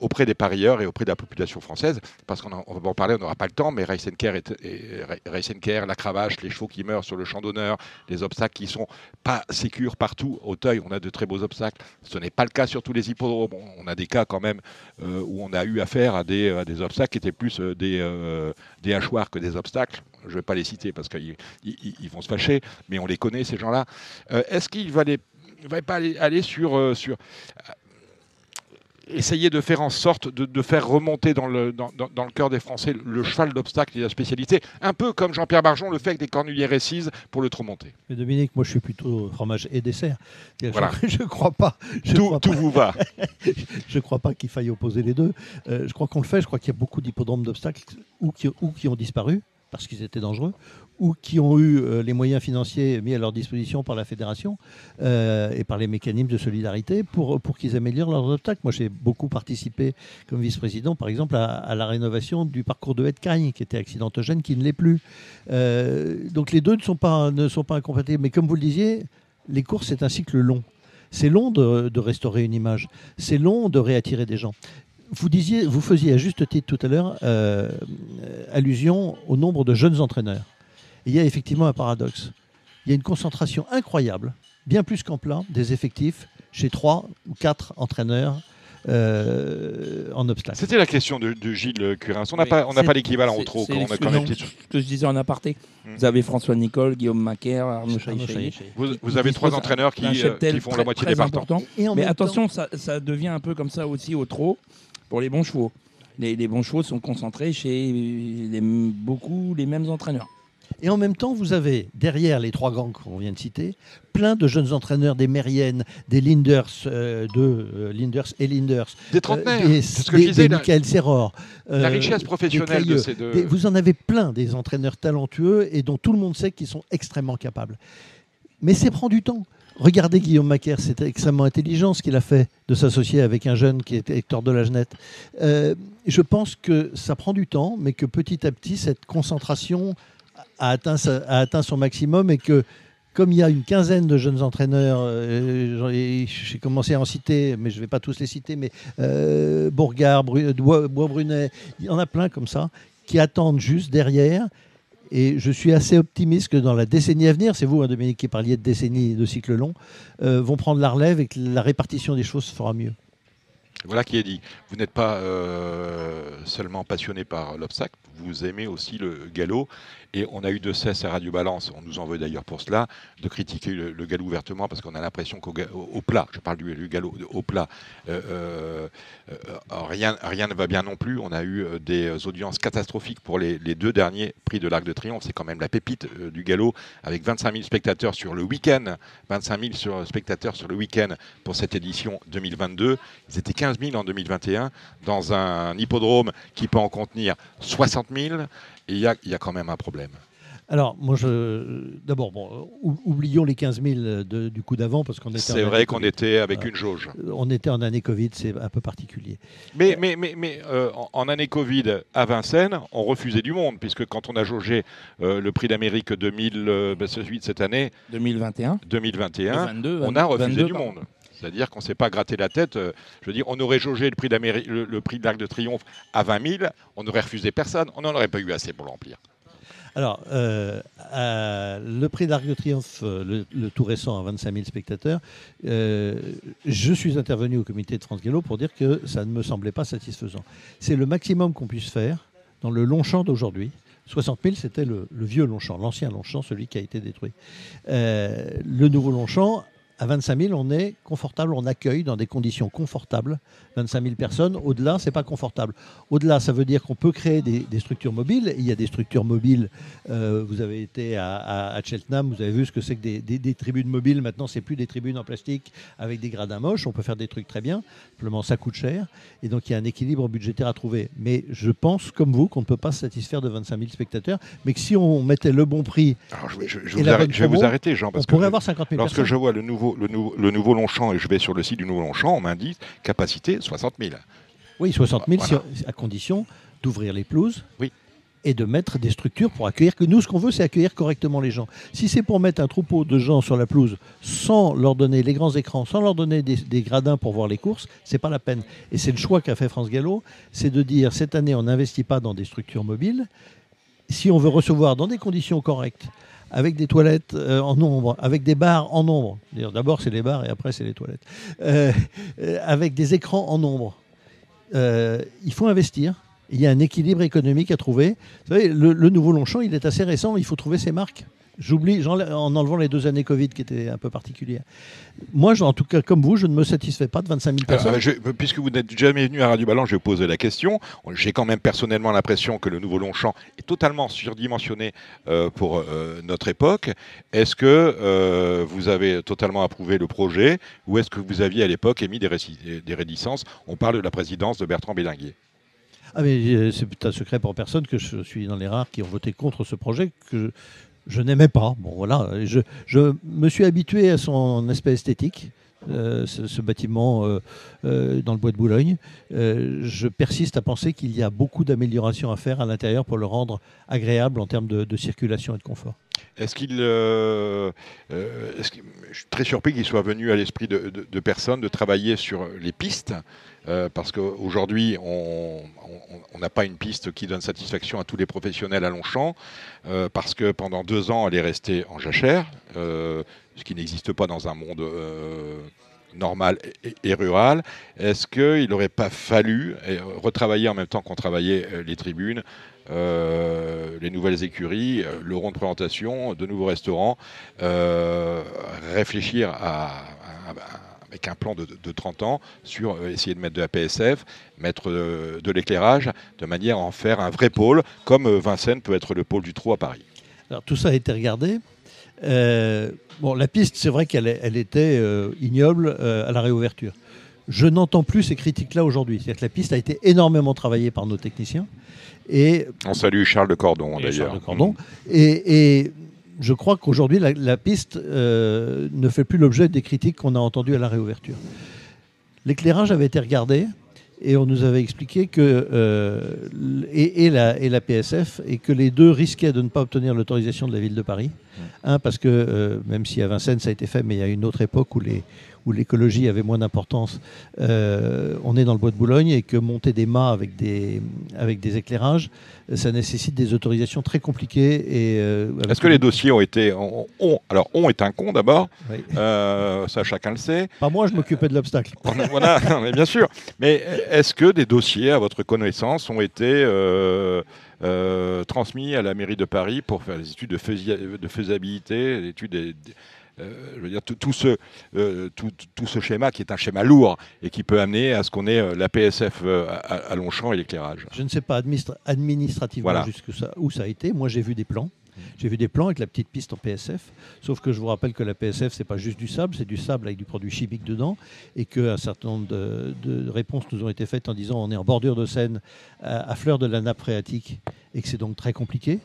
[0.00, 2.00] auprès des parieurs et auprès de la population française?
[2.26, 6.40] Parce qu'on va en parler, on n'aura pas le temps, mais Reisenker, et, la cravache,
[6.40, 7.76] les chevaux qui meurent sur le champ d'honneur,
[8.08, 8.88] les obstacles qui sont
[9.22, 10.40] pas sécures partout.
[10.42, 11.80] Au Teuil, on a de très beaux obstacles.
[12.02, 13.54] Ce n'est pas le cas sur tous les hippodromes.
[13.78, 14.60] On a des cas quand même
[15.02, 18.52] euh, où on a eu affaire à des, obstacles qui étaient plus euh, des, euh,
[18.82, 20.02] des hachoirs que des obstacles.
[20.24, 21.36] Je ne vais pas les citer parce qu'ils
[22.12, 23.86] vont se fâcher, mais on les connaît, ces gens-là.
[24.28, 26.96] Est-ce qu'il ne va pas aller, sur
[29.14, 31.90] essayer de faire en sorte de, faire remonter dans le, dans,
[32.24, 35.90] le cœur des Français le cheval d'obstacle et la spécialité, un peu comme Jean-Pierre Barjon
[35.90, 37.94] le fait avec des cornuliers récises pour le trop monter.
[38.08, 40.16] Mais Dominique, moi je suis plutôt fromage et dessert.
[40.62, 40.90] Voilà.
[41.06, 41.76] Je ne crois pas.
[42.14, 42.94] tout, vous va.
[43.88, 45.32] je ne crois pas qu'il faille opposer les deux.
[45.68, 46.40] Euh, je crois qu'on le fait.
[46.40, 47.82] Je crois qu'il y a beaucoup d'hippodromes d'obstacles
[48.20, 50.52] ou qui, ou qui ont disparu parce qu'ils étaient dangereux,
[51.00, 54.58] ou qui ont eu euh, les moyens financiers mis à leur disposition par la fédération
[55.00, 58.60] euh, et par les mécanismes de solidarité pour, pour qu'ils améliorent leurs obstacles.
[58.62, 59.94] Moi, j'ai beaucoup participé
[60.28, 64.54] comme vice-président, par exemple, à, la rénovation du parcours de Hetcagne, qui était accidentogène, qui
[64.56, 65.00] ne l'est plus.
[65.50, 68.22] Euh, donc les deux ne sont pas, ne sont pas incompatibles.
[68.22, 69.04] Mais comme vous le disiez,
[69.48, 70.62] les courses, c'est un cycle long.
[71.10, 72.88] C'est long de, de, restaurer une image.
[73.16, 74.52] C'est long de réattirer des gens
[75.12, 77.16] vous disiez, vous faisiez à juste titre tout à l'heure
[78.52, 80.44] allusion au nombre de jeunes entraîneurs.
[81.10, 82.30] Il y a effectivement un paradoxe.
[82.86, 84.32] Il y a une concentration incroyable,
[84.66, 88.40] bien plus qu'en plein, des effectifs chez trois ou quatre entraîneurs
[88.88, 90.56] euh, en obstacle.
[90.56, 92.22] C'était la question de, Gilles Curin.
[92.32, 93.66] On n'a pas, on pas l'équivalent au trop.
[93.68, 95.56] On a quand même ce que je disais en aparté.
[95.84, 95.96] Hmm.
[95.98, 97.98] Vous avez François Nicole, Guillaume Macaire, Arnaud.
[98.76, 101.62] Vous, vous, avez trois entraîneurs qui, euh, qui font la moitié des partants.
[101.94, 104.56] Mais attention, ça, ça, devient un peu comme ça aussi au trop
[105.10, 105.72] pour les bons chevaux.
[106.18, 107.92] Les, bons chevaux sont concentrés chez
[108.60, 110.28] beaucoup les mêmes entraîneurs.
[110.82, 113.76] Et en même temps, vous avez derrière les trois grands qu'on vient de citer,
[114.12, 119.20] plein de jeunes entraîneurs, des Mériennes, des Linders, euh, de euh, Linders et Linders, des
[119.20, 121.32] trentenaires, euh, ce que des, je disais, Michael Serror,
[121.68, 123.46] la richesse professionnelle de ces deux.
[123.48, 126.84] vous en avez plein des entraîneurs talentueux et dont tout le monde sait qu'ils sont
[126.90, 127.78] extrêmement capables.
[128.62, 129.44] Mais c'est prend du temps.
[129.80, 133.82] Regardez Guillaume Macaire, c'était extrêmement intelligent ce qu'il a fait de s'associer avec un jeune
[133.82, 134.92] qui était Hector de la Genette.
[135.40, 135.74] Euh,
[136.06, 139.94] je pense que ça prend du temps, mais que petit à petit, cette concentration
[140.60, 140.96] a atteint,
[141.26, 142.62] a atteint son maximum et que
[143.12, 147.56] comme il y a une quinzaine de jeunes entraîneurs, euh, j'ai commencé à en citer,
[147.58, 151.50] mais je ne vais pas tous les citer, mais euh, Bourgard, Bois-Brunet,
[151.80, 152.70] il y en a plein comme ça,
[153.06, 154.46] qui attendent juste derrière
[155.10, 158.18] et je suis assez optimiste que dans la décennie à venir, c'est vous, hein, Dominique,
[158.18, 159.74] qui parliez de décennie de cycle long,
[160.22, 162.92] euh, vont prendre la relève et que la répartition des choses se fera mieux.
[163.86, 164.42] Voilà qui est dit.
[164.68, 169.68] Vous n'êtes pas euh, seulement passionné par l'obstacle, vous aimez aussi le galop.
[170.12, 172.60] Et on a eu de cesse à Radio Balance, on nous en veut d'ailleurs pour
[172.60, 172.88] cela,
[173.22, 176.88] de critiquer le, galop ouvertement parce qu'on a l'impression qu'au au plat, je parle du,
[176.88, 177.68] galop au plat,
[178.08, 178.88] euh,
[179.30, 179.38] euh,
[179.70, 180.16] rien,
[180.48, 181.20] ne va bien non plus.
[181.20, 185.22] On a eu des audiences catastrophiques pour les, deux derniers prix de l'Arc de Triomphe.
[185.22, 186.74] C'est quand même la pépite du galop
[187.04, 188.96] avec 25 000 spectateurs sur le week-end,
[189.28, 191.14] 25 000 sur, spectateurs sur le week-end
[191.44, 192.98] pour cette édition 2022.
[193.28, 194.70] Ils étaient 15 15 000 en 2021
[195.06, 198.40] dans un hippodrome qui peut en contenir 60 000.
[198.88, 200.10] il y a, quand même un problème.
[200.68, 201.98] Alors, moi, je...
[202.04, 205.40] d'abord, bon, oublions les 15 000 du coup d'avant, parce qu'on était.
[205.40, 207.10] C'est vrai qu'on était avec une jauge.
[207.32, 209.38] On était en année Covid, c'est un peu particulier.
[209.74, 214.06] Mais, mais, mais, mais euh, en année Covid, à Vincennes, on refusait du monde, puisque
[214.06, 214.84] quand on a jaugé
[215.22, 217.90] euh, le prix d'Amérique 2000, euh, celui de cette année.
[218.12, 218.78] 2021.
[218.86, 221.00] 2021, on a refusé du monde.
[221.40, 222.76] C'est-à-dire qu'on ne s'est pas gratté la tête.
[222.76, 225.82] Euh, je veux dire, on aurait jaugé le prix, le, de l'Arc de Triomphe
[226.12, 226.64] à 20 000,
[226.96, 229.16] on n'aurait refusé personne, on n'en aurait pas eu assez pour l'emplir.
[229.96, 230.80] Alors, euh,
[231.84, 235.20] le prix d'Arc de Triomphe, euh, le, tout récent à 25 000 spectateurs,
[235.64, 239.72] je suis intervenu au comité de France Gallo pour dire que ça ne me semblait
[239.72, 240.44] pas satisfaisant.
[240.78, 242.26] C'est le maximum qu'on puisse faire
[242.60, 243.70] dans le Longchamp d'aujourd'hui.
[244.06, 247.32] 60 000, c'était le, le, vieux Longchamp, l'ancien Longchamp, celui qui a été détruit.
[247.86, 249.64] le nouveau Longchamp
[250.00, 253.38] à 25 000, on est confortable, on accueille dans des conditions confortables
[253.76, 254.56] 25 000 personnes.
[254.56, 255.74] Au-delà, c'est pas confortable.
[256.08, 258.54] Au-delà, ça veut dire qu'on peut créer des, structures mobiles.
[258.56, 259.68] Il y a des structures mobiles.
[260.08, 263.88] Euh, vous avez été à, Cheltenham, vous avez vu ce que c'est que des, tribunes
[263.88, 264.22] mobiles.
[264.22, 266.86] Maintenant, c'est plus des tribunes en plastique avec des gradins moches.
[266.86, 267.82] On peut faire des trucs très bien.
[268.12, 269.06] Simplement, ça coûte cher.
[269.42, 271.10] Et donc, il y a un équilibre budgétaire à trouver.
[271.18, 274.38] Mais je pense, comme vous, qu'on ne peut pas se satisfaire de 25 000 spectateurs.
[274.64, 276.16] Mais que si on mettait le bon prix.
[276.32, 278.10] Alors, je, vais vous arrêter, Jean.
[278.10, 281.12] Parce on pourrait avoir 50 000 Lorsque je vois le nouveau le, le nouveau Longchamp,
[281.12, 284.12] et je vais sur le site du nouveau Longchamp, on m'indique capacité 60 000.
[284.78, 285.42] Oui, 60 000
[285.86, 286.46] à condition
[286.82, 287.64] d'ouvrir les pelouses.
[287.78, 287.92] Oui
[288.44, 289.94] et de mettre des structures pour accueillir.
[289.94, 291.68] Que nous, ce qu'on veut, c'est accueillir correctement les gens.
[291.92, 295.34] Si c'est pour mettre un troupeau de gens sur la pelouse sans leur donner les
[295.34, 298.62] grands écrans, sans leur donner des, gradins pour voir les courses, c'est pas la peine.
[298.92, 300.22] Et c'est le choix qu'a fait France Gallo,
[300.52, 303.26] c'est de dire cette année, on n'investit pas dans des structures mobiles.
[304.08, 306.08] Si on veut recevoir dans des conditions correctes,
[306.50, 309.38] avec des toilettes euh, en nombre, avec des bars en nombre.
[309.52, 311.22] D'abord, c'est les bars et après, c'est les toilettes.
[311.62, 311.92] Euh,
[312.40, 313.96] euh, avec des écrans en nombre.
[314.74, 316.14] il faut investir.
[316.52, 318.16] Il y a un équilibre économique à trouver.
[318.46, 320.36] Vous savez, le, le nouveau Longchamp, il est assez récent.
[320.36, 321.24] Il faut trouver ses marques.
[321.60, 324.62] J'oublie, en enlevant les deux années Covid qui étaient un peu particulières.
[325.34, 328.14] Moi, en tout cas, comme vous, je ne me satisfais pas de 25 000 personnes.
[328.38, 330.80] puisque vous n'êtes jamais venu à Radio Ballon, je vais poser la question.
[331.12, 334.92] J'ai quand même personnellement l'impression que le nouveau Longchamp est totalement surdimensionné
[335.28, 336.92] euh, pour euh, notre époque.
[337.34, 341.66] Est-ce que euh, vous avez totalement approuvé le projet ou est-ce que vous aviez à
[341.66, 342.28] l'époque émis des,
[342.80, 343.44] des réticences?
[343.66, 345.34] On parle de la présidence de Bertrand Bélinguier.
[346.14, 349.06] Ah mais c'est un secret pour personne que je suis dans les rares qui ont
[349.06, 350.50] voté contre ce projet, que
[351.06, 351.74] je n'aimais pas.
[351.78, 352.60] Bon, voilà, je,
[353.24, 355.50] me suis habitué à son aspect esthétique.
[355.88, 357.40] Euh, ce, bâtiment euh,
[357.84, 358.96] euh, dans le bois de Boulogne.
[359.30, 363.26] je persiste à penser qu'il y a beaucoup d'améliorations à faire à l'intérieur pour le
[363.26, 365.94] rendre agréable en termes de, circulation et de confort.
[366.36, 367.72] Est-ce qu'il, je
[369.12, 373.14] suis très surpris qu'il soit venu à l'esprit de, personnes de travailler sur les pistes
[373.68, 375.62] euh, parce qu'aujourd'hui, on
[376.38, 379.34] n'a pas une piste qui donne satisfaction à tous les professionnels à Longchamp,
[379.86, 383.22] euh, parce que pendant deux ans, elle est restée en jachère, euh,
[383.56, 384.82] ce qui n'existe pas dans un monde
[386.14, 386.58] normal
[387.04, 387.62] et, rural.
[387.98, 389.76] Est-ce qu'il n'aurait pas fallu
[390.22, 392.42] retravailler en même temps qu'on travaillait les tribunes
[392.88, 397.18] les nouvelles écuries, le rond de présentation, de nouveaux restaurants,
[398.92, 399.54] réfléchir
[401.10, 404.24] avec un plan de, 30 ans sur euh, essayer de mettre de la PSF,
[404.58, 408.80] mettre euh, de l'éclairage, de manière à en faire un vrai pôle, comme euh, Vincennes
[408.80, 410.04] peut être le pôle du trou à Paris.
[410.50, 411.58] Alors tout ça a été regardé.
[412.22, 415.02] Bon, la piste, c'est vrai qu'elle elle était
[415.40, 416.92] ignoble à la réouverture.
[417.48, 419.18] Je n'entends plus ces critiques-là aujourd'hui.
[419.18, 421.66] C'est-à-dire que la piste a été énormément travaillée par nos techniciens.
[422.28, 424.28] Et On salue Charles de Cordon, d'ailleurs.
[424.28, 424.74] Charles Cordon.
[425.10, 425.92] Et, et
[426.40, 430.74] je crois qu'aujourd'hui, la, piste euh, ne fait plus l'objet des critiques qu'on a entendues
[430.74, 431.34] à la réouverture.
[432.46, 433.66] L'éclairage avait été regardé
[434.20, 436.34] et on nous avait expliqué que, euh,
[436.92, 440.68] et, la, et, la, PSF, et que les deux risquaient de ne pas obtenir l'autorisation
[440.68, 441.30] de la ville de Paris.
[441.84, 444.26] Un, parce que même si à Vincennes ça a été fait, mais il y a
[444.26, 445.22] une autre époque où les,
[445.66, 447.20] où l'écologie avait moins d'importance,
[447.60, 451.02] euh, on est dans le bois de Boulogne et que monter des mâts avec des,
[451.36, 452.30] avec des éclairages,
[452.74, 454.74] ça nécessite des autorisations très compliquées.
[454.74, 456.72] Et euh, Est-ce que les dossiers ont été.
[456.72, 457.06] Ont,
[457.48, 458.68] alors, on est un con d'abord,
[459.16, 460.68] euh, ça chacun le sait.
[460.78, 461.92] Pas moi, je m'occupais de l'obstacle.
[462.30, 463.28] voilà, mais bien sûr.
[463.58, 466.66] Mais est-ce que des dossiers, à votre connaissance, ont été.
[468.46, 472.74] transmis à la mairie de Paris pour faire des études de, faisabilité, des études
[473.40, 474.56] euh, je veux dire, tout, ce,
[474.96, 478.30] euh, tout, ce schéma qui est un schéma lourd et qui peut amener à ce
[478.30, 481.06] qu'on ait euh, la PSF à, Longchamp et l'éclairage.
[481.12, 481.62] Je ne sais pas
[482.04, 483.04] administrativement
[483.36, 484.12] ça, où ça a été.
[484.12, 484.90] Moi, j'ai vu des plans.
[485.36, 487.12] J'ai vu des plans avec la petite piste en PSF,
[487.42, 489.76] sauf que je vous rappelle que la PSF, c'est pas juste du sable, c'est du
[489.76, 491.18] sable avec du produit chimique dedans,
[491.56, 494.84] et qu'un certain nombre de, réponses nous ont été faites en disant on est en
[494.84, 495.60] bordure de Seine,
[496.00, 497.60] à fleur de la nappe phréatique,
[497.94, 498.98] et que c'est donc très compliqué.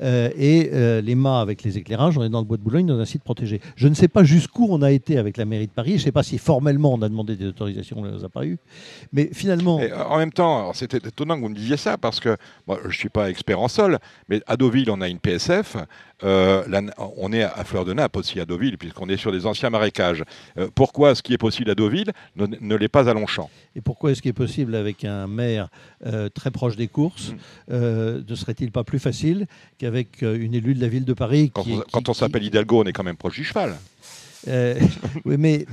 [0.00, 2.86] Euh, et euh, les mâts avec les éclairages, on est dans le bois de Boulogne,
[2.86, 3.60] dans un site protégé.
[3.76, 6.00] Je ne sais pas jusqu'où on a été avec la mairie de Paris, je ne
[6.00, 8.58] sais pas si formellement on a demandé des autorisations, on ne les a pas eues,
[9.12, 9.80] mais finalement...
[9.80, 12.36] Euh, en même temps, c'était étonnant que vous me disiez ça, parce que
[12.68, 15.76] je ne suis pas expert en sol, mais à Deauville, on a une PSF,
[16.24, 16.62] euh,
[17.16, 20.24] on est à fleur de nappe aussi à Deauville, puisqu'on est sur des anciens marécages.
[20.58, 23.50] Euh, pourquoi ce qui est possible à Deauville ne, l'est pas à Longchamp?
[23.76, 25.68] Et pourquoi est-ce qui est possible avec un maire
[26.06, 27.32] euh, très proche des courses?
[27.68, 28.22] Mm.
[28.28, 29.46] Ne serait-il pas plus facile
[29.78, 32.92] qu'avec une élue de la ville de Paris Quand, quand on s'appelle Hidalgo, on est
[32.92, 33.76] quand même proche du cheval.
[35.24, 35.66] oui, mais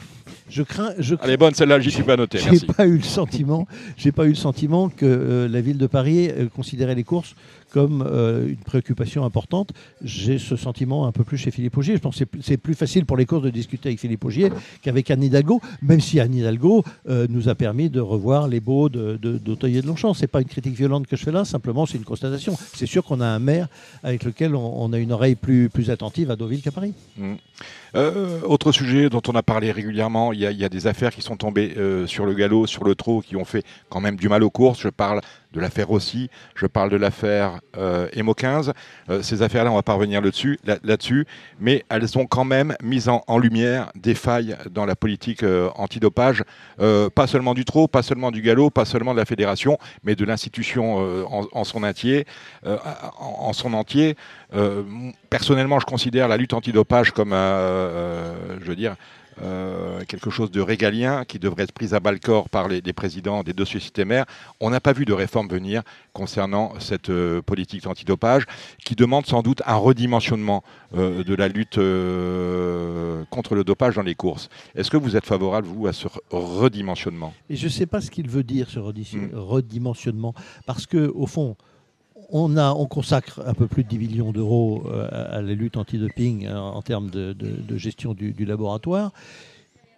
[0.47, 0.93] je crains.
[0.99, 2.37] Je Elle est bonne celle-là, j'y suis pas noté.
[2.37, 3.67] J'ai pas eu le sentiment.
[3.97, 7.35] J'ai pas eu le sentiment que la ville de Paris considérait les courses
[7.71, 9.71] comme euh, une préoccupation importante.
[10.03, 11.95] J'ai ce sentiment un peu plus chez Philippe Augier.
[11.95, 14.49] Je pense que c'est plus facile pour les courses de discuter avec Philippe Augier
[14.81, 18.89] qu'avec Anne Hidalgo, même si Anne Hidalgo euh, nous a permis de revoir les beaux
[18.89, 20.13] d'Auteuil de, de, Longchamp.
[20.13, 22.57] Ce n'est pas une critique violente que je fais là, simplement c'est une constatation.
[22.73, 23.67] C'est sûr qu'on a un maire
[24.03, 26.93] avec lequel on, a une oreille plus, plus attentive à Deauville qu'à Paris.
[27.17, 27.35] Mmh.
[27.95, 31.37] Euh, autre sujet dont on a parlé régulièrement, il y, a des affaires qui sont
[31.37, 31.75] tombées
[32.07, 34.79] sur le galop, sur le trot, qui ont fait quand même du mal aux courses.
[34.79, 35.21] Je parle
[35.53, 38.73] de l'affaire Rossi, je parle de l'affaire euh, Emo 15.
[39.09, 41.25] Euh, ces affaires-là, on va pas revenir là-dessus,
[41.59, 46.43] mais elles ont quand même mis en, lumière des failles dans la politique euh, antidopage,
[46.77, 50.25] pas seulement du trot, pas seulement du galop, pas seulement de la fédération, mais de
[50.25, 50.97] l'institution
[51.29, 52.25] en, son entier.
[52.65, 54.15] En, son entier.
[55.29, 58.95] Personnellement, je considère la lutte antidopage comme, je veux dire,
[59.41, 62.81] euh, quelque chose de régalien qui devrait être pris à bas le corps par les,
[62.93, 64.25] présidents des deux sociétés mères.
[64.59, 68.45] On n'a pas vu de réforme venir concernant cette euh, politique antidopage
[68.83, 70.63] qui demande sans doute un redimensionnement
[70.97, 71.79] euh, de la lutte
[73.29, 74.49] contre le dopage dans les courses.
[74.75, 77.33] Est-ce que vous êtes favorable, vous, à ce redimensionnement?
[77.49, 79.29] Et Je ne sais pas ce qu'il veut dire, ce hmm.
[79.33, 80.33] redimensionnement,
[80.65, 81.55] parce que au fond,
[82.31, 85.77] on, a, on consacre un peu plus de 10 millions d'euros euh, à la lutte
[85.77, 87.35] anti-doping euh, en termes de,
[87.77, 89.11] gestion du, laboratoire.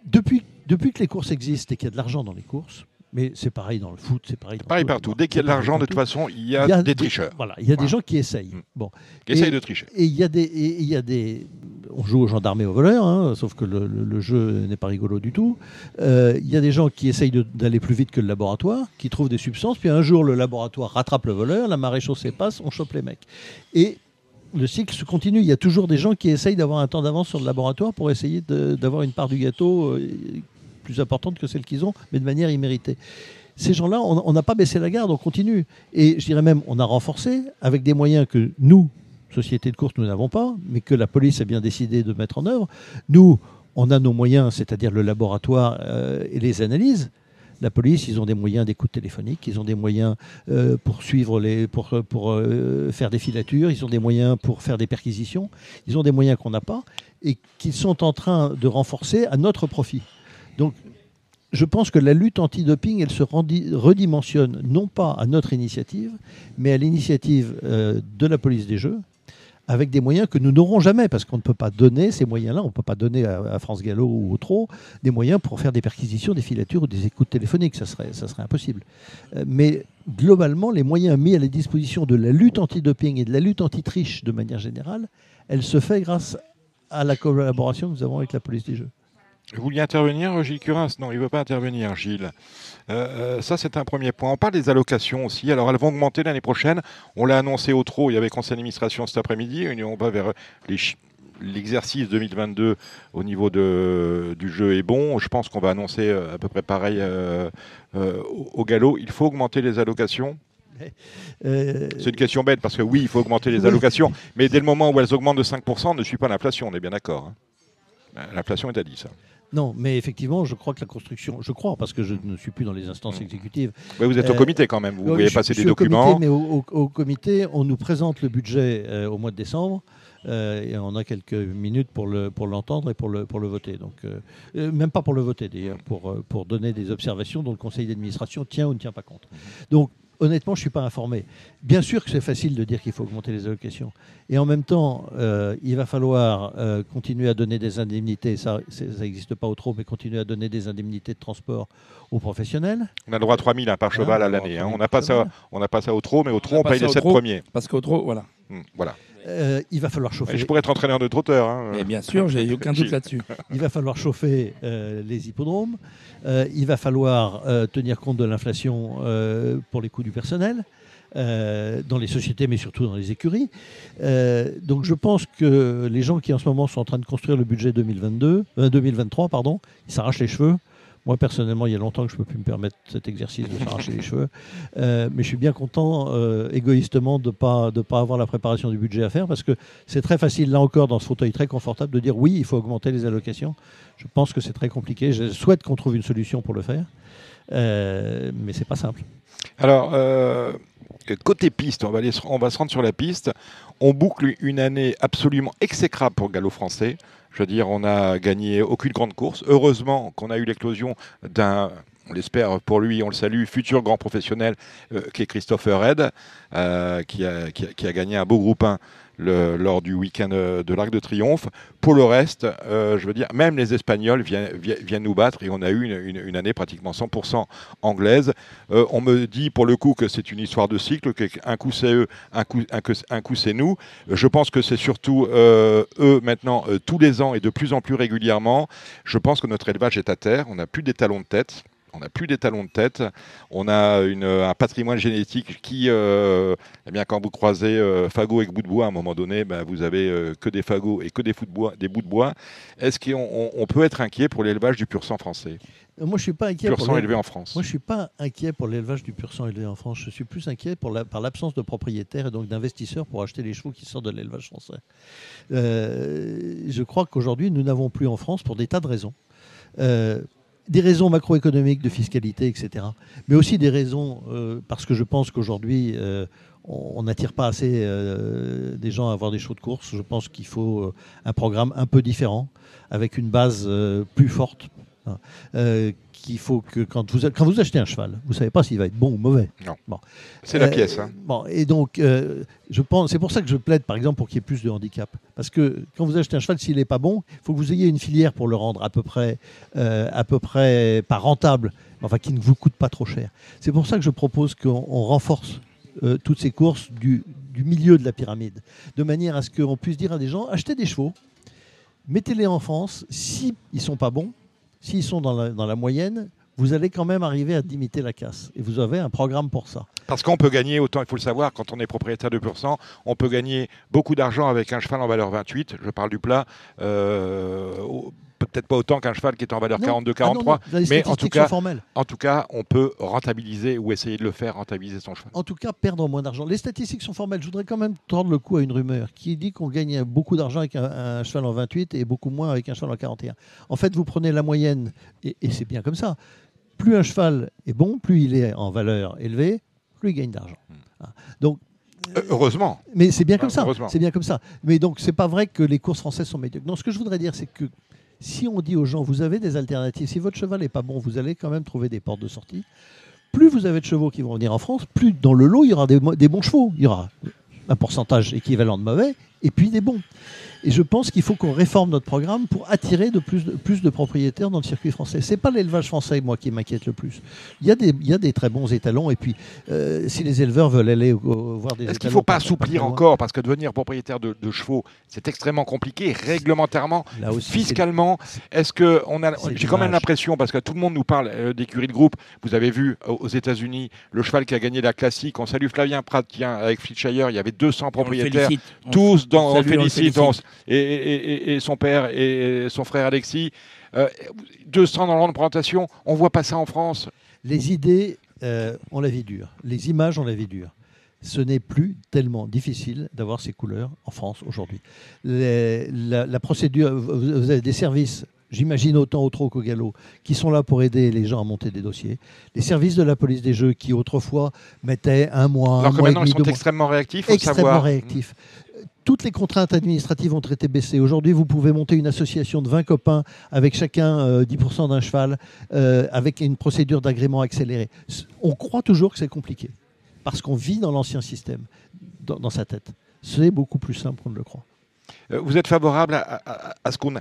[0.04, 2.86] Depuis, depuis que les courses existent et qu'il y a de l'argent dans les courses,
[3.12, 4.58] mais c'est pareil dans le foot, c'est pareil.
[4.66, 5.14] pareil partout.
[5.14, 7.30] Dès qu'il y a de l'argent, de toute façon, il y a, des, tricheurs.
[7.36, 8.54] Voilà, il y a des gens qui essayent.
[8.54, 8.62] Mm.
[8.74, 8.90] Bon.
[9.26, 9.86] Qui essayent de tricher.
[9.94, 11.46] Et il y a des, il y a des,
[11.94, 15.20] on joue aux gendarmes et aux voleurs, hein, sauf que le, jeu n'est pas rigolo
[15.20, 15.58] du tout.
[16.00, 19.10] Euh, il y a des gens qui essayent d'aller plus vite que le laboratoire, qui
[19.10, 22.62] trouvent des substances, puis un jour le laboratoire rattrape le voleur, la marée chaussée passe,
[22.64, 23.26] on chope les mecs.
[23.74, 23.98] Et
[24.54, 25.40] le cycle se continue.
[25.40, 27.92] Il y a toujours des gens qui essayent d'avoir un temps d'avance sur le laboratoire
[27.92, 30.10] pour essayer d'avoir une part du gâteau euh,
[30.82, 32.96] plus importante que celle qu'ils ont, mais de manière imméritée.
[33.56, 35.66] Ces gens-là, on n'a pas baissé la garde, on continue.
[35.92, 38.88] Et je dirais même, on a renforcé avec des moyens que nous,
[39.32, 42.38] société de course, nous n'avons pas, mais que la police a bien décidé de mettre
[42.38, 42.68] en œuvre.
[43.08, 43.38] Nous,
[43.76, 47.10] on a nos moyens, c'est-à-dire le laboratoire euh, et les analyses.
[47.60, 50.16] La police, ils ont des moyens d'écoute téléphonique, ils ont des moyens
[50.50, 54.62] euh, pour suivre les, pour, pour euh, faire des filatures, ils ont des moyens pour
[54.62, 55.48] faire des perquisitions,
[55.86, 56.82] ils ont des moyens qu'on n'a pas
[57.22, 60.02] et qu'ils sont en train de renforcer à notre profit.
[60.58, 60.74] Donc,
[61.52, 66.12] je pense que la lutte anti-doping, elle se redimensionne non pas à notre initiative,
[66.56, 68.98] mais à l'initiative euh, de la police des Jeux,
[69.68, 72.62] avec des moyens que nous n'aurons jamais, parce qu'on ne peut pas donner ces moyens-là,
[72.62, 74.68] on ne peut pas donner à, France Gallo ou au TRO
[75.02, 78.82] des moyens pour faire des perquisitions, des filatures ou des écoutes téléphoniques, ça serait, impossible.
[79.36, 79.84] Euh, mais
[80.16, 83.60] globalement, les moyens mis à la disposition de la lutte anti-doping et de la lutte
[83.60, 85.08] anti-triche de manière générale,
[85.48, 86.36] elle se fait grâce
[86.90, 88.90] à la collaboration que nous avons avec la police des Jeux.
[89.54, 90.88] Vous vouliez intervenir, Gilles Curins?
[90.98, 92.30] Non, il ne veut pas intervenir, Gilles.
[92.88, 94.32] Euh, euh, ça, c'est un premier point.
[94.32, 95.52] On parle des allocations aussi.
[95.52, 96.80] Alors, elles vont augmenter l'année prochaine.
[97.16, 98.10] On l'a annoncé au trop.
[98.10, 99.68] Il y avait conseil d'administration cet après-midi.
[99.84, 100.32] On va vers
[101.42, 102.76] l'exercice 2022
[103.12, 105.18] au niveau de, du jeu est bon.
[105.18, 107.02] Je pense qu'on va annoncer euh, à peu près pareil
[107.94, 108.96] au, galop.
[108.96, 110.38] Il faut augmenter les allocations
[111.44, 114.64] C'est une question bête parce que oui, il faut augmenter les allocations, mais dès le
[114.64, 117.30] moment où elles augmentent de 5%, on ne suit pas l'inflation, on est bien d'accord.
[118.16, 118.22] Hein.
[118.34, 118.96] L'inflation est à 10.
[118.96, 119.08] Ça.
[119.52, 122.50] Non, mais effectivement, je crois que la construction, je crois, parce que je ne suis
[122.50, 123.24] plus dans les instances mmh.
[123.24, 123.72] exécutives.
[123.98, 126.18] vous êtes au comité quand même, vous voyez passer des documents.
[126.18, 129.82] mais au, comité, on nous présente le budget euh, au mois de décembre.
[130.24, 133.48] Euh, et on a quelques minutes pour le pour l'entendre et pour le pour le
[133.48, 133.76] voter.
[133.76, 137.56] Donc euh, même pas pour le voter d'ailleurs, pour pour donner des observations dont le
[137.56, 139.28] conseil d'administration tient ou ne tient pas compte.
[139.72, 139.90] Donc
[140.22, 141.24] honnêtement, je ne suis pas informé.
[141.62, 143.92] Bien sûr que c'est facile de dire qu'il faut augmenter les allocations.
[144.30, 148.60] Et en même temps, euh, il va falloir euh, continuer à donner des indemnités, ça
[149.00, 151.68] n'existe pas au trop, mais continuer à donner des indemnités de transport
[152.10, 152.88] aux professionnels.
[153.08, 154.58] On a le droit à 3 000 hein, par cheval à l'année.
[154.58, 154.70] Hein.
[154.72, 155.26] On n'a pas, ça,
[155.70, 157.42] pas ça au trop, mais au trop, on, paye les 7 premiers.
[157.52, 158.24] Parce qu'au trop, voilà.
[158.48, 158.94] Hmm, voilà.
[159.26, 160.36] Euh, il va falloir chauffer.
[160.36, 161.48] je pourrais être entraîneur de trotteur.
[161.48, 161.70] Hein.
[161.74, 163.20] Mais bien sûr, j'ai aucun doute là-dessus.
[163.52, 165.76] Il va falloir chauffer euh, les hippodromes.
[166.26, 167.42] Euh, il va falloir
[167.72, 168.96] tenir compte de l'inflation
[169.70, 170.64] pour les coûts du personnel.
[171.14, 173.48] dans les sociétés, mais surtout dans les écuries.
[174.62, 177.36] donc je pense que les gens qui en ce moment sont en train de construire
[177.36, 180.56] le budget 2022, 2023, pardon, ils s'arrachent les cheveux
[181.04, 183.48] moi, personnellement, il y a longtemps que je ne peux plus me permettre cet exercice
[183.48, 184.28] de s'arracher les cheveux.
[184.76, 188.78] Euh, mais je suis bien content, euh, égoïstement, de ne pas, avoir la préparation du
[188.78, 191.92] budget à faire parce que c'est très facile, là encore, dans ce fauteuil très confortable,
[191.92, 193.56] de dire oui, il faut augmenter les allocations.
[193.96, 195.12] Je pense que c'est très compliqué.
[195.12, 196.84] Je souhaite qu'on trouve une solution pour le faire.
[197.50, 199.02] Euh, mais c'est pas simple.
[199.58, 200.52] Alors, euh,
[201.24, 203.32] côté piste, on va, on va se rendre sur la piste.
[203.80, 206.96] On boucle une année absolument exécrable pour Gallo français.
[207.32, 209.42] Je veux dire, on n'a gagné aucune grande course.
[209.46, 211.70] Heureusement qu'on a eu l'éclosion d'un
[212.10, 214.56] on l'espère pour lui, on le salue, futur grand professionnel
[214.92, 216.10] euh, qui est Christopher Red,
[216.54, 218.78] euh, qui, a, qui, a, gagné un beau groupe 1
[219.18, 221.48] lors du week-end euh, de l'Arc de Triomphe.
[221.80, 225.62] Pour le reste, euh, je veux dire, même les Espagnols viennent, nous battre et on
[225.62, 227.44] a eu une, année pratiquement 100%
[227.82, 228.32] anglaise.
[228.70, 231.72] Euh, on me dit pour le coup que c'est une histoire de cycle, qu'un coup
[231.72, 232.62] c'est eux, un coup,
[233.10, 233.76] un, coup c'est nous.
[234.08, 237.94] Je pense que c'est surtout eux maintenant tous les ans et de plus en plus
[237.94, 238.68] régulièrement.
[239.04, 241.64] Je pense que notre élevage est à terre, on n'a plus des talons de tête
[241.92, 243.02] on n'a plus des talons de tête,
[243.50, 248.52] on a un patrimoine génétique qui, euh, eh bien, quand vous croisez euh, fagot avec
[248.52, 251.10] bout de bois, à un moment donné, ben, vous avez euh, que des fagots et
[251.10, 252.34] que des, bois, des bouts de bois.
[252.78, 255.58] Est-ce qu'on peut être inquiet pour l'élevage du pur sang français?
[256.00, 257.54] Moi, je suis pas inquiet pur sang élevé en France.
[257.54, 259.98] Moi, je suis pas inquiet pour l'élevage du pur sang élevé en France.
[259.98, 261.04] Je suis plus inquiet pour la...
[261.04, 264.48] par l'absence de propriétaires et donc d'investisseurs pour acheter les chevaux qui sortent de l'élevage
[264.48, 264.78] français.
[265.50, 269.12] je crois qu'aujourd'hui, nous n'avons plus en France, pour des tas de raisons,
[270.68, 272.86] des raisons macroéconomiques de fiscalité, etc.
[273.28, 276.26] Mais aussi des raisons, euh, parce que je pense qu'aujourd'hui, euh,
[276.64, 279.94] on n'attire pas assez euh, des gens à avoir des shows de course.
[279.94, 280.94] Je pense qu'il faut
[281.24, 282.48] un programme un peu différent,
[282.90, 283.68] avec une base
[284.14, 284.68] plus forte,
[285.06, 285.18] hein,
[286.22, 288.78] qu'il faut que quand vous, quand vous achetez un cheval, vous ne savez pas s'il
[288.78, 289.50] va être bon ou mauvais.
[289.66, 289.74] Non.
[289.86, 289.98] Bon.
[290.42, 290.98] C'est la pièce.
[290.98, 291.10] Hein.
[291.24, 294.28] Bon, et donc, euh, je pense, c'est pour ça que je plaide, par exemple, pour
[294.28, 295.14] qu'il y ait plus de handicap.
[295.34, 297.72] Parce que quand vous achetez un cheval, s'il n'est pas bon, il faut que vous
[297.72, 299.38] ayez une filière pour le rendre à peu près,
[299.76, 303.30] euh, à peu près pas rentable, enfin qui ne vous coûte pas trop cher.
[303.60, 305.60] C'est pour ça que je propose qu'on renforce
[306.02, 308.60] euh, toutes ces courses du, du milieu de la pyramide,
[308.96, 311.12] de manière à ce qu'on puisse dire à des gens achetez des chevaux,
[312.08, 313.04] mettez-les en France.
[313.10, 314.32] Si ils sont pas bons,
[314.82, 316.28] s'ils sont dans la, moyenne,
[316.58, 318.50] vous allez quand même arriver à limiter la casse.
[318.54, 319.86] Et vous avez un programme pour ça.
[320.06, 322.58] Parce qu'on peut gagner, autant il faut le savoir, quand on est propriétaire de pur
[322.58, 322.76] sang,
[323.06, 326.44] on peut gagner beaucoup d'argent avec un cheval en valeur 28, je parle du plat,
[326.80, 327.72] euh,
[328.46, 331.48] peut-être pas autant qu'un cheval qui est en valeur 42-43, ah mais en tout, cas,
[331.94, 335.30] en tout cas, on peut rentabiliser ou essayer de le faire rentabiliser son cheval.
[335.34, 336.44] En tout cas, perdre moins d'argent.
[336.44, 337.40] Les statistiques sont formelles.
[337.40, 340.36] Je voudrais quand même tendre le coup à une rumeur qui dit qu'on gagne beaucoup
[340.36, 343.34] d'argent avec un, cheval en 28 et beaucoup moins avec un cheval en 41.
[343.68, 344.92] En fait, vous prenez la moyenne,
[345.24, 346.16] et, c'est bien comme ça.
[346.78, 349.60] Plus un cheval est bon, plus il est en valeur élevée,
[350.00, 350.56] plus il gagne d'argent.
[350.68, 350.74] Hmm.
[351.00, 351.12] Ah.
[351.40, 351.58] Donc,
[352.16, 352.80] euh, Heureusement.
[352.94, 353.66] Mais c'est bien comme ça.
[353.88, 354.40] C'est bien comme ça.
[354.64, 356.66] Mais donc c'est pas vrai que les courses françaises sont médiocres.
[356.66, 357.64] Non, ce que je voudrais dire, c'est que
[358.22, 360.98] si on dit aux gens, vous avez des alternatives, si votre cheval n'est pas bon,
[360.98, 362.64] vous allez quand même trouver des portes de sortie.
[363.32, 365.70] Plus vous avez de chevaux qui vont venir en France, plus dans le lot, il
[365.70, 366.72] y aura des, bons chevaux.
[366.76, 367.08] Il y aura
[367.68, 370.00] un pourcentage équivalent de mauvais et puis des bons.
[370.64, 373.82] Et je pense qu'il faut qu'on réforme notre programme pour attirer de plus, de plus
[373.82, 375.20] de propriétaires dans le circuit français.
[375.20, 377.20] C'est pas l'élevage français, moi, qui m'inquiète le plus.
[377.60, 379.10] Il y, a des, il y a des très bons étalons.
[379.10, 379.34] Et puis,
[379.70, 383.18] euh, si les éleveurs veulent aller voir des Est-ce qu'il ne faut pas assouplir encore
[383.18, 387.04] Parce que devenir propriétaire de, chevaux, c'est extrêmement compliqué, réglementairement,
[387.40, 388.18] fiscalement.
[388.52, 391.30] Est-ce que on a J'ai quand même l'impression, parce que tout le monde nous parle
[391.32, 392.14] euh, d'écurie de groupe.
[392.42, 395.40] Vous avez vu aux États-Unis le cheval qui a gagné la classique.
[395.40, 397.30] On salue Flavien Pratien avec Flitshire.
[397.30, 398.48] Il y avait 200 propriétaires,
[398.90, 399.56] tous dans.
[399.56, 400.18] On, félicite
[400.68, 403.52] et, son père et son frère Alexis.
[404.66, 407.08] 200 euh, dans l'ordre de présentation, on voit pas ça en France.
[407.44, 408.18] Les idées
[408.90, 409.48] on la vie dure.
[409.62, 410.70] Les images, on la vie dure
[411.22, 414.80] ce n'est plus tellement difficile d'avoir ces couleurs en France aujourd'hui.
[415.24, 420.62] La, procédure, vous avez des services, j'imagine autant au troc qu'au galop, qui sont là
[420.64, 422.18] pour aider les gens à monter des dossiers.
[422.56, 424.50] Les services de la police des jeux qui autrefois
[424.82, 427.30] mettaient un mois, Alors un mois maintenant, ils sont extrêmement réactifs.
[427.30, 428.34] Extrêmement réactifs.
[429.04, 431.00] Toutes les contraintes administratives ont été baissées.
[431.00, 435.38] Aujourd'hui, vous pouvez monter une association de 20 copains avec chacun 10% euh, d'un cheval,
[435.72, 437.88] euh, avec une procédure d'agrément accélérée.
[438.42, 439.70] On croit toujours que c'est compliqué
[440.22, 441.62] parce qu'on vit dans l'ancien système,
[442.20, 442.92] dans, sa tête.
[443.22, 444.64] C'est beaucoup plus simple qu'on ne le croit.
[445.32, 447.16] Euh, vous êtes favorable à, ce qu'on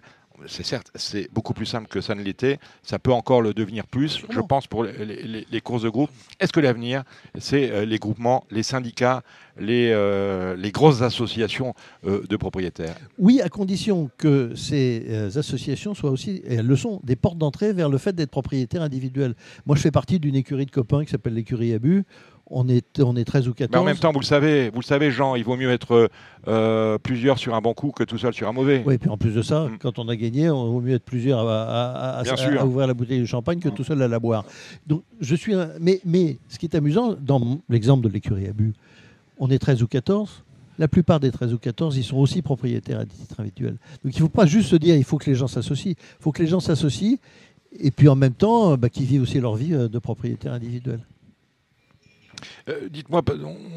[0.48, 2.60] c'est certes, c'est beaucoup plus simple que ça ne l'était.
[2.84, 6.10] Ça peut encore le devenir plus, je pense, pour les, courses de groupe.
[6.40, 7.04] Est-ce que l'avenir,
[7.38, 9.24] c'est euh, les groupements, les syndicats,
[9.60, 11.74] les, euh, les grosses associations
[12.04, 12.96] de propriétaires?
[13.18, 17.74] Oui, à condition que ces associations soient aussi, et elles le sont, des portes d'entrée
[17.74, 19.36] vers le fait d'être propriétaire individuel.
[19.66, 22.06] Moi, je fais partie d'une écurie de copains qui s'appelle l'écurie Abu
[22.52, 23.72] on est, on est 13 ou 14.
[23.72, 26.10] Mais en même temps, vous le savez, vous le savez, Jean, il vaut mieux être
[26.48, 28.84] euh, plusieurs sur un bon coup que tout seul sur un mauvais.
[28.86, 29.78] Oui, et puis en plus de ça, mm.
[29.80, 32.24] quand on a gagné, on vaut mieux être plusieurs à,
[32.64, 34.46] ouvrir la bouteille de champagne que tout seul à la boire.
[34.86, 38.76] Donc, je suis mais, mais ce qui est amusant, dans l'exemple de l'écurie à but,
[39.40, 40.44] on est 13 ou 14.
[40.80, 43.78] La plupart des 13 ou 14, ils sont aussi propriétaires à titre individuel.
[44.04, 45.92] Donc il ne faut pas juste se dire il faut que les gens s'associent.
[45.92, 47.18] Il faut que les gens s'associent
[47.80, 51.00] et puis en même temps bah, qu'ils vivent aussi leur vie euh, de propriétaire individuel.
[52.70, 53.22] Euh, dites-moi,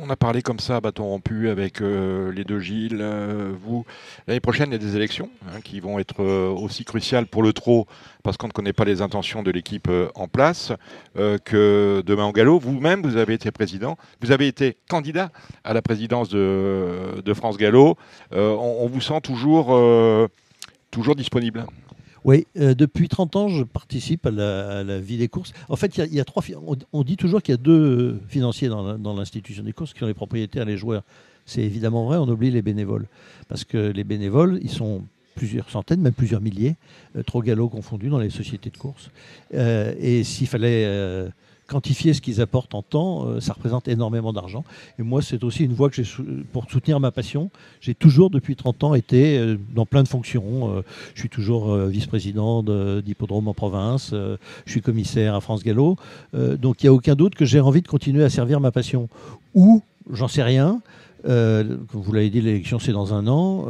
[0.02, 2.98] on a parlé comme ça, bâton rompu, avec euh, les deux Gilles.
[3.00, 3.84] Euh, vous,
[4.26, 7.52] l'année prochaine, il y a des élections hein, qui vont être aussi cruciales pour le
[7.52, 7.86] trot,
[8.22, 10.72] parce qu'on ne connaît pas les intentions de l'équipe en place,
[11.14, 12.58] que demain en galop.
[12.58, 15.30] Vous-même, vous avez été président, vous avez été candidat
[15.64, 17.96] à la présidence de, France Gallo.
[18.32, 20.06] On, vous sent toujours
[21.16, 21.66] disponible
[22.25, 25.53] oui, euh, depuis 30 ans, je participe à la, vie des courses.
[25.68, 25.91] En fait,
[26.25, 26.43] trois.
[26.93, 30.14] On, dit toujours qu'il y a deux financiers dans l'institution des courses, qui sont les
[30.14, 31.03] propriétaires et les joueurs.
[31.47, 33.07] C'est évidemment vrai, on oublie les bénévoles.
[33.49, 35.05] Parce que les bénévoles, ils sont
[35.35, 36.77] plusieurs centaines, même plusieurs milliers,
[37.16, 39.11] euh, trop galops confondus dans les sociétés de courses.
[39.53, 41.29] Euh, et s'il fallait
[41.66, 44.64] quantifier ce qu'ils apportent en temps, euh, ça représente énormément d'argent.
[44.98, 46.04] Et moi, c'est aussi une voie que j'ai
[46.52, 47.50] pour soutenir ma passion.
[47.80, 50.76] J'ai toujours, depuis 30 ans, été euh, dans plein de fonctions.
[50.76, 50.82] Euh,
[51.14, 52.62] je suis toujours vice-président
[53.02, 54.10] d'Hippodrome en province.
[54.12, 55.96] je suis commissaire à France Gallo.
[56.32, 59.08] donc, il n'y a aucun doute que j'ai envie de continuer à servir ma passion.
[59.54, 60.80] Ou, j'en sais rien.
[61.25, 63.66] Comme vous l'avez dit, l'élection c'est dans un an.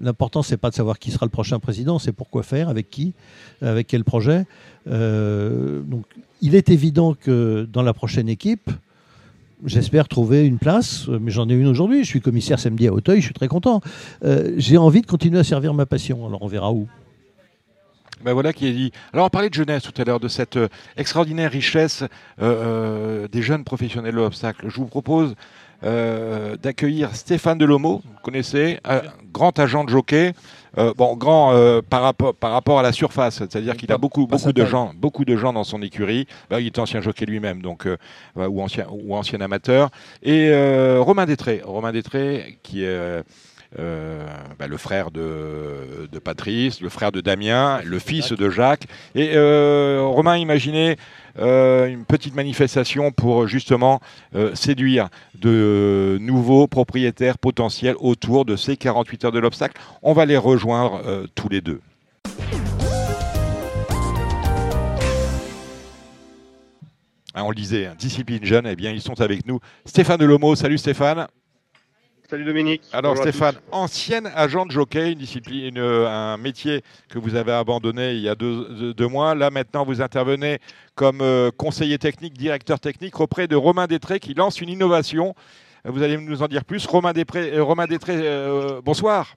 [0.00, 3.14] L'important c'est pas de savoir qui sera le prochain président, c'est pourquoi faire, avec qui,
[3.60, 4.46] avec quel projet.
[4.86, 6.04] donc
[6.42, 8.70] il est évident que dans la prochaine équipe,
[9.64, 12.04] j'espère trouver une place, mais j'en ai une aujourd'hui.
[12.04, 13.80] Je suis commissaire samedi à Auteuil, je suis très content.
[14.24, 16.88] Euh, j'ai envie de continuer à servir ma passion, alors on verra où.
[18.24, 18.92] Ben voilà qui est dit.
[19.12, 22.02] Alors on parlait de jeunesse tout à l'heure, de cette euh, extraordinaire richesse
[22.40, 24.68] euh, des jeunes professionnels de l'obstacle.
[24.68, 25.34] Je vous propose
[26.62, 28.80] d'accueillir Stéphane Delomo, vous connaissez,
[29.32, 30.32] grand agent de jockey.
[30.78, 34.26] Euh, bon, grand euh, par, rapport, par rapport à la surface, c'est-à-dire qu'il a beaucoup,
[34.26, 36.26] beaucoup de gens, beaucoup de gens dans son écurie.
[36.50, 37.96] Bah, il est ancien jockey lui-même, donc euh,
[38.36, 39.88] ou ancien ou ancien amateur.
[40.22, 40.50] Et
[40.98, 43.22] Romain Détré, Romain Détré, qui est
[43.76, 48.86] bah, le frère de, de, Patrice, le frère de Damien, le fils de Jacques.
[49.14, 50.96] Et Romain, imaginez
[51.38, 54.00] euh, une petite manifestation pour justement
[54.34, 59.78] euh, séduire de nouveaux propriétaires potentiels autour de ces 48 heures de l'obstacle.
[60.02, 61.80] On va les rejoindre euh, tous les deux.
[67.34, 69.60] Hein, on le disait, hein, discipline jeune, eh bien ils sont avec nous.
[69.84, 71.26] Stéphane Delomo, salut Stéphane.
[72.28, 72.82] Salut Dominique.
[72.92, 78.14] Alors Stéphane, ancienne agent de jockey, une discipline, euh, un métier que vous avez abandonné
[78.14, 79.36] il y a deux, mois.
[79.36, 80.58] Là maintenant, vous intervenez
[80.96, 85.36] comme euh, conseiller technique, directeur technique auprès de Romain Détré qui lance une innovation.
[85.84, 86.84] Vous allez nous en dire plus.
[86.86, 88.16] Romain Détré, euh, Romain Détré
[88.82, 89.36] bonsoir.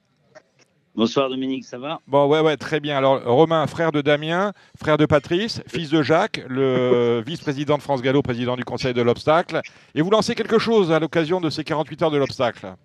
[0.99, 2.01] Bonsoir Dominique, ça va?
[2.07, 2.97] Bon, ouais, ouais, très bien.
[2.97, 8.01] Alors, Romain, frère de Damien, frère de Patrice, fils de Jacques, le vice-président de France
[8.01, 9.61] Gallo, président du Conseil de l'Obstacle.
[9.95, 12.75] Et vous lancez quelque chose à l'occasion de ces 48 heures de l'Obstacle?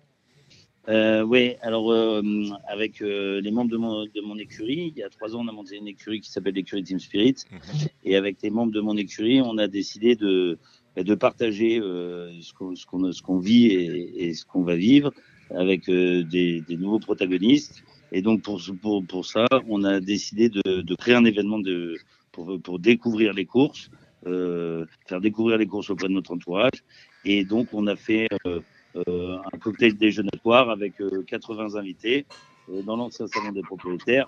[0.87, 2.21] Euh, Oui, alors, euh,
[2.69, 5.49] avec euh, les membres de mon, de mon, écurie, il y a trois ans, on
[5.49, 7.35] a monté une écurie qui s'appelle l'écurie Team Spirit.
[7.51, 7.59] Mhm.
[8.05, 10.57] Et avec les membres de mon écurie, on a décidé de,
[10.95, 15.11] de partager ce qu'on vit et, et ce qu'on va vivre
[15.53, 20.81] avec des, des nouveaux protagonistes et donc pour, pour, pour ça, on a décidé de,
[20.81, 21.97] de créer un événement de,
[22.31, 23.89] pour, pour découvrir les courses,
[24.27, 26.83] euh, faire découvrir les courses auprès de notre entourage.
[27.23, 28.61] Et donc on a fait euh,
[28.95, 30.93] euh un cocktail déjeunatoire avec
[31.27, 32.25] 80 euh, invités
[32.69, 34.27] euh, dans l'ancien salon des propriétaires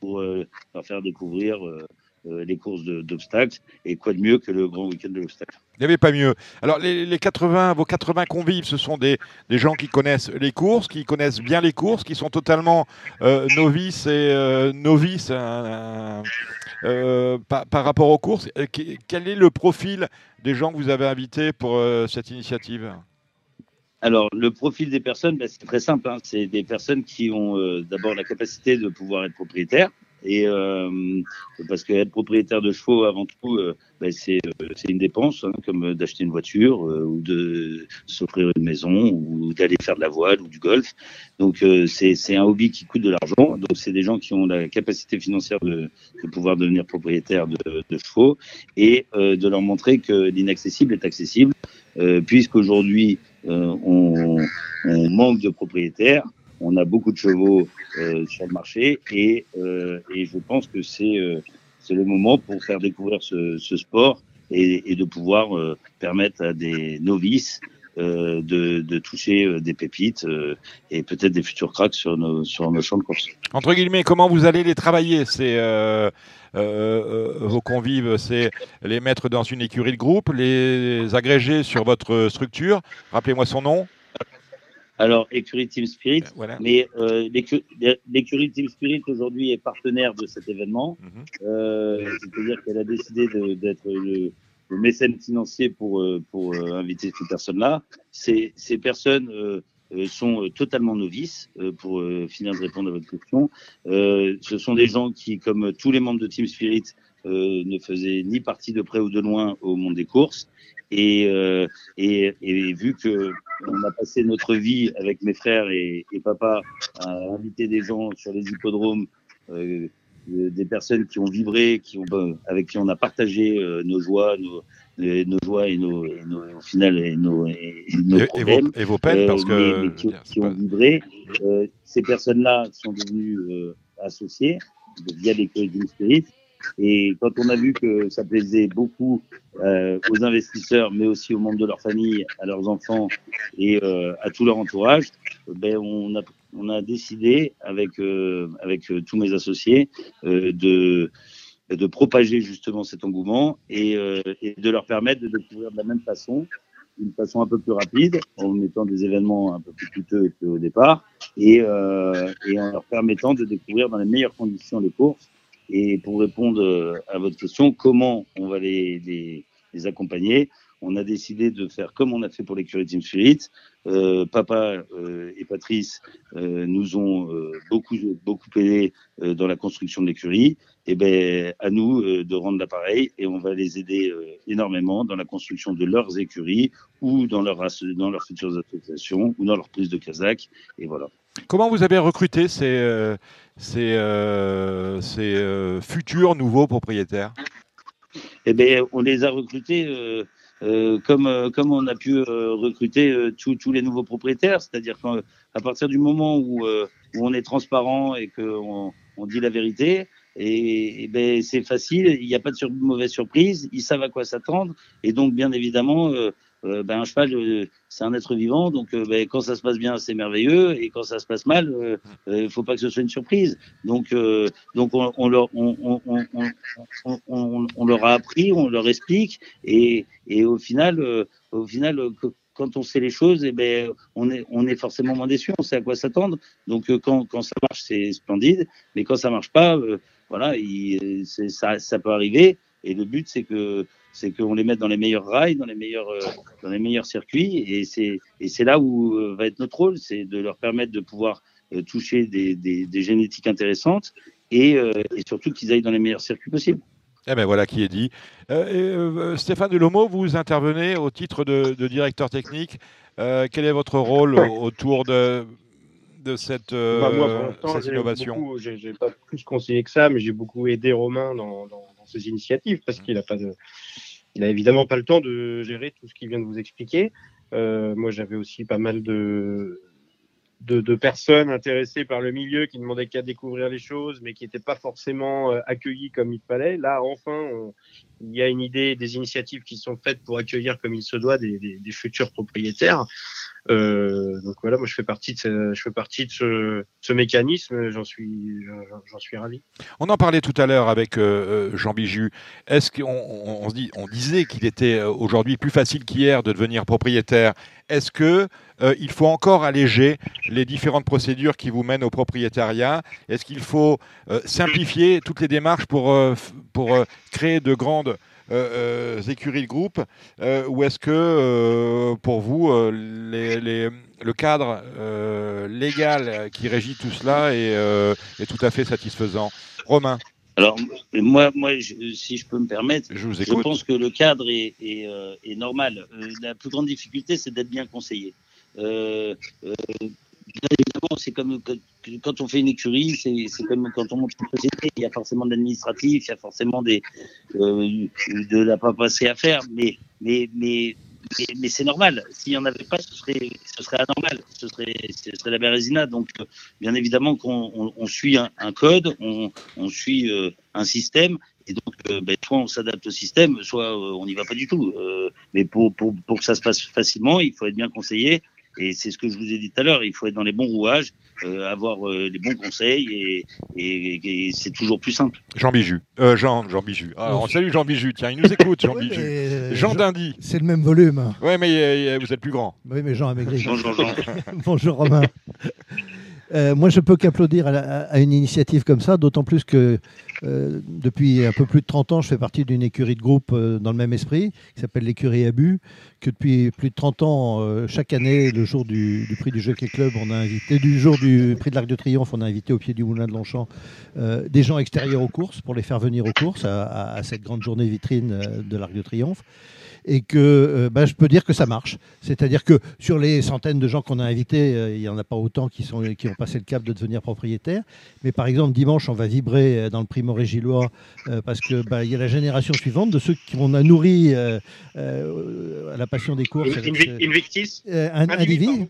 [0.00, 0.22] pour
[0.84, 1.58] faire découvrir
[2.26, 3.58] les courses d'obstacles.
[3.84, 5.58] Et quoi de mieux que le grand week-end de l'obstacle?
[5.78, 6.34] Il n'y avait pas mieux.
[6.62, 9.18] Alors, les, 80, vos 80 convives, ce sont des,
[9.50, 12.86] des, gens qui connaissent les courses, qui connaissent bien les courses, qui sont totalement
[13.20, 16.22] euh, novices et euh, novices hein,
[16.84, 18.48] euh, par, rapport aux courses.
[19.06, 20.08] Quel est le profil
[20.42, 22.94] des gens que vous avez invités pour cette initiative?
[24.00, 26.08] Alors, le profil des personnes, ben, c'est très simple.
[26.08, 26.18] Hein.
[26.22, 29.90] C'est des personnes qui ont d'abord la capacité de pouvoir être propriétaires,
[30.26, 30.90] et euh,
[31.68, 35.94] parce qu'être propriétaire de chevaux, avant tout, euh, ben c'est euh, une dépense, hein, comme
[35.94, 40.48] d'acheter une voiture ou de s'offrir une maison ou d'aller faire de la voile ou
[40.48, 40.92] du golf.
[41.38, 43.56] Donc c'est un hobby qui coûte de l'argent.
[43.56, 45.90] Donc c'est des gens qui ont la capacité financière de,
[46.22, 47.56] de pouvoir devenir propriétaire de,
[47.88, 48.36] de chevaux
[48.76, 51.52] et de leur montrer que l'inaccessible est accessible,
[52.26, 54.38] puisqu'aujourd'hui on,
[54.84, 56.24] on manque de propriétaires
[56.60, 60.82] on a beaucoup de chevaux euh, sur le marché et, euh, et je pense que
[60.82, 61.40] c'est euh,
[61.80, 65.48] c'est le moment pour faire découvrir ce, ce sport et, et, de pouvoir
[66.00, 67.60] permettre à des novices
[67.96, 68.40] de,
[68.80, 70.26] de, toucher des pépites
[70.90, 73.28] et peut-être des futurs cracks sur nos, sur nos champs de course.
[73.52, 75.56] Entre guillemets, comment vous allez les travailler C'est
[76.56, 78.50] euh, vos convives, c'est
[78.82, 82.80] les mettre dans une écurie de groupe, les agréger sur votre structure?
[83.12, 83.86] Rappelez-moi son nom.
[84.98, 86.24] Alors, écurie Team Spirit,
[86.60, 87.28] mais euh,
[88.08, 90.96] l'écurie Team Spirit aujourd'hui est partenaire de cet événement.
[91.00, 91.24] Mhm.
[91.42, 94.32] euh, C'est-à-dire qu'elle a décidé d'être le,
[94.70, 97.82] le, mécène financier pour, euh, pour euh, inviter ces personnes-là.
[98.10, 99.60] Ces, ces personnes euh,
[100.08, 103.48] sont totalement novices, pour finir de répondre à votre question.
[103.84, 106.82] ce sont des gens qui, comme tous les membres de Team Spirit,
[107.28, 110.48] ne faisaient ni partie de près ou de loin au monde des courses.
[110.90, 111.66] Et, euh,
[111.96, 113.32] et, et, vu que
[113.66, 116.60] on a passé notre vie avec mes frères et, et papa
[117.00, 119.06] à inviter des gens sur les hippodromes,
[119.50, 119.88] euh,
[120.28, 124.00] des personnes qui ont vibré, qui ont, ben, avec qui on a partagé euh, nos
[124.00, 124.62] joies, nos,
[124.98, 128.98] nos joies et nos, et nos, au final et nos, et nos problèmes, et vos,
[128.98, 131.02] peines parce que mais, qui, qui ont vibré.
[131.42, 134.58] Euh, ces personnes-là sont devenues euh, associées
[135.18, 136.24] via les Corésiens Spirit
[136.78, 139.22] et quand on a vu que ça plaisait beaucoup
[139.60, 143.08] euh, aux investisseurs, mais aussi aux membres de leur famille, à leurs enfants
[143.56, 145.08] et euh, à tout leur entourage,
[145.48, 146.22] ben on a,
[146.56, 149.88] on a décidé avec, euh, avec euh, tous mes associés
[150.24, 151.10] euh, de,
[151.70, 155.84] de propager justement cet engouement et, euh, et, de leur permettre de découvrir de la
[155.84, 156.46] même façon,
[156.98, 160.58] d'une façon un peu plus rapide, en mettant des événements un peu plus coûteux qu'au
[160.58, 161.04] départ
[161.36, 165.28] et, et en leur permettant de découvrir dans les meilleures conditions les courses
[165.68, 170.50] et pour répondre euh, à votre question, comment on va les, les, les accompagner
[170.82, 173.38] on a décidé de faire comme on a fait pour l'écurie Team Spirit.
[173.86, 176.00] Euh, papa euh, et Patrice
[176.34, 178.92] euh, nous ont euh, beaucoup beaucoup aidé
[179.22, 180.56] euh, dans la construction de l'écurie.
[180.86, 184.12] Et ben à nous de rendre l'appareil et on va les aider
[184.46, 187.58] énormément dans la construction de leurs écuries ou dans leur
[187.96, 190.48] dans leurs futures associations ou dans leur prise de Kazakh.
[190.78, 191.08] Et voilà.
[191.48, 193.16] Comment vous avez recruté ces, euh,
[193.58, 193.96] ces
[195.34, 197.32] euh, futurs nouveaux propriétaires?
[198.46, 200.24] Eh bien, on les a recrutés euh,
[200.62, 205.98] euh comme, comme on a pu recruter tous les nouveaux propriétaires, c'est-à-dire qu'à partir du
[205.98, 206.66] moment où,
[207.18, 212.34] on est transparent et qu'on on dit la vérité, et, ben c'est facile, il n'y
[212.34, 216.12] a pas de mauvaise surprise, ils savent à quoi s'attendre, et donc bien évidemment,
[216.66, 219.62] euh, ben, un cheval, euh, c'est un être vivant, donc euh, ben, quand ça se
[219.62, 222.80] passe bien, c'est merveilleux, et quand ça se passe mal, il ne faut pas que
[222.80, 223.58] ce soit une surprise.
[223.84, 224.14] Donc,
[224.74, 226.00] donc on, on, leur, on,
[227.26, 232.00] on, leur a appris, on leur explique, et, et au final, au final
[232.54, 235.62] quand on sait les choses, eh ben, on, est, on est forcément moins déçu, on
[235.62, 236.38] sait à quoi s'attendre.
[236.66, 239.78] Donc quand, quand ça marche, c'est splendide, mais quand ça marche pas,
[240.30, 242.58] voilà, il, ça, ça peut arriver.
[242.82, 243.86] Et le but, c'est que
[244.16, 246.20] c'est qu'on les mette dans les meilleurs rails, dans les meilleurs, euh,
[246.62, 247.58] dans les meilleurs circuits.
[247.68, 250.92] Et c'est, et c'est là où euh, va être notre rôle, c'est de leur permettre
[250.92, 251.42] de pouvoir
[251.74, 254.14] euh, toucher des, des, des, génétiques intéressantes
[254.50, 256.80] et, et surtout qu'ils aillent dans les meilleurs circuits possibles.
[257.28, 258.10] Eh bien voilà qui est dit.
[258.50, 262.78] Euh, Stéphane Delomo, vous intervenez au titre de, de directeur technique.
[263.18, 265.44] Euh, quel est votre rôle autour de,
[266.24, 268.56] de cette, euh, bah moi, pour cette innovation?
[268.58, 272.28] Je n'ai pas plus conseillé que ça, mais j'ai beaucoup aidé Romain dans, dans, ses
[272.28, 273.52] initiatives parce qu'il a pas de,
[274.36, 277.12] il a évidemment pas le temps de gérer tout ce qu'il vient de vous expliquer.
[277.54, 279.80] Euh, moi, j'avais aussi pas mal de,
[280.60, 284.44] de, de, personnes intéressées par le milieu qui demandaient qu'à découvrir les choses, mais qui
[284.44, 286.76] n'étaient pas forcément euh, accueillies comme il fallait.
[286.76, 287.74] Là, enfin, on,
[288.20, 291.16] il y a une idée, des initiatives qui sont faites pour accueillir comme il se
[291.16, 293.06] doit des, des, des futurs propriétaires.
[293.68, 298.64] Donc voilà, moi je fais partie de ce, mécanisme, j'en suis,
[299.34, 299.62] ravi.
[300.00, 301.18] On en parlait tout à l'heure avec
[301.74, 302.30] Jean Biju.
[302.66, 307.54] Est-ce qu'on on, on disait qu'il était aujourd'hui plus facile qu'hier de devenir propriétaire
[307.88, 308.48] Est-ce que
[308.98, 313.02] il faut encore alléger les différentes procédures qui vous mènent au propriétariat?
[313.28, 313.98] Est-ce qu'il faut
[314.44, 316.14] simplifier toutes les démarches pour,
[317.32, 320.00] créer de grandes euh, euh, écuries de groupe
[320.40, 324.82] euh, Ou est-ce que pour vous, le cadre
[325.68, 329.50] légal qui régit tout cela est, tout à fait satisfaisant?
[329.86, 330.18] Romain.
[330.58, 330.76] Alors,
[331.12, 331.72] moi, moi
[332.14, 336.06] si je peux me permettre, je, pense que le cadre est, normal.
[336.42, 338.34] la plus grande difficulté, c'est d'être bien conseillé
[340.46, 341.60] évidemment, c'est comme
[342.22, 344.88] quand on fait une écurie, c'est comme quand on monte une société.
[344.96, 347.02] Il y a forcément de l'administratif, il y a forcément des,
[347.56, 348.06] euh,
[348.50, 350.96] de la papasserie à faire, mais, mais, mais,
[351.58, 352.22] mais, c'est normal.
[352.30, 354.44] S'il n'y en avait pas, ce serait, ce serait anormal.
[354.56, 356.06] Ce serait, ce serait la bérésina.
[356.06, 356.28] Donc,
[356.80, 361.38] bien évidemment qu'on on, suit un, code, on, on suit euh, un système.
[361.66, 364.68] Et donc, euh, ben, soit on s'adapte au système, soit on n'y va pas du
[364.68, 364.94] tout.
[365.52, 368.42] mais pour, pour, pour que ça se passe facilement, il faut être bien conseillé.
[368.78, 370.42] Et c'est ce que je vous ai dit tout à l'heure, il faut être dans
[370.42, 371.12] les bons rouages,
[371.44, 373.44] euh, avoir euh, les bons conseils,
[373.76, 375.40] et, c'est toujours plus simple.
[375.54, 376.00] Jean Biju.
[376.20, 377.12] Euh, Jean, Jean Biju.
[377.16, 379.74] Alors, salut Jean Biju, tiens, il nous écoute, Jean Biju.
[379.74, 380.34] Jean, Dindy.
[380.40, 381.34] C'est le même volume.
[381.42, 382.74] Oui, mais vous êtes plus grand.
[382.88, 383.62] Oui, mais Jean a maigri.
[383.64, 384.14] Bonjour Jean.
[384.64, 385.22] Bonjour Romain.
[386.52, 389.98] moi, je peux qu'applaudir à, une initiative comme ça, d'autant plus que
[390.44, 393.50] euh, depuis un peu plus de 30 ans, je fais partie d'une écurie de groupe
[393.52, 395.80] euh, dans le même esprit, qui s'appelle l'écurie Abus,
[396.20, 399.86] que depuis plus de 30 ans, euh, chaque année, le jour du, prix du Jockey
[399.86, 402.72] Club, on a invité, du jour du prix de l'Arc de Triomphe, on a invité
[402.72, 403.68] au pied du Moulin de Longchamp
[404.16, 407.86] des gens extérieurs aux courses pour les faire venir aux courses à cette grande journée
[407.86, 409.42] vitrine de l'Arc de Triomphe
[410.06, 411.98] et que euh, bah, je peux dire que ça marche.
[412.22, 415.24] C'est-à-dire que sur les centaines de gens qu'on a invités, euh, il n'y en a
[415.24, 417.82] pas autant qui, sont, qui ont passé le cap de devenir propriétaires.
[418.22, 420.90] Mais par exemple, dimanche, on va vibrer euh, dans le Primoré Gillois
[421.44, 424.60] parce qu'il bah, y a la génération suivante de ceux qui on a nourri à
[424.94, 426.68] la passion des courses.
[426.76, 428.28] Invictis Un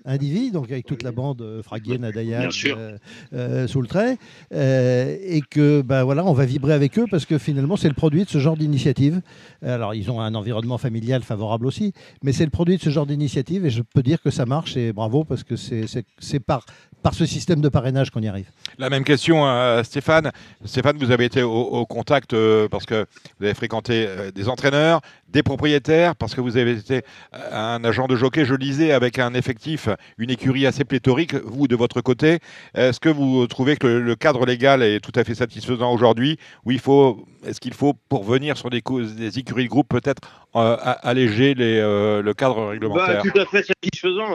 [0.04, 4.18] Indivi, donc avec toute la bande Fraguier, Nadaya, sous le trait.
[4.52, 8.24] et que bah, voilà, on va vibrer avec eux parce que finalement, c'est le produit
[8.24, 9.22] de ce genre d'initiative.
[9.62, 11.92] Alors, ils ont un environnement familial favorable aussi.
[12.22, 14.76] Mais c'est le produit de ce genre d'initiative et je peux dire que ça marche
[14.76, 16.64] et bravo parce que c'est par,
[17.06, 18.50] par ce système de parrainage qu'on y arrive.
[18.78, 20.32] La même question à Stéphane.
[20.64, 23.06] Stéphane, vous avez été au, contact euh, parce que
[23.38, 27.02] vous avez fréquenté euh, des entraîneurs, des propriétaires, parce que vous avez été
[27.32, 29.88] euh, un agent de jockey, je lisais, avec un effectif,
[30.18, 32.40] une écurie assez pléthorique, vous de votre côté.
[32.74, 36.40] Est-ce que vous trouvez que le, cadre légal est tout à fait satisfaisant aujourd'hui?
[36.64, 38.82] Ou il faut, est-ce qu'il faut, pour venir sur des,
[39.16, 40.22] des écuries de groupe, peut-être
[40.54, 43.22] alléger les, le cadre réglementaire?
[43.22, 44.34] bah, Tout à fait satisfaisant.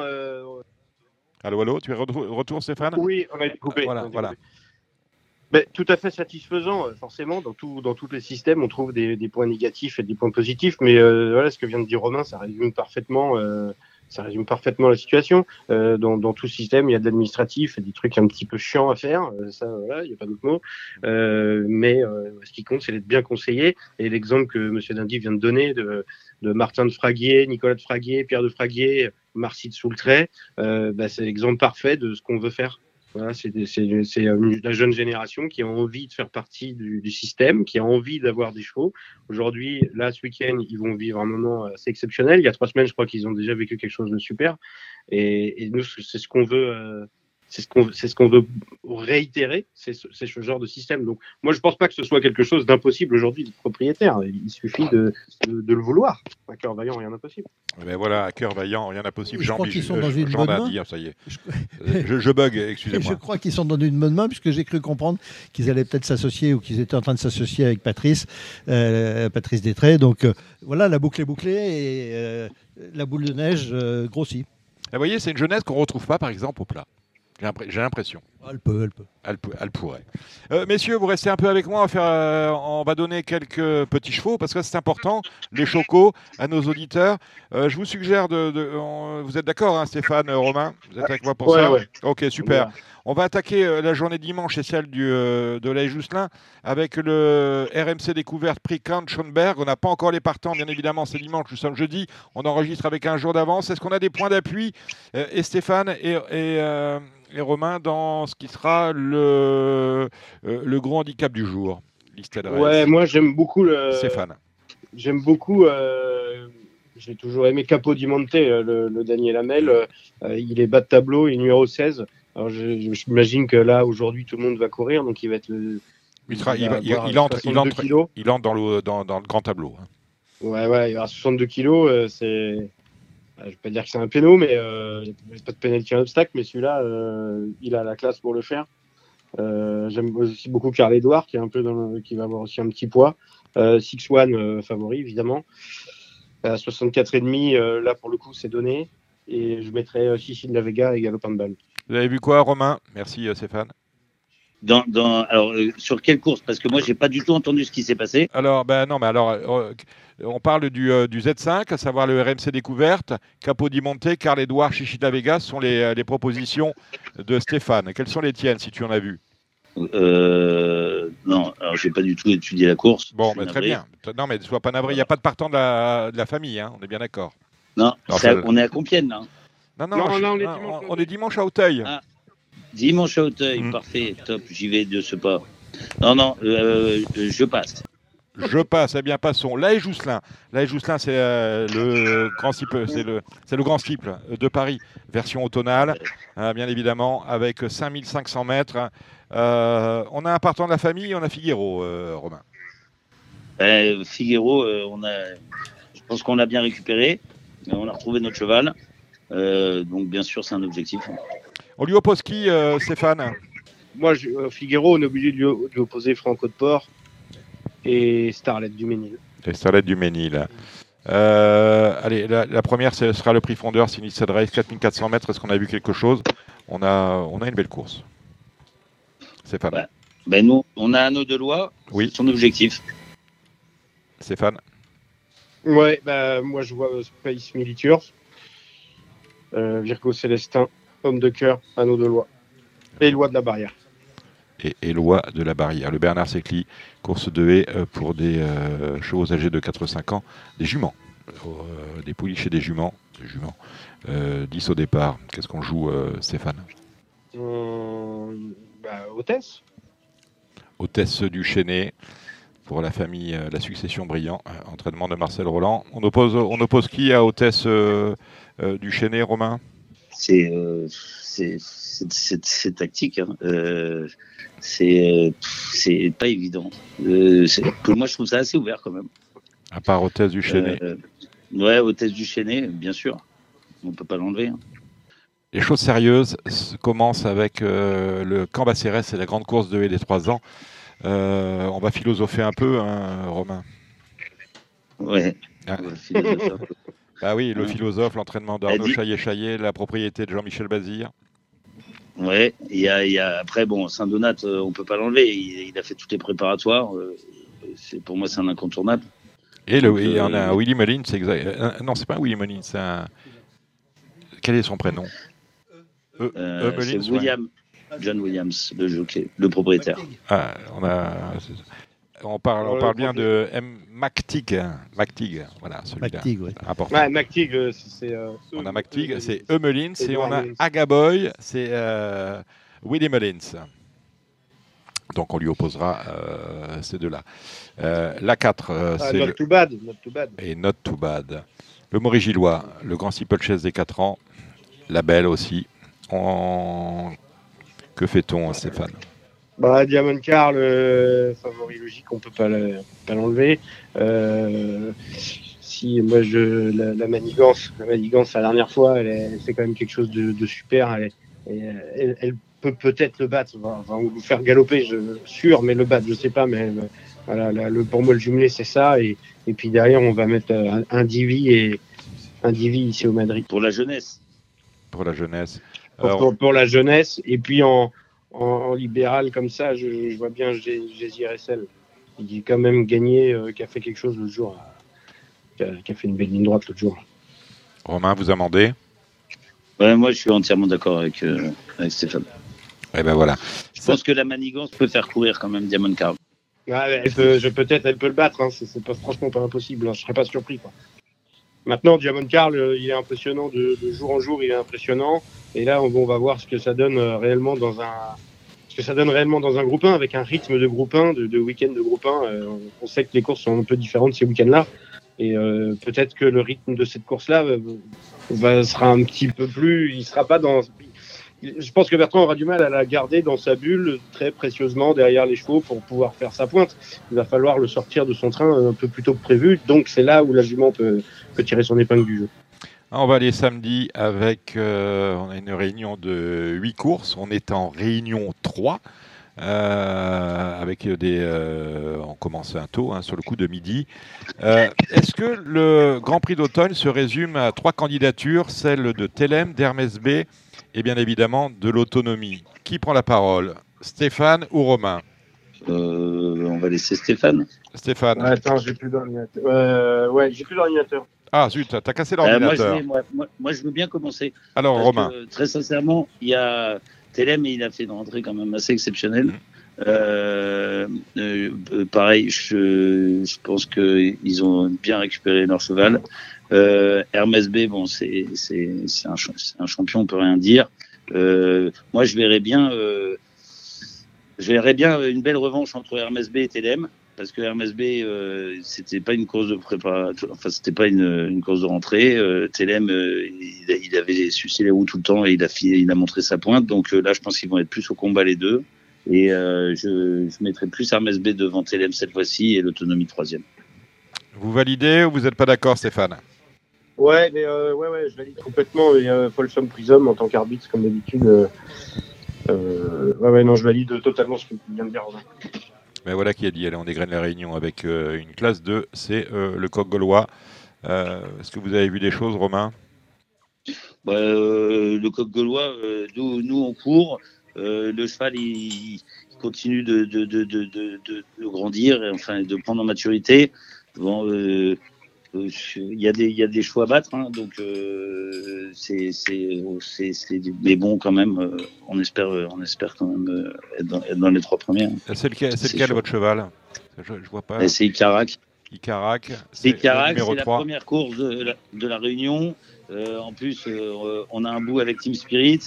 [1.43, 2.95] Allô, allô, tu es retour, Stéphane?
[2.97, 3.85] Oui, on a été coupé.
[3.85, 4.33] Voilà, voilà.
[5.51, 7.41] Ben, tout à fait satisfaisant, euh, forcément.
[7.41, 10.77] Dans, tout, dans tous les systèmes, on trouve des, points négatifs et des points positifs.
[10.79, 13.73] Mais euh, voilà, ce que vient de dire Romain, ça résume parfaitement, euh,
[14.11, 15.45] ça résume parfaitement la situation.
[15.69, 18.89] dans, dans, tout système, il y a de l'administratif des trucs un petit peu chiants
[18.89, 19.31] à faire.
[19.49, 20.61] ça, voilà, il n'y a pas d'autre mot.
[21.03, 22.01] mais
[22.43, 23.75] ce qui compte, c'est d'être bien conseillé.
[23.99, 24.79] Et l'exemple que M.
[24.97, 26.05] Dindy vient de donner de,
[26.41, 30.27] de Martin de Fraguier, Nicolas de Fraguier, Pierre de Fraguier, Marcy de Soultray,
[30.59, 32.81] euh, bah, c'est l'exemple parfait de ce qu'on veut faire.
[33.13, 37.83] Voilà, c'est la jeune génération qui a envie de faire partie du, système, qui a
[37.83, 38.93] envie d'avoir des chevaux.
[39.27, 42.39] Aujourd'hui, là, ce week-end, ils vont vivre un moment assez exceptionnel.
[42.39, 44.57] Il y a trois semaines, je crois qu'ils ont déjà vécu quelque chose de super.
[45.09, 46.69] Et, nous, c'est ce qu'on veut.
[46.69, 47.05] Euh,
[47.51, 48.45] c'est ce qu'on ce veut
[48.87, 51.03] réitérer, c'est ce, ce, genre de système.
[51.03, 54.19] Donc, moi, je ne pense pas que ce soit quelque chose d'impossible aujourd'hui de propriétaire.
[54.23, 55.11] Il suffit de,
[55.47, 56.23] de, le vouloir.
[56.47, 57.47] À cœur vaillant, rien d'impossible.
[57.79, 59.43] Mais ben voilà, à cœur vaillant, rien d'impossible.
[59.43, 60.83] Jean, qu'ils sont dans une bonne main.
[60.85, 61.15] ça y est.
[62.05, 63.11] Je, je, bug, excusez-moi.
[63.11, 65.19] Je crois qu'ils sont dans une bonne main, puisque j'ai cru comprendre
[65.51, 68.27] qu'ils allaient peut-être s'associer ou qu'ils étaient en train de s'associer avec Patrice,
[68.69, 69.97] euh, Patrice Détré.
[69.97, 72.47] Donc euh, voilà, la boucle est bouclée et euh,
[72.93, 73.73] la boule de neige
[74.09, 74.47] grossit.
[74.93, 76.85] vous voyez, c'est une jeunesse qu'on ne retrouve pas, par exemple, au plat.
[77.67, 78.21] J'ai l'impression.
[78.49, 79.05] Elle peut, elle peut.
[79.23, 80.03] Elle, peut, elle pourrait.
[80.51, 81.79] Euh, messieurs, vous restez un peu avec moi.
[81.79, 85.21] On va, faire, euh, on va donner quelques petits chevaux parce que c'est important,
[85.51, 87.17] les chocos, à nos auditeurs.
[87.53, 89.21] Euh, je vous suggère de.
[89.23, 90.73] vous êtes d'accord, hein, Stéphane, Romain?
[90.91, 91.69] Vous êtes avec moi pour ça?
[92.03, 92.71] Ok, super.
[93.03, 96.29] On va attaquer la journée dimanche et celle du, de l'Aïe Jousselin
[96.63, 99.57] avec le RMC Découverte Prix Kant Schoenberg.
[99.59, 102.05] On n'a pas encore les partants, bien évidemment, c'est dimanche, nous sommes jeudi.
[102.35, 103.71] On enregistre avec un jour d'avance.
[103.71, 104.73] Est-ce qu'on a des points d'appui
[105.13, 106.59] Et Stéphane et, et
[107.33, 110.09] et Romain dans ce qui sera le,
[110.45, 111.81] euh, le gros handicap du jour.
[112.53, 113.91] Ouais, moi j'aime beaucoup le.
[113.93, 114.35] Stéphane.
[114.93, 115.65] J'aime beaucoup.
[115.65, 116.47] Euh,
[116.97, 119.87] j'ai toujours aimé Capo di Monte, le, le Daniel Hamel.
[120.29, 122.05] il est bas de tableau, il est numéro 16.
[122.35, 125.81] Alors j'imagine que là, aujourd'hui, tout le monde va courir, donc il va être le.
[126.29, 126.43] Il, il,
[127.19, 127.83] entre, il, entre,
[128.15, 129.75] il entre dans le, dans, dans le grand tableau.
[129.79, 129.85] Hein.
[130.41, 131.89] Ouais, ouais, il va 62 kilos.
[131.89, 132.69] Euh, c'est.
[133.45, 135.05] Je vais pas dire que c'est un péno, mais euh,
[135.45, 138.65] pas de pénalité en obstacle, mais celui-là, euh, il a la classe pour le faire.
[139.37, 142.67] J'aime aussi beaucoup Carl Edouard, qui, est un peu dans qui va avoir aussi un
[142.67, 143.15] petit poids.
[143.79, 145.45] Six One, favori, évidemment.
[146.43, 148.89] À 64,5, là, pour le coup, c'est donné.
[149.27, 151.55] Et je mettrai Chichi de la Vega et Galopin de Balle.
[151.91, 152.79] Vous avez vu quoi, Romain?
[152.95, 153.67] Merci, euh, Stéphane.
[154.61, 156.41] Dans, dans, alors, euh, sur quelle course?
[156.45, 158.29] Parce que moi, j'ai pas du tout entendu ce qui s'est passé.
[158.33, 159.73] Alors, ben non, mais alors, euh,
[160.23, 164.71] on parle du, du, Z5, à savoir le RMC Découverte, Capo di Monte, Carl Edouard,
[164.71, 166.73] Chichita Vega, sont les, les, propositions
[167.17, 167.91] de Stéphane.
[167.93, 169.19] Quelles sont les tiennes, si tu en as vu?
[169.77, 173.13] Euh, non, alors j'ai pas du tout étudié la course.
[173.13, 173.85] Bon, mais très bien.
[174.17, 174.93] Non, mais sois pas navré.
[174.93, 176.73] Il n'y a pas de partant de la, de la famille, hein.
[176.77, 177.33] on est bien d'accord.
[177.77, 179.21] Non, on est à Compiègne, là.
[179.79, 181.83] Non, non, on, est dimanche, on, est dimanche à Auteuil.
[181.85, 182.01] Ah,
[182.73, 183.71] dimanche à Auteuil, mm.
[183.71, 185.41] parfait, top, j'y vais de ce pas.
[185.99, 187.83] Non, non, euh, je passe.
[188.37, 189.55] Je passe, eh bien passons.
[189.55, 190.21] Là Jousselin.
[190.53, 194.79] Là Jousselin, c'est euh, le grand cible, c'est le, c'est le grand cible de Paris,
[195.11, 195.95] version automnale,
[196.37, 198.89] hein, bien évidemment, avec 5500 mètres.
[199.33, 201.83] Euh, on a un partant de la famille, on a Figuero,
[202.19, 202.41] Romain.
[203.59, 205.35] Ben, Figuero, on a,
[205.93, 207.19] je pense qu'on l'a bien récupéré.
[207.69, 208.73] On a retrouvé notre cheval.
[209.31, 210.99] Euh, donc bien sûr, c'est un objectif.
[211.77, 213.33] On lui oppose qui, euh, Stéphane
[213.95, 216.87] Moi, je, euh, Figueroa, on est obligé de lui, opposer Franco de Port
[217.85, 219.17] et Starlet du Ménil.
[219.45, 220.47] Et Starlet du Ménil.
[221.05, 225.29] allez, la, première, ce sera le prix fondeur Sinistra Race, 4400 mètres.
[225.29, 226.21] Est-ce qu'on a vu quelque chose?
[226.67, 228.03] On a, on a une belle course.
[229.43, 229.71] Stéphane.
[229.71, 229.87] Bah,
[230.27, 231.73] ben nous, on a un eau de loi.
[231.91, 232.11] Oui.
[232.13, 232.81] Son objectif.
[234.19, 234.57] Stéphane.
[235.65, 238.01] Ouais, bah, moi je vois Space Militures.
[239.53, 240.69] Euh, Virgo Célestin,
[241.03, 242.27] homme de cœur, anneau de loi.
[242.99, 243.73] Et loi de la barrière.
[244.81, 245.89] Et, loi de la barrière.
[245.89, 246.67] Le Bernard Secli,
[247.01, 250.23] course de haie euh, pour des euh, chevaux âgés de 4-5 ans,
[250.59, 250.93] des juments,
[252.05, 252.93] des pouliches et des juments.
[253.19, 253.55] Des juments.
[254.07, 255.17] 10 au départ.
[255.31, 255.91] Qu'est-ce qu'on joue,
[256.21, 256.63] Stéphane?
[257.35, 259.61] Bah, Hôtesse.
[260.79, 261.93] Hôtesse du Chénet
[262.65, 264.41] pour la famille, la succession brillant.
[264.71, 265.83] entraînement de Marcel Roland.
[265.93, 267.67] On oppose, on oppose qui à Hôtesse
[268.61, 269.55] euh, du Chénet, Romain?
[269.55, 269.80] euh,
[270.11, 270.51] C'est
[272.09, 273.19] c'est tactique.
[273.19, 273.35] Hein.
[273.43, 274.07] Euh,
[274.59, 275.33] c'est
[276.17, 276.69] pas évident.
[277.83, 279.07] pour moi, je trouve ça assez ouvert quand même.
[279.71, 280.79] À part Hôtesse du Chénet.
[281.53, 283.17] ouais, Hôtesse du Chénet, bien sûr.
[283.83, 284.47] On peut pas l'enlever.
[284.47, 284.59] Hein.
[285.53, 286.37] Les choses sérieuses
[286.81, 290.41] commencent avec le Camp Bacérès et la grande course de des 3 ans.
[291.03, 293.63] on va philosopher un peu, hein, Romain.
[294.99, 295.35] Ouais.
[295.67, 295.77] Ah.
[297.21, 301.11] Ah oui, le philosophe, l'entraînement d'Arnaud Chaillet-Chaillet, la propriété de Jean-Michel Bazir.
[302.17, 305.33] Ouais, il y a, après, bon, Saint-Donat, euh, on peut pas l'enlever.
[305.33, 306.95] Il, a fait toutes les préparatoires.
[306.95, 307.15] Euh,
[307.75, 309.03] c'est, pour moi, c'est un incontournable.
[309.67, 311.81] Et le, il y en a un euh, Willy Mullins, c'est exact.
[311.81, 313.07] non, c'est pas Willy Mullins, c'est un.
[314.41, 315.05] Quel est son prénom?
[316.19, 317.47] C'est William.
[317.99, 319.99] John Williams, le jockey, le propriétaire.
[320.29, 321.33] Ah, on a.
[322.23, 323.79] On parle, on parle bien de M.
[323.89, 324.61] MacTig.
[324.95, 326.09] MacTig, voilà, celui-là.
[326.13, 326.51] MacTig, oui.
[326.65, 326.95] Important.
[326.95, 328.13] Ouais, MacTig, euh, c'est.
[328.13, 332.41] Euh, on a MacTig, c'est Emelins, et on a Agaboy, c'est euh,
[332.83, 333.65] Willy Mullins.
[335.15, 337.23] Donc on lui opposera euh, ces deux-là.
[337.79, 339.19] Euh, la 4, ah, c'est.
[339.19, 339.33] Not, le...
[339.33, 340.29] too bad, not too bad.
[340.39, 341.43] Et Not Too Bad.
[341.91, 344.17] Le Maurice Gillois, le grand Chess des 4 ans.
[344.89, 345.67] La Belle aussi.
[346.09, 347.11] On...
[347.95, 348.91] Que fait-on, Stéphane?
[349.61, 352.49] Bah, Diamond Car, le favori logique, on peut pas
[353.13, 353.59] l'enlever.
[353.95, 354.91] Euh,
[355.61, 359.91] si moi je la, manigance, la manigance la dernière fois, elle, fait quand même quelque
[359.91, 360.95] chose de, super.
[360.95, 361.11] Elle,
[362.19, 366.05] elle, peut peut-être le battre, enfin, ou le faire galoper, je sûr, mais le battre,
[366.07, 366.45] je sais pas.
[366.45, 366.71] Mais
[367.25, 368.99] voilà, le, pour moi le jumelé c'est ça.
[368.99, 369.15] Et,
[369.45, 371.79] et, puis derrière, on va mettre un, un Divi et
[372.43, 373.45] un Divi ici au Madrid.
[373.47, 374.21] Pour la jeunesse.
[374.89, 375.61] Pour la jeunesse.
[375.97, 377.21] pour, pour, la jeunesse.
[377.25, 377.91] Et puis en
[378.33, 381.65] en, libéral comme ça, je, vois bien Jésus RSL.
[382.19, 384.57] Il a quand même gagné, euh, qui a fait quelque chose l'autre jour,
[385.61, 386.97] euh, qui a, fait une belle ligne droite l'autre jour.
[387.85, 388.73] Romain, vous amendez?
[389.79, 391.49] Ouais, Moi, je suis entièrement d'accord avec, euh,
[391.79, 392.23] avec, Stéphane.
[392.93, 393.37] Et eh ben voilà.
[393.73, 396.15] Je pense que la manigance peut faire courir quand même Diamond Carl.
[396.67, 398.49] Ouais, peut-être elle peut le battre, hein.
[398.51, 399.93] c'est pas, franchement pas impossible, hein.
[399.93, 400.59] je serais pas surpris.
[400.59, 400.71] Quoi.
[401.65, 405.21] Maintenant, Diamond Carl, il est impressionnant de, jour en jour, il est impressionnant.
[405.53, 408.15] Et là, on, va voir ce que ça donne euh, réellement dans un,
[408.69, 411.13] ce que ça donne réellement dans un groupe 1 avec un rythme de groupe 1,
[411.13, 412.09] de, week-end de groupe 1.
[412.25, 412.45] Euh,
[412.81, 414.65] on sait que les courses sont un peu différentes ces week-ends-là.
[415.19, 415.35] Et
[415.85, 417.45] peut-être que le rythme de cette course-là
[418.31, 419.93] va, sera un petit peu plus.
[419.93, 420.61] Il sera pas dans
[421.43, 424.93] je pense que Bertrand aura du mal à la garder dans sa bulle très précieusement
[424.93, 426.75] derrière les chevaux pour pouvoir faire sa pointe.
[427.11, 429.59] Il va falloir le sortir de son train un peu plus tôt que prévu.
[429.67, 431.01] Donc c'est là où la jument peut,
[431.43, 432.29] tirer son épingle du jeu.
[432.91, 437.51] On va aller samedi avec, euh, on a une réunion de 8 courses, on est
[437.51, 438.79] en réunion 3.
[439.41, 443.87] Euh, avec des, euh, on commence un tôt hein, sur le coup de midi.
[444.41, 449.99] Est-ce que le Grand Prix d'automne se résume à trois candidatures, celle de Telem, d'Hermès
[449.99, 450.25] B
[450.73, 452.43] et bien évidemment de l'autonomie?
[452.65, 453.55] Qui prend la parole?
[453.79, 455.01] Stéphane ou Romain?
[455.69, 457.45] Euh, On va laisser Stéphane.
[457.75, 458.21] Stéphane.
[458.21, 459.43] attends, j'ai plus d'ordinateur.
[459.45, 461.05] Euh, ouais, j'ai plus d'ordinateur.
[461.31, 462.81] Ah zut, t'as cassé euh, l'ordinateur.
[463.39, 464.33] moi, je veux bien commencer.
[464.55, 465.09] Alors Romain.
[465.29, 466.79] très sincèrement, il y a
[467.13, 469.33] Télém, il a fait une rentrée quand même assez exceptionnelle.
[469.79, 471.85] Mmh.
[471.91, 476.01] pareil, je, je pense qu'ils ont bien récupéré leur cheval.
[476.51, 478.25] Euh, Hermès B, bon, c'est
[479.05, 479.15] un,
[479.59, 480.69] un, champion, on peut rien dire.
[481.13, 483.15] Euh, moi, je verrais bien, euh,
[484.37, 486.87] je verrais bien une belle revanche entre Hermès B et TLM,
[487.21, 491.27] parce que Hermès B, euh, c'était pas une course de préparation, enfin, c'était pas une,
[491.29, 492.15] une, course de rentrée.
[492.17, 495.47] Euh, TLM, euh, il, il, avait sucé les roues tout le temps et il a,
[495.61, 496.65] il a montré sa pointe.
[496.65, 498.63] Donc là, je pense qu'ils vont être plus au combat les deux.
[499.09, 503.43] Et je, je mettrai plus Hermès B devant TLM cette fois-ci et l'autonomie troisième.
[504.35, 506.17] Vous validez ou vous n'êtes pas d'accord, Stéphane?
[506.97, 508.95] Ouais, mais euh, ouais, ouais, je valide complètement.
[508.95, 511.25] Et euh, Folsom Prism en tant qu'arbitre, comme d'habitude.
[511.25, 511.47] Euh,
[512.49, 515.03] euh, ouais, ouais, non, je valide totalement ce que tu viens de dire.
[516.05, 516.65] Mais voilà qui a dit.
[516.65, 520.27] Allez, on dégraine la réunion avec euh, une classe 2, c'est le coq gaulois.
[520.83, 522.73] Est-ce que vous avez vu des choses, Romain?
[524.03, 525.75] Bah, Le coq gaulois,
[526.15, 527.19] nous, nous, on court.
[527.55, 529.01] le cheval, il,
[529.41, 533.51] continue de, de, de, grandir, enfin, de prendre en maturité.
[535.33, 539.11] Il y, a des, il y a des choix à battre, hein, donc euh, c'est,
[540.61, 544.17] mais bon quand même, euh, on espère, on espère quand même euh, être, dans, être,
[544.17, 544.85] dans, les trois premiers.
[544.85, 545.13] Hein.
[545.13, 546.49] C'est lequel, c'est lequel votre cheval?
[546.97, 547.65] Je, je, vois pas.
[547.69, 548.37] C'est Icarac.
[548.73, 549.31] Icarac.
[549.53, 552.53] C'est Icarac, c'est la première course de la, de la Réunion.
[552.89, 555.61] Euh, en plus, euh, on a un bout avec Team Spirit,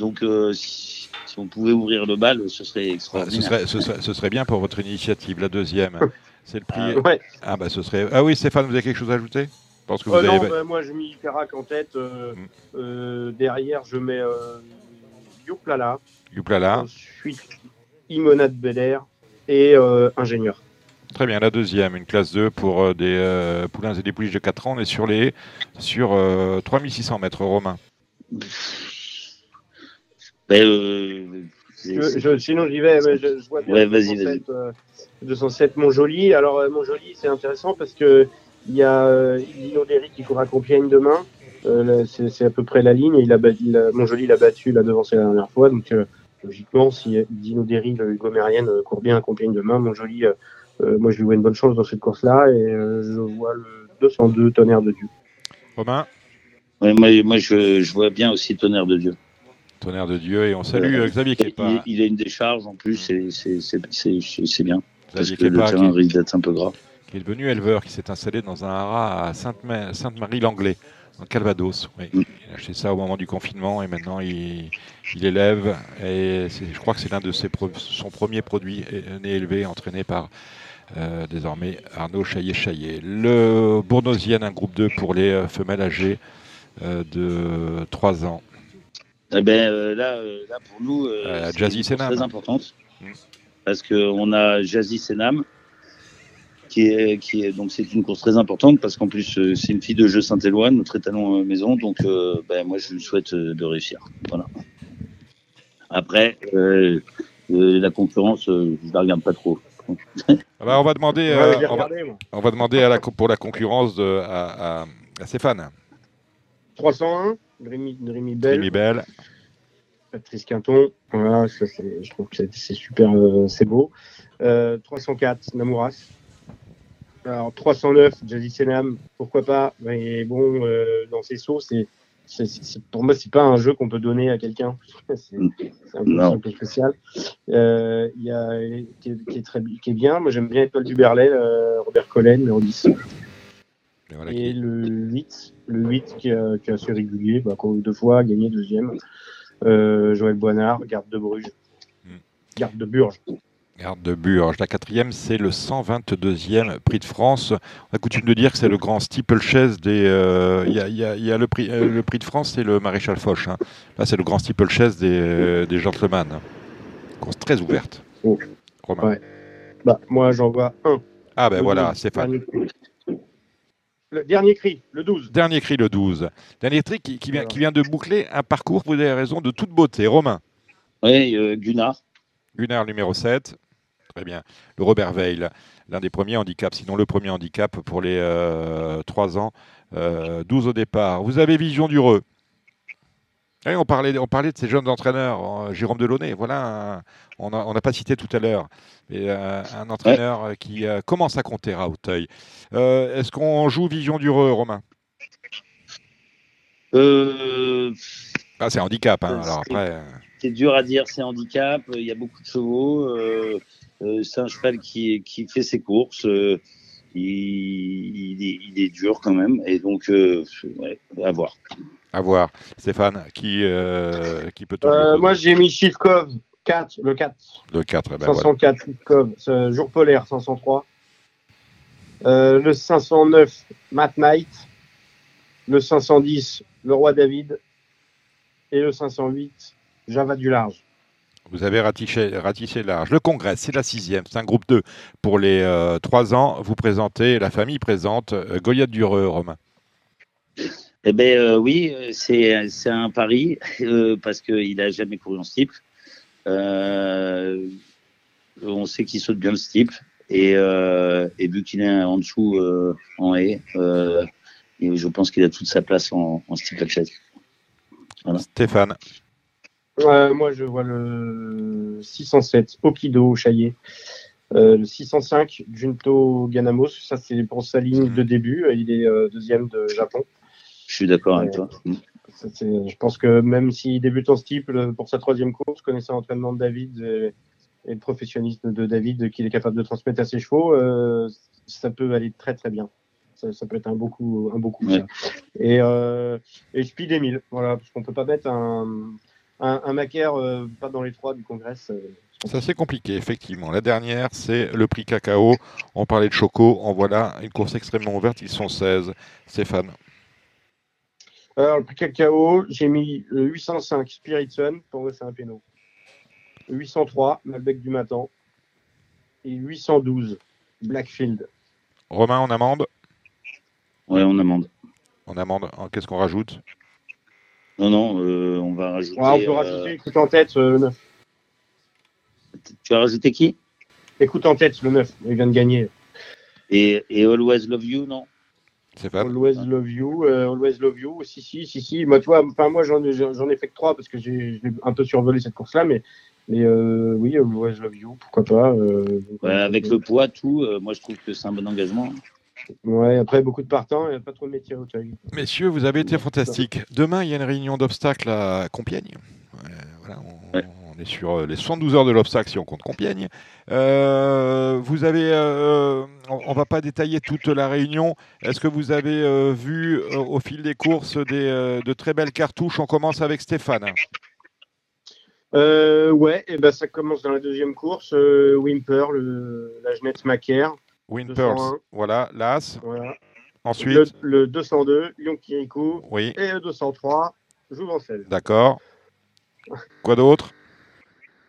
[0.00, 0.24] donc
[0.54, 3.42] si, si, on pouvait ouvrir le bal, ce serait extraordinaire.
[3.42, 6.00] Ce serait, ce serait, ce serait bien pour votre initiative, la deuxième.
[6.44, 6.80] C'est le prix.
[7.04, 8.06] Ah, ah, bah ce serait.
[8.12, 9.48] Ah oui, Stéphane, vous avez quelque chose à ajouter?
[9.86, 10.48] Parce que vous euh, avez...
[10.48, 11.96] Non, bah, moi je mets Carac en tête.
[11.96, 12.48] Euh, mm.
[12.76, 14.20] euh, derrière, je mets
[15.46, 15.98] Youplala.
[16.34, 16.80] Youplala.
[16.82, 17.48] Ensuite,
[18.08, 19.04] Imonade Belair
[19.48, 19.74] et
[20.16, 20.60] Ingénieur.
[21.14, 24.66] Très bien, la deuxième, une classe 2 pour des poulains et des pouliches de 4
[24.66, 24.74] ans.
[24.76, 25.34] On est sur les
[25.78, 26.18] sur
[26.64, 27.78] 3600 mètres, Romain.
[30.48, 31.48] Ben,
[31.84, 33.00] je, sinon, j'y vais.
[33.00, 34.42] Je, je, vois bien ouais, vas-y, vas-y.
[35.22, 36.34] 207 Montjoli.
[36.34, 38.28] Alors euh, Montjoli, c'est intéressant parce que
[38.68, 41.24] il y a euh, Dino Derry qui court à Compiègne demain.
[41.66, 43.16] Euh, c'est à peu près la ligne.
[43.16, 45.70] Il a, il a Montjoli l'a battu, l'a devancé la dernière fois.
[45.70, 45.92] Donc
[46.42, 50.24] logiquement, si Dino Derry, le Gomérien, court bien à Compiègne demain, Montjoli,
[50.80, 52.70] moi je lui vois une bonne chance dans cette course-là et
[53.02, 53.64] je vois le
[54.00, 55.06] 202 Tonnerre de Dieu.
[55.76, 56.06] Romain?
[56.80, 59.14] Ouais, moi, moi je, je, vois bien aussi Tonnerre de Dieu.
[59.84, 61.82] Tonnerre de Dieu et on salue Xavier Kepa.
[61.86, 62.96] Il, il, a une décharge en plus,
[63.30, 64.82] c'est bien
[65.14, 66.72] parce que le terrain risque d'être un peu gras.
[67.10, 70.76] Qui est devenu éleveur, qui s'est installé dans un haras à Sainte-Marie-Langlais,
[71.20, 71.90] en Calvados.
[71.98, 72.06] Oui.
[72.12, 72.22] Mm.
[72.22, 74.70] Il a acheté ça au moment du confinement et maintenant il,
[75.14, 75.76] il élève.
[76.02, 78.84] Et je crois que c'est l'un de ses son premier produit
[79.22, 80.28] né élevé, entraîné par
[80.96, 83.00] euh, désormais Arnaud Chaillet-Chaillet.
[83.02, 86.18] Le Bournosienne, un groupe 2 pour les euh, femelles âgées
[86.82, 88.42] euh, de 3 ans.
[89.36, 91.08] Eh ben, là, là, pour nous,
[91.82, 92.74] c'est très importante.
[93.00, 93.06] Mm
[93.64, 95.44] parce qu'on a Jazzy Senam,
[96.68, 99.72] qui est, qui est donc c'est une course très importante parce qu'en plus euh, c'est
[99.72, 103.00] une fille de jeu Saint-Éloi, notre étalon euh, maison, donc euh, ben, moi je lui
[103.00, 104.00] souhaite de réussir.
[104.28, 104.46] Voilà.
[105.90, 106.38] Après,
[107.48, 109.58] la concurrence, je la regarde pas trop.
[110.60, 111.36] Ah bah, on va demander,
[112.32, 114.86] on, va, demander à la, pour la concurrence de, à,
[115.20, 115.68] à, Stéphane.
[116.76, 117.36] 301,
[117.68, 118.52] Rémi, Rémi Bell.
[118.52, 119.04] Rémi Bell.
[120.14, 120.90] Patrice Quinton.
[121.10, 123.90] Voilà, ça, je trouve que c'est super, euh, c'est beau.
[124.42, 126.08] Euh, 304, Namouras.
[127.24, 129.74] Alors 309, Jazzy Senam, pourquoi pas?
[129.80, 131.88] Mais bon, euh, dans ces sauts, c'est,
[132.90, 134.78] pour moi, c'est pas un jeu qu'on peut donner à quelqu'un.
[135.16, 135.36] c'est,
[135.94, 136.92] un, peu spécial.
[137.48, 138.60] Euh, il y a
[139.00, 140.20] qui est, qui est, très, qui est bien.
[140.20, 141.30] Moi, j'aime bien Étoile du Berlay,
[141.84, 142.88] Robert Collen, numéro 10.
[144.30, 148.92] Et, le 8, le 8 qui, est assez régulier, bah, deux fois, gagné deuxième.
[149.64, 151.46] Euh, Joël Boinard, garde de Bruges,
[152.04, 152.16] hmm.
[152.56, 153.20] garde de Burge.
[153.78, 154.56] Garde de Burge.
[154.58, 157.52] La quatrième, c'est le 122e prix de France.
[157.52, 160.04] On a coutume de dire que c'est le grand steeplechase des.
[160.66, 163.48] Il y, a, le prix, le prix de France, c'est le maréchal Foch.
[163.48, 163.56] Hein.
[163.98, 166.26] Là, c'est le grand steeplechase des, des gentlemen.
[167.20, 168.04] Course très ouverte.
[168.22, 168.38] Oh.
[168.84, 169.16] Romain.
[169.84, 171.00] Bah, moi, j'en vois un.
[171.36, 172.40] Ah, ben voilà, Stéphane.
[174.14, 175.32] Le dernier cri, le 12.
[175.32, 176.30] Dernier cri, le 12.
[176.60, 179.70] Dernier cri qui, vient, qui vient de boucler un parcours, vous avez raison, de toute
[179.70, 180.06] beauté.
[180.06, 180.38] Romain.
[181.02, 181.96] Oui, euh, Gunnar.
[182.56, 183.56] Gunnar numéro 7.
[184.14, 184.44] Très bien.
[184.78, 185.48] Le Robert Veil,
[185.88, 189.50] l'un des premiers handicaps, sinon le premier handicap pour les euh, 3 ans.
[189.96, 191.24] Euh, 12 au départ.
[191.24, 192.22] Vous avez Vision du Reux.
[193.66, 197.02] Oui, on, parlait, on parlait de ces jeunes entraîneurs, euh, Jérôme Delaunay, voilà,
[197.38, 198.68] on n'a pas cité tout à l'heure,
[199.08, 202.28] mais euh, un entraîneur qui euh, commence à compter à Hauteuil.
[202.72, 204.82] Est-ce qu'on joue Vision Dureux, Romain?
[206.92, 209.98] Ah, C'est handicap, hein, alors après.
[210.38, 213.16] C'est dur à dire, c'est handicap, il y a beaucoup de chevaux,
[214.22, 216.26] c'est un cheval qui, qui fait ses courses.
[217.16, 221.56] Il, est, dur quand même, et donc à voir.
[222.14, 222.48] À voir.
[222.78, 226.30] Stéphane, qui, euh, qui peut euh, Moi, j'ai mis Chivkov
[226.62, 227.34] 4, le 4.
[227.72, 229.72] Le 4, eh ben 504 voilà.
[229.72, 230.86] jour polaire 503.
[232.24, 234.48] Euh, le 509, Matt Knight.
[235.66, 237.58] Le 510, le roi David.
[238.70, 239.74] Et le 508,
[240.06, 240.84] Java du large.
[241.50, 243.10] Vous avez ratissé, ratissé large.
[243.10, 244.82] Le congrès, c'est la sixième, c'est un groupe 2.
[245.20, 249.56] Pour les euh, trois ans, vous présentez, la famille présente Goliath Dureux, Romain.
[251.06, 255.42] Eh bien, euh, oui, euh, c'est, un pari euh, parce qu'il n'a jamais couru en
[255.42, 255.74] steeple.
[256.46, 257.68] on
[258.86, 259.94] sait qu'il saute bien le steeple
[260.30, 262.58] et, et vu qu'il est en dessous
[263.18, 266.86] en haie, je pense qu'il a toute sa place en, en steeple
[268.24, 268.38] voilà.
[268.38, 268.94] Stéphane.
[269.98, 273.74] moi, je vois le 607 Okido Chaillé.
[274.52, 278.64] le 605 Junto Ganamos, ça c'est pour sa ligne de début.
[278.72, 280.24] Il est deuxième de Japon.
[280.86, 281.68] Je suis d'accord avec toi.
[282.42, 286.58] Je pense que même s'il débute en type pour sa troisième course, connaissant l'entraînement de
[286.58, 287.34] David et,
[287.86, 291.28] le professionnalisme de David qu'il est capable de transmettre à ses chevaux, euh,
[291.66, 292.88] ça peut aller très très bien.
[293.34, 294.50] Ça, peut être un beau coup.
[294.54, 294.88] Un beau coup
[295.58, 296.38] et, euh,
[296.72, 299.12] et Speed Emile, voilà, parce qu'on peut pas mettre un,
[299.60, 301.74] un, un macaire euh, pas dans les trois du congrès.
[301.76, 303.70] Ça c'est compliqué, effectivement.
[303.70, 305.56] La dernière, c'est le prix cacao.
[305.94, 306.78] On parlait de Choco.
[306.82, 308.42] En voilà une course extrêmement ouverte.
[308.42, 309.12] Ils sont 16.
[309.46, 309.90] Stéphane.
[311.56, 315.62] Alors, le prix cacao, j'ai mis le 805 Spirit Sun pour c'est un péno.
[316.68, 318.26] 803 Malbec du Matin.
[319.44, 320.38] Et 812
[320.82, 321.48] Blackfield.
[322.10, 322.86] Romain, on amende
[324.08, 324.68] Ouais, on amende.
[325.26, 325.70] On amende.
[325.92, 326.60] Qu'est-ce qu'on rajoute?
[327.78, 329.20] Non, non, euh, on va rajouter.
[329.20, 331.00] on peut rajouter euh, Écoute en tête euh, le 9.
[332.82, 333.56] Tu vas rajouter qui?
[334.20, 335.12] Écoute en tête le 9.
[335.24, 335.88] Il vient de gagner.
[336.70, 338.26] Et, et Always Love You, non?
[339.12, 342.06] Always Love You, euh, Always Love You, si, si, si, si.
[342.06, 345.04] Moi, tu vois, enfin, moi, j'en ai fait que trois parce que j'ai un peu
[345.04, 346.02] survolé cette course-là, mais,
[346.48, 348.72] mais euh, oui, Always Love You, pourquoi pas.
[348.72, 352.12] Euh, avec le poids, tout, moi, je trouve que c'est un bon engagement.
[352.84, 354.86] Ouais, après, beaucoup de partants, il n'y a pas trop de métier au
[355.32, 356.80] Messieurs, vous avez été fantastiques.
[356.92, 359.16] Demain, il y a une réunion d'obstacles à Compiègne.
[360.00, 360.33] voilà, on,
[360.96, 363.28] on est sur euh, les 72 heures de l'obstacle si on compte Compiègne.
[363.70, 368.14] Euh, vous avez, euh, on ne va pas détailler toute la réunion.
[368.42, 372.80] Est-ce que vous avez vu au fil des courses des, de très belles cartouches?
[372.80, 373.92] On commence avec Stéphane.
[375.52, 378.12] ouais, et ben ça commence dans la deuxième course.
[378.12, 380.74] Wimper, le, la Genette Macaire.
[381.08, 381.54] Wimper,
[381.92, 382.78] voilà, l'As.
[383.64, 384.14] Ensuite.
[384.20, 386.02] Le, 202, Lyon Kirikou.
[386.10, 386.34] Oui.
[386.36, 387.34] Et le 203,
[387.70, 388.24] Jouvencel.
[388.28, 388.78] D'accord.
[390.02, 390.50] Quoi d'autre?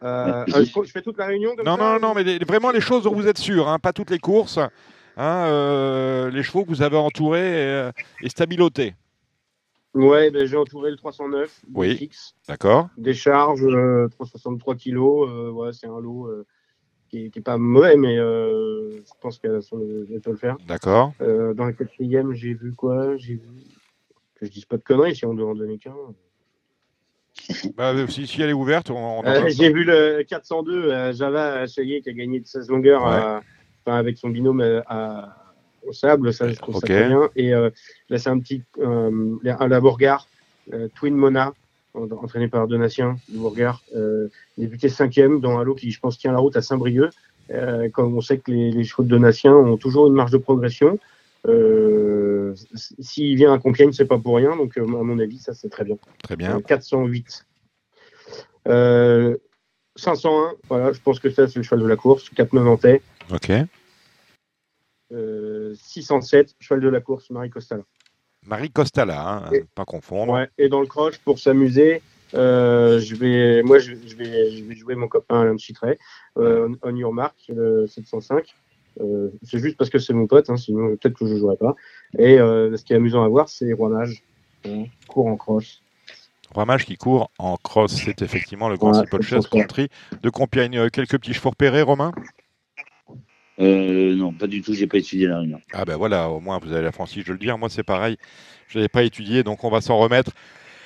[0.03, 3.13] Euh, euh, je, fais toute la réunion Non, non, non, mais vraiment les choses dont
[3.13, 4.59] vous êtes sûr, hein, pas toutes les courses.
[5.17, 7.89] Hein, euh, les chevaux que vous avez entourés
[8.21, 8.95] et, stabilotés.
[9.93, 11.61] Ouais, ben, j'ai entouré le 309.
[11.73, 12.09] Oui.
[12.49, 12.89] D'accord.
[12.97, 13.65] Des charges,
[14.11, 15.53] 363 kilos.
[15.53, 16.29] ouais, c'est un lot
[17.09, 20.57] qui n'est pas mauvais, mais je pense qu'elle peut le faire.
[20.67, 21.13] D'accord.
[21.19, 23.15] dans la quatrième, j'ai vu quoi?
[23.15, 23.49] J'ai vu
[24.35, 25.95] que je dise pas de conneries si on doit en donner qu'un.
[27.75, 32.09] Bah, si, elle est ouverte, on, euh, J'ai vu le 402 euh, Java Chaillet qui
[32.09, 33.39] a gagné de 16 longueurs euh,
[33.85, 34.63] avec son binôme
[35.85, 37.29] au sable, ça je trouve ça très bien.
[37.35, 40.27] Et là c'est un petit un Labourgard,
[40.95, 41.53] Twin Mona,
[41.93, 43.83] entraîné par Donatien de Bourgard,
[44.57, 47.11] débuté cinquième dans un lot qui je pense tient la route à Saint-Brieuc.
[47.93, 50.97] comme on sait que les, chevaux de Donatien ont toujours une marge de progression.
[51.47, 52.53] Euh,
[52.99, 54.55] s'il vient à Compiègne, c'est pas pour rien.
[54.55, 55.97] Donc, à mon avis, ça, c'est très bien.
[56.23, 56.61] Très bien.
[56.61, 57.45] 408.
[58.67, 59.37] Euh,
[59.95, 62.29] 501, voilà, je pense que ça, c'est le cheval de la course.
[62.29, 63.01] 4 Nantais.
[63.31, 63.51] Ok.
[65.75, 67.83] 607, cheval de la course, Marie Costala.
[68.45, 70.33] Marie Costala, hein, pas confondre.
[70.33, 72.01] Ouais, et dans le croche, pour s'amuser,
[72.33, 75.97] euh, je vais, moi, je, vais, je vais jouer mon copain Alain Chitret,
[76.37, 78.55] euh, on your mark, le 705.
[79.01, 81.57] Euh, c'est juste parce que c'est mon pote, hein, sinon peut-être que je ne jouerai
[81.57, 81.75] pas.
[82.17, 84.23] Et ce qui est amusant à voir, c'est Roi Mage,
[84.63, 85.81] qui court en cross.
[86.53, 89.89] Roi Mage qui court en cross, c'est effectivement le Grand ouais, Chess Country
[90.21, 90.89] de Compiègne.
[90.89, 92.11] Quelques petits chevaux repérés, Romain?
[93.59, 95.61] Euh, non, pas du tout, j'ai pas étudié la réunion.
[95.73, 97.57] Ah ben voilà, au moins vous avez la franchise de le dire.
[97.57, 98.17] Moi c'est pareil,
[98.67, 100.31] je n'avais pas étudié, donc on va s'en remettre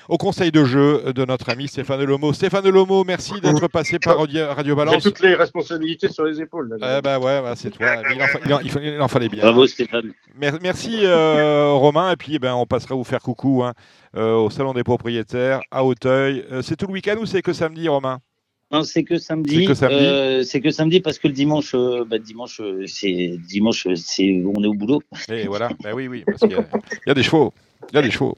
[0.09, 2.33] au conseil de jeu de notre ami Stéphane Lomo.
[2.33, 4.95] Stéphane Lomo, merci d'être passé par Radio Balance.
[4.95, 6.77] J'ai toutes les responsabilités sur les épaules.
[6.81, 8.01] Eh ben ouais, c'est toi.
[8.45, 9.43] Il en, fallait bien.
[9.43, 10.11] Bravo Stéphane.
[10.35, 13.73] Merci euh, Romain, et puis eh ben, on passera vous faire coucou hein,
[14.17, 16.43] euh, au Salon des propriétaires à Hauteuil.
[16.63, 18.19] c'est tout le week-end ou c'est que samedi Romain?
[18.71, 19.65] Non, c'est que samedi.
[20.45, 20.99] C'est que samedi.
[20.99, 25.01] parce que le dimanche, euh, bah, dimanche, euh, c'est dimanche, c'est on est au boulot.
[25.29, 25.69] Et voilà.
[25.81, 27.51] bah oui, oui, parce qu'il y, a des chevaux.
[27.91, 28.37] Il y a des chevaux.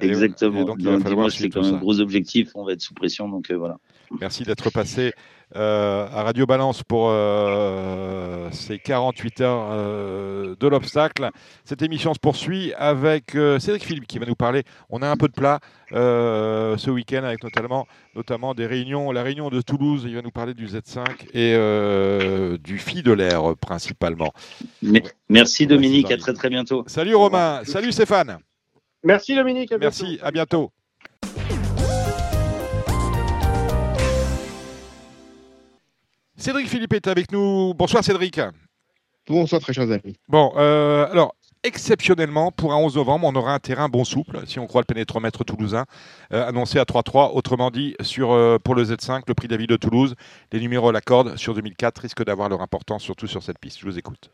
[0.00, 0.64] Exactement.
[0.64, 2.50] donc, dimanche, c'est quand même un gros objectif.
[2.54, 3.76] On va être sous pression, donc euh, voilà.
[4.20, 5.12] Merci d'être passé
[5.56, 11.30] euh, à Radio Balance pour euh, ces 48 heures de l'obstacle.
[11.64, 14.62] Cette émission se poursuit avec Cédric Philippe qui va nous parler.
[14.90, 15.60] On a un peu de plat
[15.90, 19.10] ce week-end avec notamment, notamment des réunions.
[19.10, 21.04] La réunion de Toulouse, il va nous parler du Z5
[21.34, 24.32] et du Phi de l'air principalement.
[25.28, 26.84] Merci Dominique, à très très bientôt.
[26.86, 28.38] Salut Romain, salut Stéphane.
[29.04, 29.72] Merci Dominique.
[29.78, 30.72] Merci, à bientôt.
[36.36, 37.74] Cédric Philippe est avec nous.
[37.74, 38.40] Bonsoir Cédric.
[39.28, 40.16] Bonsoir très chers amis.
[40.28, 44.58] Bon, euh, alors exceptionnellement, pour un 11 novembre, on aura un terrain bon souple, si
[44.58, 45.84] on croit le pénétromètre toulousain,
[46.32, 47.32] euh, annoncé à 3-3.
[47.34, 50.14] Autrement dit, sur, euh, pour le Z5, le prix David de Toulouse,
[50.52, 53.78] les numéros à la corde sur 2004 risquent d'avoir leur importance, surtout sur cette piste.
[53.80, 54.30] Je vous écoute.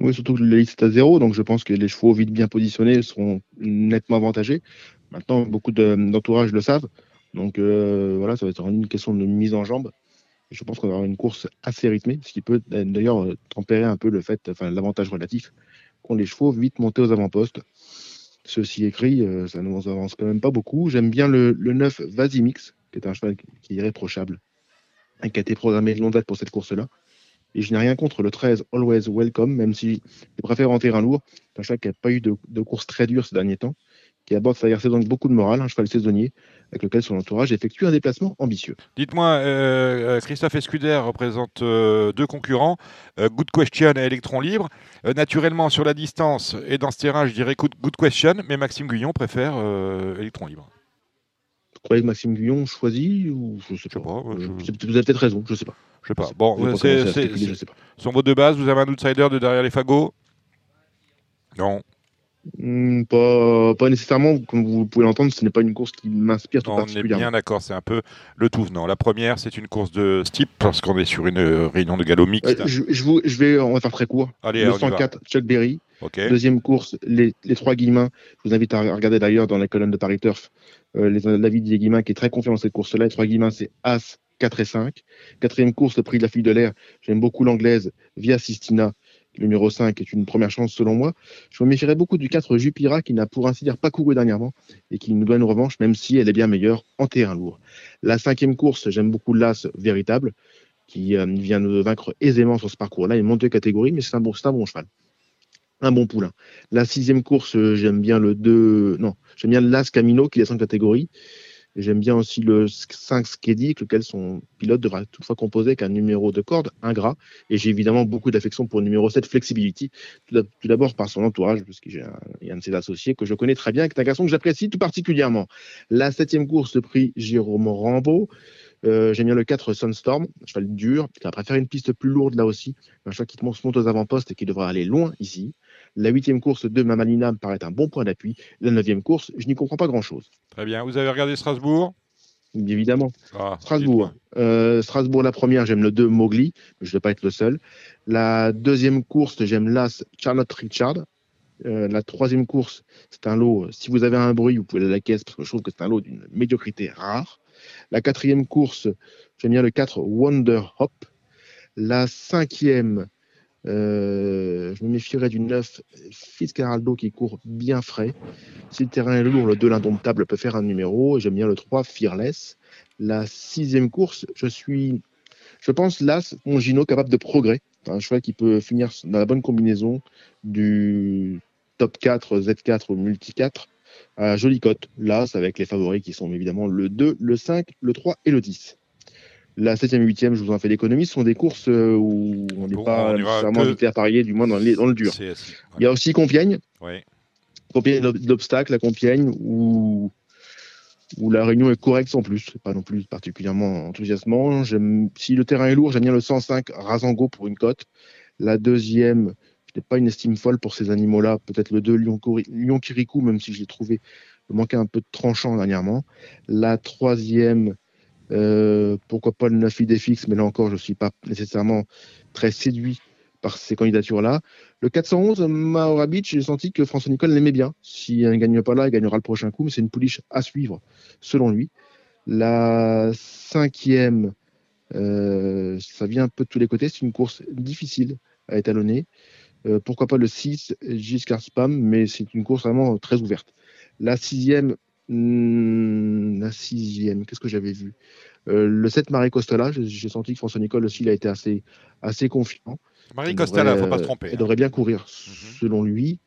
[0.00, 2.30] Oui, surtout que la liste est à zéro, donc je pense que les chevaux vite
[2.30, 4.62] bien positionnés seront nettement avantagés.
[5.12, 6.88] Maintenant, beaucoup d'entourage le savent.
[7.32, 9.90] Donc voilà, ça va être une question de mise en jambe
[10.54, 13.96] je pense qu'on aura une course assez rythmée, ce qui peut d'ailleurs euh, tempérer un
[13.96, 15.52] peu le fait, enfin l'avantage relatif
[16.02, 17.60] qu'ont les chevaux vite montés aux avant-postes.
[18.44, 20.90] Ceci écrit, euh, ça ne nous avance quand même pas beaucoup.
[20.90, 24.38] J'aime bien le, le 9 Vasimix, qui est un cheval qui est irréprochable
[25.22, 26.88] et qui a été programmé de longue date pour cette course-là.
[27.54, 30.02] Et je n'ai rien contre le 13 Always Welcome, même si
[30.36, 31.22] je préfère en terrain lourd.
[31.54, 33.74] C'est un cheval qui n'a pas eu de, de course très dure ces derniers temps
[34.26, 36.32] qui aborde sa saison avec beaucoup de morale, un cheval saisonnier
[36.70, 38.74] avec lequel son entourage effectue un déplacement ambitieux.
[38.96, 42.76] Dites-moi, euh, euh, Christophe Escuder représente euh, deux concurrents,
[43.18, 44.68] Good Question et Electron Libre.
[45.16, 49.12] naturellement, sur la distance et dans ce terrain, je dirais Good, Question, mais Maxime Guyon
[49.12, 49.54] préfère
[50.18, 50.68] Electron Libre.
[51.74, 55.52] Vous croyez que Maxime Guyon choisit ou je sais pas, Vous avez peut-être raison, je
[55.52, 55.76] ne sais pas.
[56.04, 56.28] Je sais pas.
[56.36, 57.04] Bon, c'est
[57.96, 58.56] son vote de base.
[58.56, 60.14] Vous avez un outsider de derrière les fagots?
[61.58, 61.80] Non.
[62.58, 66.62] Hmm, pas, pas, nécessairement, comme vous pouvez l'entendre, ce n'est pas une course qui m'inspire
[66.62, 67.14] tout particulièrement.
[67.14, 68.02] On est bien d'accord, c'est un peu
[68.36, 68.86] le tout venant.
[68.86, 72.04] La première, c'est une course de steep, parce qu'on est sur une euh, réunion de
[72.04, 72.60] galop mixte.
[72.60, 74.30] Euh, je, je, vais, on va faire très court.
[74.42, 75.80] Allez, le 104, Chuck Berry.
[76.28, 78.10] Deuxième course, les, les trois Guillemins.
[78.44, 80.50] Je vous invite à regarder d'ailleurs dans les colonnes de Paris Turf
[80.96, 83.04] euh, l'avis des Guillemins qui est très confiant dans cette course-là.
[83.04, 85.04] Les trois Guillemins, c'est As, 4 et 5.
[85.40, 86.72] Quatrième course, le prix de la fille de l'air.
[87.02, 88.92] J'aime beaucoup l'anglaise Via Sistina
[89.38, 91.12] numéro 5 est une première chance selon moi.
[91.50, 94.52] Je me méfierais beaucoup du 4 Jupira qui n'a pour ainsi dire pas couru dernièrement
[94.90, 97.58] et qui nous donne une revanche même si elle est bien meilleure en terrain lourd.
[98.02, 100.32] La cinquième course, j'aime beaucoup l'As véritable
[100.86, 103.16] qui euh, vient nous vaincre aisément sur ce parcours-là.
[103.16, 104.86] Il monte de catégorie mais c'est un, bon, bon cheval.
[105.80, 106.30] Un bon poulain.
[106.70, 108.96] La sixième course, j'aime bien le 2.
[108.98, 111.08] Non, j'aime bien l'As Camino qui descend de catégorie.
[111.76, 116.30] J'aime bien aussi le 5 Skedi, lequel son pilote devra toutefois composer avec un numéro
[116.30, 117.16] de corde ingrat.
[117.50, 119.90] Et j'ai évidemment beaucoup d'affection pour le numéro 7 Flexibility,
[120.28, 122.04] tout d'abord par son entourage, parce qu'il
[122.42, 124.30] y un de ses associés que je connais très bien, qui est un garçon que
[124.30, 125.48] j'apprécie tout particulièrement.
[125.90, 128.28] La septième course, le prix Jérôme Rambo.
[128.84, 132.10] Euh, j'aime bien le 4 Sunstorm, un cheval dur, qui va préférer une piste plus
[132.10, 132.74] lourde là aussi,
[133.06, 135.54] un cheval qui monte, monte aux avant-postes et qui devra aller loin ici.
[135.96, 138.36] La huitième course de Mamalina me paraît un bon point d'appui.
[138.60, 140.30] La neuvième course, je n'y comprends pas grand-chose.
[140.50, 140.82] Très bien.
[140.84, 141.94] Vous avez regardé Strasbourg?
[142.54, 143.10] Évidemment.
[143.38, 144.12] Ah, Strasbourg.
[144.36, 147.30] Euh, Strasbourg, la première, j'aime le 2 Mowgli, mais je ne vais pas être le
[147.30, 147.58] seul.
[148.06, 150.96] La deuxième course, j'aime l'As Charlotte Richard.
[151.66, 153.70] Euh, la troisième course, c'est un lot.
[153.70, 155.62] Si vous avez un bruit, vous pouvez aller à la caisse parce que je trouve
[155.62, 157.40] que c'est un lot d'une médiocrité rare.
[157.90, 158.88] La quatrième course,
[159.38, 160.92] j'aime bien le 4 Wonder Hop.
[161.76, 163.06] La cinquième,
[163.66, 165.80] Euh, je me méfierais du 9
[166.10, 168.12] Fitzcarraldo qui court bien frais.
[168.70, 171.18] Si le terrain est lourd, le 2 l'indomptable peut faire un numéro.
[171.18, 172.58] J'aime bien le 3 Fearless.
[172.98, 175.02] La sixième course, je suis,
[175.60, 177.60] je pense, là, mon Gino capable de progrès.
[177.86, 180.00] Un cheval qui peut finir dans la bonne combinaison
[180.42, 181.40] du
[181.78, 183.68] top 4, Z4 ou multi 4
[184.16, 184.88] à jolie cote.
[184.98, 188.40] Là, avec les favoris qui sont évidemment le 2, le 5, le 3 et le
[188.40, 188.76] 10.
[189.56, 192.46] La 7e et 8e, je vous en fais l'économie, ce sont des courses euh, où
[192.56, 195.12] on n'est pas nécessairement invité à parier, du moins dans, dans le dur.
[195.20, 196.58] Il y a aussi Compiègne.
[197.72, 200.10] Compiègne, l'obstacle à Compiègne, où,
[201.18, 202.50] où la réunion est correcte sans plus.
[202.64, 204.64] Pas non plus particulièrement enthousiasmant.
[205.16, 207.84] Si le terrain est lourd, j'aime bien le 105 Razango pour une cote.
[208.40, 209.34] La deuxième,
[209.66, 211.38] je n'ai pas une estime folle pour ces animaux-là.
[211.46, 214.00] Peut-être le 2 Lyon, Kirikou, même si je l'ai trouvé
[214.52, 216.04] manquait un peu de tranchant dernièrement.
[216.48, 217.74] La troisième,
[218.30, 221.84] euh, pourquoi pas le 9 Idéfix, mais là encore, je ne suis pas nécessairement
[222.32, 223.00] très séduit
[223.40, 224.40] par ces candidatures-là.
[224.80, 227.74] Le 411, Maora Beach, j'ai senti que François Nicole l'aimait bien.
[227.82, 230.40] S'il ne gagne pas là, il gagnera le prochain coup, mais c'est une pouliche à
[230.40, 230.80] suivre,
[231.20, 231.70] selon lui.
[232.26, 234.32] La cinquième,
[234.94, 238.16] euh, ça vient un peu de tous les côtés, c'est une course difficile
[238.48, 239.06] à étalonner.
[239.66, 243.54] Euh, pourquoi pas le 6, Giscard Spam, mais c'est une course vraiment très ouverte.
[244.00, 244.76] La sixième,
[245.08, 247.92] Hmm, la sixième, qu'est-ce que j'avais vu?
[248.48, 251.62] Euh, Le 7, Marie Costala, j'ai senti que François Nicole aussi, il a été assez,
[252.02, 252.78] assez confiant.
[253.14, 254.32] Marie Costala, il ne faut pas se tromper.
[254.32, 254.36] Hein.
[254.38, 255.48] devrait bien courir, mhm.
[255.60, 256.18] selon lui.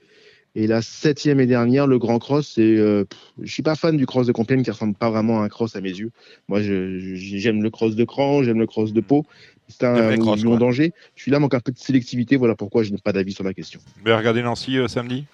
[0.55, 3.03] Et la septième et dernière, le grand cross, c'est, euh,
[3.41, 5.75] je suis pas fan du cross de Compiègne qui ressemble pas vraiment à un cross
[5.75, 6.11] à mes yeux.
[6.47, 9.23] Moi, j'aime le cross de Cran, j'aime le cross de Pau.
[9.67, 10.93] C'est un long danger.
[11.15, 12.37] Je suis là, manque un peu de sélectivité.
[12.37, 13.79] Voilà pourquoi je n'ai pas d'avis sur la question.
[14.03, 15.25] Mais regardez Nancy euh, samedi?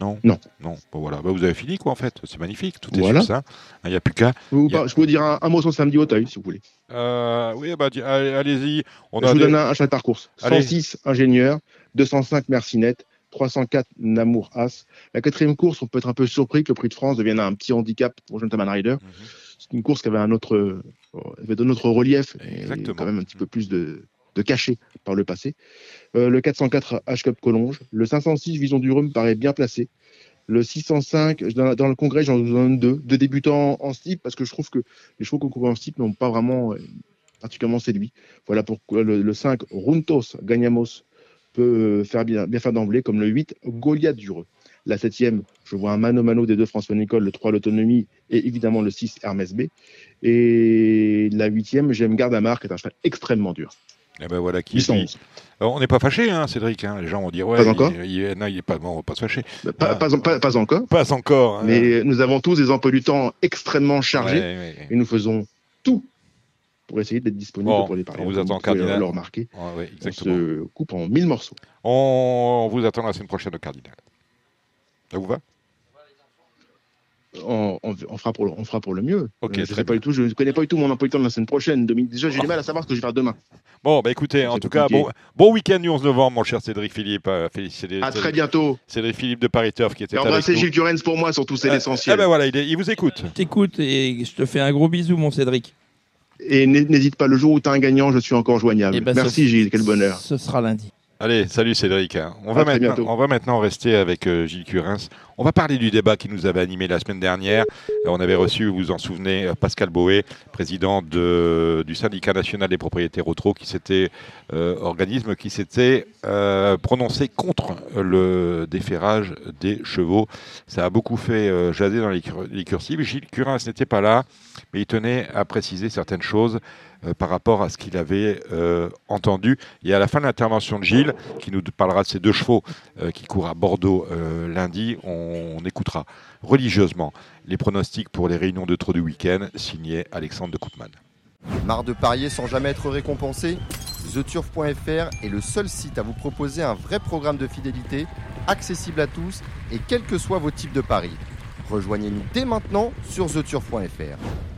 [0.00, 0.38] Non Non.
[0.60, 0.76] Non.
[0.92, 1.22] Bon, voilà.
[1.22, 2.14] Bah, vous avez fini, quoi, en fait.
[2.24, 2.80] C'est magnifique.
[2.80, 3.22] Tout est voilà.
[3.22, 3.42] ça.
[3.84, 4.32] Il n'y a plus qu'à.
[4.50, 4.56] Je
[4.94, 6.60] peux vous dire un, mot sur samedi au si vous voulez.
[6.90, 8.82] Euh, oui, bah, allez-y.
[9.12, 10.18] On je vous donne un, chat de parcours.
[10.38, 11.58] 106 ingénieur,
[11.94, 14.86] 205 Mercinette, 304 Namour As.
[15.12, 17.40] La quatrième course, on peut être un peu surpris que le prix de France devienne
[17.40, 18.92] un petit handicap pour Gentleman Rider.
[18.92, 18.98] Mhm.
[19.58, 20.82] C'est une course qui avait un autre, euh,
[21.42, 22.92] avait de notre relief, Exactement.
[22.92, 24.04] et quand même un petit peu plus de,
[24.34, 25.54] de cachet par le passé.
[26.16, 27.80] Euh, le 404 H-Cup Collonge.
[27.90, 29.88] Le 506 Vision du Rhum paraît bien placé.
[30.46, 33.00] Le 605, dans, le congrès, j'en donne deux.
[33.04, 34.80] Deux débutants en steep, parce que je trouve que
[35.18, 36.78] les chevaux concourus en steep n'ont pas vraiment euh,
[37.40, 38.12] particulièrement séduit.
[38.46, 41.02] Voilà pourquoi le, 5, Runtos Gagnamos,
[41.54, 44.44] peut euh, faire bien, faire d'emblée, comme le 8, Goliath Dureux.
[44.86, 45.14] La 7
[45.64, 49.20] je vois un mano-mano des deux François Nicole, le 3, l'autonomie, et évidemment le 6,
[49.22, 49.62] Hermès B.
[50.22, 53.70] Et la 8 j'aime Garde à Marque, est un cheval extrêmement dur.
[54.20, 54.80] Eh ben voilà qui
[55.60, 56.84] on n'est pas fâché, hein, Cédric.
[56.84, 57.00] Hein.
[57.00, 57.62] Les gens vont dire ouais.
[57.62, 57.92] Pas encore.
[57.92, 58.78] Il, non, il est pas.
[58.78, 59.44] Bon, on va pas se fâcher.
[59.64, 60.86] Bah, pas, pas, encore.
[60.88, 61.60] Pas encore.
[61.60, 61.62] Hein.
[61.64, 65.46] Mais nous avons tous des emplois du temps extrêmement chargés et nous faisons
[65.82, 66.04] tout
[66.86, 68.22] pour essayer d'être disponible pour les parler.
[68.22, 68.98] On vous attend, Cardinal.
[68.98, 69.48] Le remarquer.
[69.54, 71.56] on se coupe en mille morceaux.
[71.82, 73.94] On vous attend la semaine prochaine au Cardinal.
[75.10, 75.38] Ça vous va?
[77.42, 77.78] On,
[78.16, 79.28] fera pour le, on fera pour le mieux.
[79.42, 81.30] Euh, je ne tout, je connais pas du tout mon emploi de temps de la
[81.30, 81.86] semaine prochaine.
[81.86, 83.34] Déjà, j'ai du mal à savoir ce que je vais faire demain.
[83.82, 86.92] Bon, bah écoutez, en tout cas, bon, bon week-end du 11 novembre, mon cher Cédric
[86.92, 87.26] Philippe.
[87.28, 87.48] Euh,
[88.02, 88.78] à très bientôt.
[88.86, 90.54] Cédric Philippe de Paris Turf qui était avec nous.
[90.54, 92.14] Gilles Curens pour moi, surtout, c'est euh, l'essentiel.
[92.14, 93.22] Eh ben voilà, il, vous écoute.
[93.22, 95.74] Je t'écoute et je te fais un gros bisou, mon Cédric.
[96.40, 98.96] Et n'hésite pas, le jour où tu as un gagnant, je suis encore joignable.
[98.96, 100.18] Eh ben, Merci Gilles, quel bonheur.
[100.18, 100.93] Ce sera lundi.
[101.20, 102.18] Allez, salut Cédric.
[102.44, 104.98] On, va maintenant, on va maintenant, rester avec euh, Gilles Curins.
[105.38, 107.64] On va parler du débat qui nous avait animé la semaine dernière.
[107.88, 112.68] Euh, on avait reçu, vous vous en souvenez, euh, Pascal Boé, président du syndicat national
[112.68, 114.10] des propriétaires auto, qui s'était
[114.52, 116.06] organisme qui s'était
[116.82, 120.26] prononcé contre le déferrage des chevaux.
[120.66, 123.00] Ça a beaucoup fait jaser dans les, les cursives.
[123.02, 124.24] Gilles Curins n'était pas là,
[124.72, 126.60] mais il tenait à préciser certaines choses.
[127.06, 129.58] Euh, par rapport à ce qu'il avait euh, entendu.
[129.82, 132.62] Et à la fin de l'intervention de Gilles, qui nous parlera de ces deux chevaux
[133.00, 134.06] euh, qui courent à Bordeaux
[134.48, 136.04] lundi, on, écoutera
[136.42, 137.12] religieusement
[137.46, 140.88] les pronostics pour les réunions de trop du week-end, signé Alexandre de Koopman.
[141.64, 143.58] Marre de parier sans jamais être récompensé?
[144.12, 148.06] TheTurf.fr est le seul site à vous proposer un vrai programme de fidélité,
[148.46, 149.40] accessible à tous
[149.72, 151.16] et quels que soient vos types de paris.
[151.70, 154.53] Rejoignez-nous dès maintenant sur TheTurf.fr.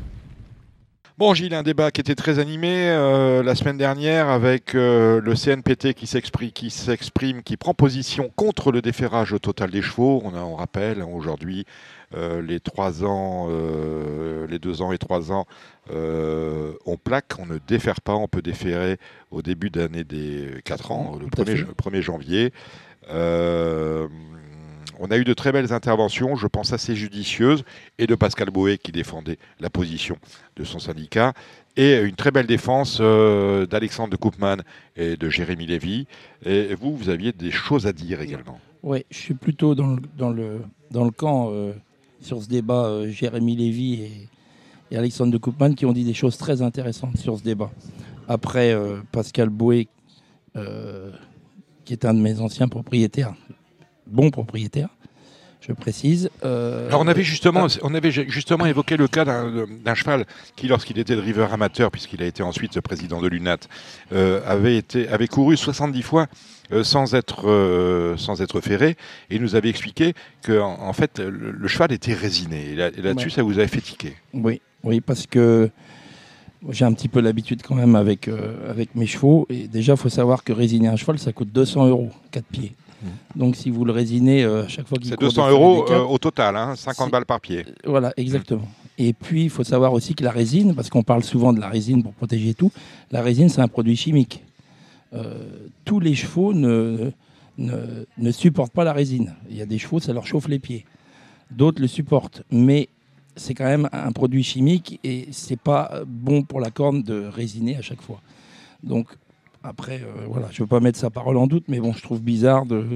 [1.18, 5.32] Bon, Gilles, un débat qui était très animé euh, la semaine dernière avec euh, le
[5.32, 10.20] CNPT qui s'exprime, qui s'exprime, qui prend position contre le déferrage au total des chevaux.
[10.26, 11.64] On, a, on rappelle hein, aujourd'hui
[12.14, 13.48] euh, les trois ans,
[14.46, 15.46] les deux ans et trois ans,
[15.88, 18.98] on plaque, on ne défère pas, on peut déférer
[19.30, 22.52] au début d'année des quatre ans, le 1er, 1er janvier.
[24.98, 27.64] On a eu de très belles interventions, je pense assez judicieuses,
[27.98, 30.16] et de Pascal Boé qui défendait la position
[30.56, 31.32] de son syndicat.
[31.76, 34.56] et une très belle défense d'Alexandre de Koopman
[34.96, 36.06] et de Jérémy Lévy.
[36.44, 38.58] Et vous, vous aviez des choses à dire également.
[38.82, 41.52] Oui, je suis plutôt dans le, camp
[42.20, 44.28] sur ce débat, Jérémy Lévy
[44.90, 47.70] et, Alexandre de Koopman qui ont dit des choses très intéressantes sur ce débat.
[48.28, 49.50] Après, euh, Pascal
[50.56, 51.10] euh,
[51.84, 53.34] qui est un de mes anciens propriétaires,
[54.06, 54.88] bon propriétaire,
[55.60, 56.30] je précise.
[56.44, 60.98] Euh, Alors on avait justement, on avait justement évoqué le cas d'un cheval qui, lorsqu'il
[60.98, 63.58] était driver amateur, puisqu'il a été ensuite président de l'UNAT,
[64.12, 66.26] avait, été, avait couru 70 fois
[66.82, 68.96] sans, être, sans être ferré,
[69.30, 72.70] et nous avait expliqué que en, fait le, cheval était résiné.
[72.70, 74.14] Et là-dessus, ça vous avait fait tiquer.
[74.34, 75.70] Oui, oui, parce que
[76.70, 79.46] j'ai un petit peu l'habitude quand même avec, euh, avec mes chevaux.
[79.50, 82.74] Et déjà, il faut savoir que résiner un cheval, ça coûte 200 euros, 4 pieds.
[83.06, 83.38] Mmh.
[83.38, 86.18] Donc si vous le résinez euh, à chaque fois qu'il C'est 200 euros euh, au
[86.18, 87.64] total, hein, 50 balles par pied.
[87.84, 88.68] Voilà, exactement.
[88.98, 91.68] Et puis il faut savoir aussi que la résine, parce qu'on parle souvent de la
[91.68, 92.72] résine pour protéger tout,
[93.10, 94.42] la résine c'est un produit chimique.
[95.84, 97.10] tous les chevaux ne,
[97.58, 99.34] ne, ne, supportent pas la résine.
[99.50, 100.84] Il y a des chevaux, ça leur chauffe les pieds.
[101.50, 102.42] D'autres le supportent.
[102.50, 102.88] Mais
[103.36, 107.76] c'est quand même un produit chimique et c'est pas bon pour la corne de résiner
[107.76, 108.20] à chaque fois.
[108.82, 109.08] Donc
[109.66, 112.20] après, euh, voilà, je veux pas mettre sa parole en doute, mais bon, je trouve
[112.20, 112.86] bizarre de,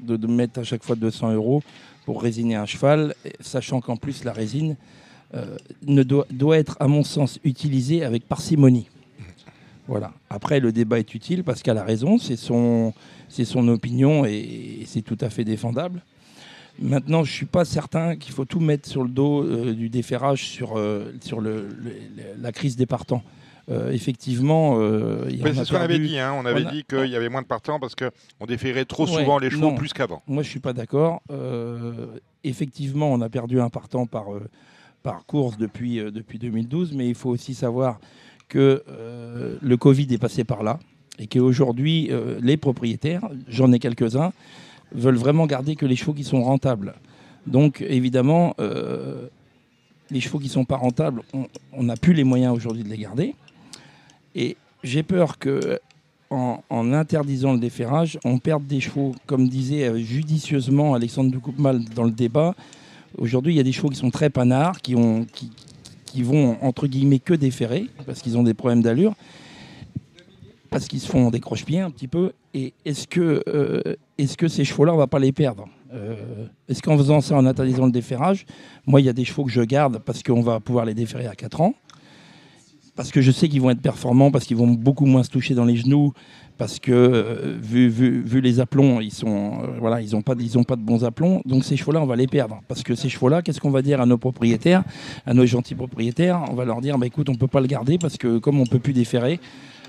[0.00, 1.62] de, mettre à chaque fois 200 euros
[2.04, 4.76] pour résiner un cheval, sachant qu'en plus la résine
[5.34, 5.56] euh,
[5.86, 8.88] ne doit, doit être, à mon sens, utilisée avec parcimonie.
[9.88, 10.12] Voilà.
[10.30, 12.94] Après, le débat est utile parce qu'elle a raison, c'est son,
[13.28, 16.02] son opinion et c'est tout à fait défendable.
[16.78, 19.88] Maintenant, je ne suis pas certain qu'il faut tout mettre sur le dos euh, du
[19.88, 20.80] déferrage sur,
[21.20, 21.68] sur le,
[22.40, 23.22] la crise des partants.
[23.70, 26.18] Euh, effectivement, a c'est ce qu'on avait dit.
[26.18, 26.34] Hein.
[26.36, 29.50] On avait dit qu'il y avait moins de partants parce qu'on déférait trop souvent les
[29.50, 30.22] chevaux plus qu'avant.
[30.26, 31.22] Moi, je ne suis pas d'accord.
[32.44, 34.26] effectivement, on a perdu un partant par,
[35.02, 38.00] par course depuis, depuis 2012, mais il faut aussi savoir
[38.48, 38.82] que
[39.60, 40.78] le Covid est passé par là
[41.18, 42.10] et qu'aujourd'hui,
[42.40, 44.32] les propriétaires, j'en ai quelques-uns,
[44.94, 46.94] veulent vraiment garder que les chevaux qui sont rentables.
[47.46, 49.26] Donc évidemment, euh,
[50.10, 51.22] les chevaux qui ne sont pas rentables,
[51.72, 53.34] on n'a plus les moyens aujourd'hui de les garder.
[54.34, 55.78] Et j'ai peur que
[56.30, 62.04] en, interdisant le déferrage, on perde des chevaux, comme disait euh, judicieusement Alexandre Ducoupmal dans
[62.04, 62.54] le débat.
[63.18, 65.50] Aujourd'hui, il y a des chevaux qui sont très panards, qui, ont, qui,
[66.06, 69.14] qui vont entre guillemets que déferrer, parce qu'ils ont des problèmes d'allure
[70.72, 72.32] parce qu'ils se font des croche-pieds un petit peu.
[72.54, 76.82] Et est-ce que, euh, est que ces chevaux-là, on va pas les perdre euh, Est-ce
[76.82, 78.46] qu'en faisant ça, en interdisant le déferrage,
[78.86, 81.26] moi, il y a des chevaux que je garde parce qu'on va pouvoir les déferrer
[81.26, 81.74] à 4 ans
[82.94, 85.54] parce que je sais qu'ils vont être performants, parce qu'ils vont beaucoup moins se toucher
[85.54, 86.12] dans les genoux,
[86.58, 91.04] parce que euh, vu, les aplombs, ils sont voilà, ils n'ont pas, pas de bons
[91.04, 91.40] aplombs.
[91.44, 94.00] Donc ces chevaux-là, on va les perdre, parce que ces chevaux-là, qu'est-ce qu'on va dire
[94.00, 94.84] à nos propriétaires,
[95.26, 96.44] à nos gentils propriétaires?
[96.50, 98.66] On va leur dire, bah, écoute, on peut pas le garder parce que comme on
[98.66, 99.40] peut plus déferrer,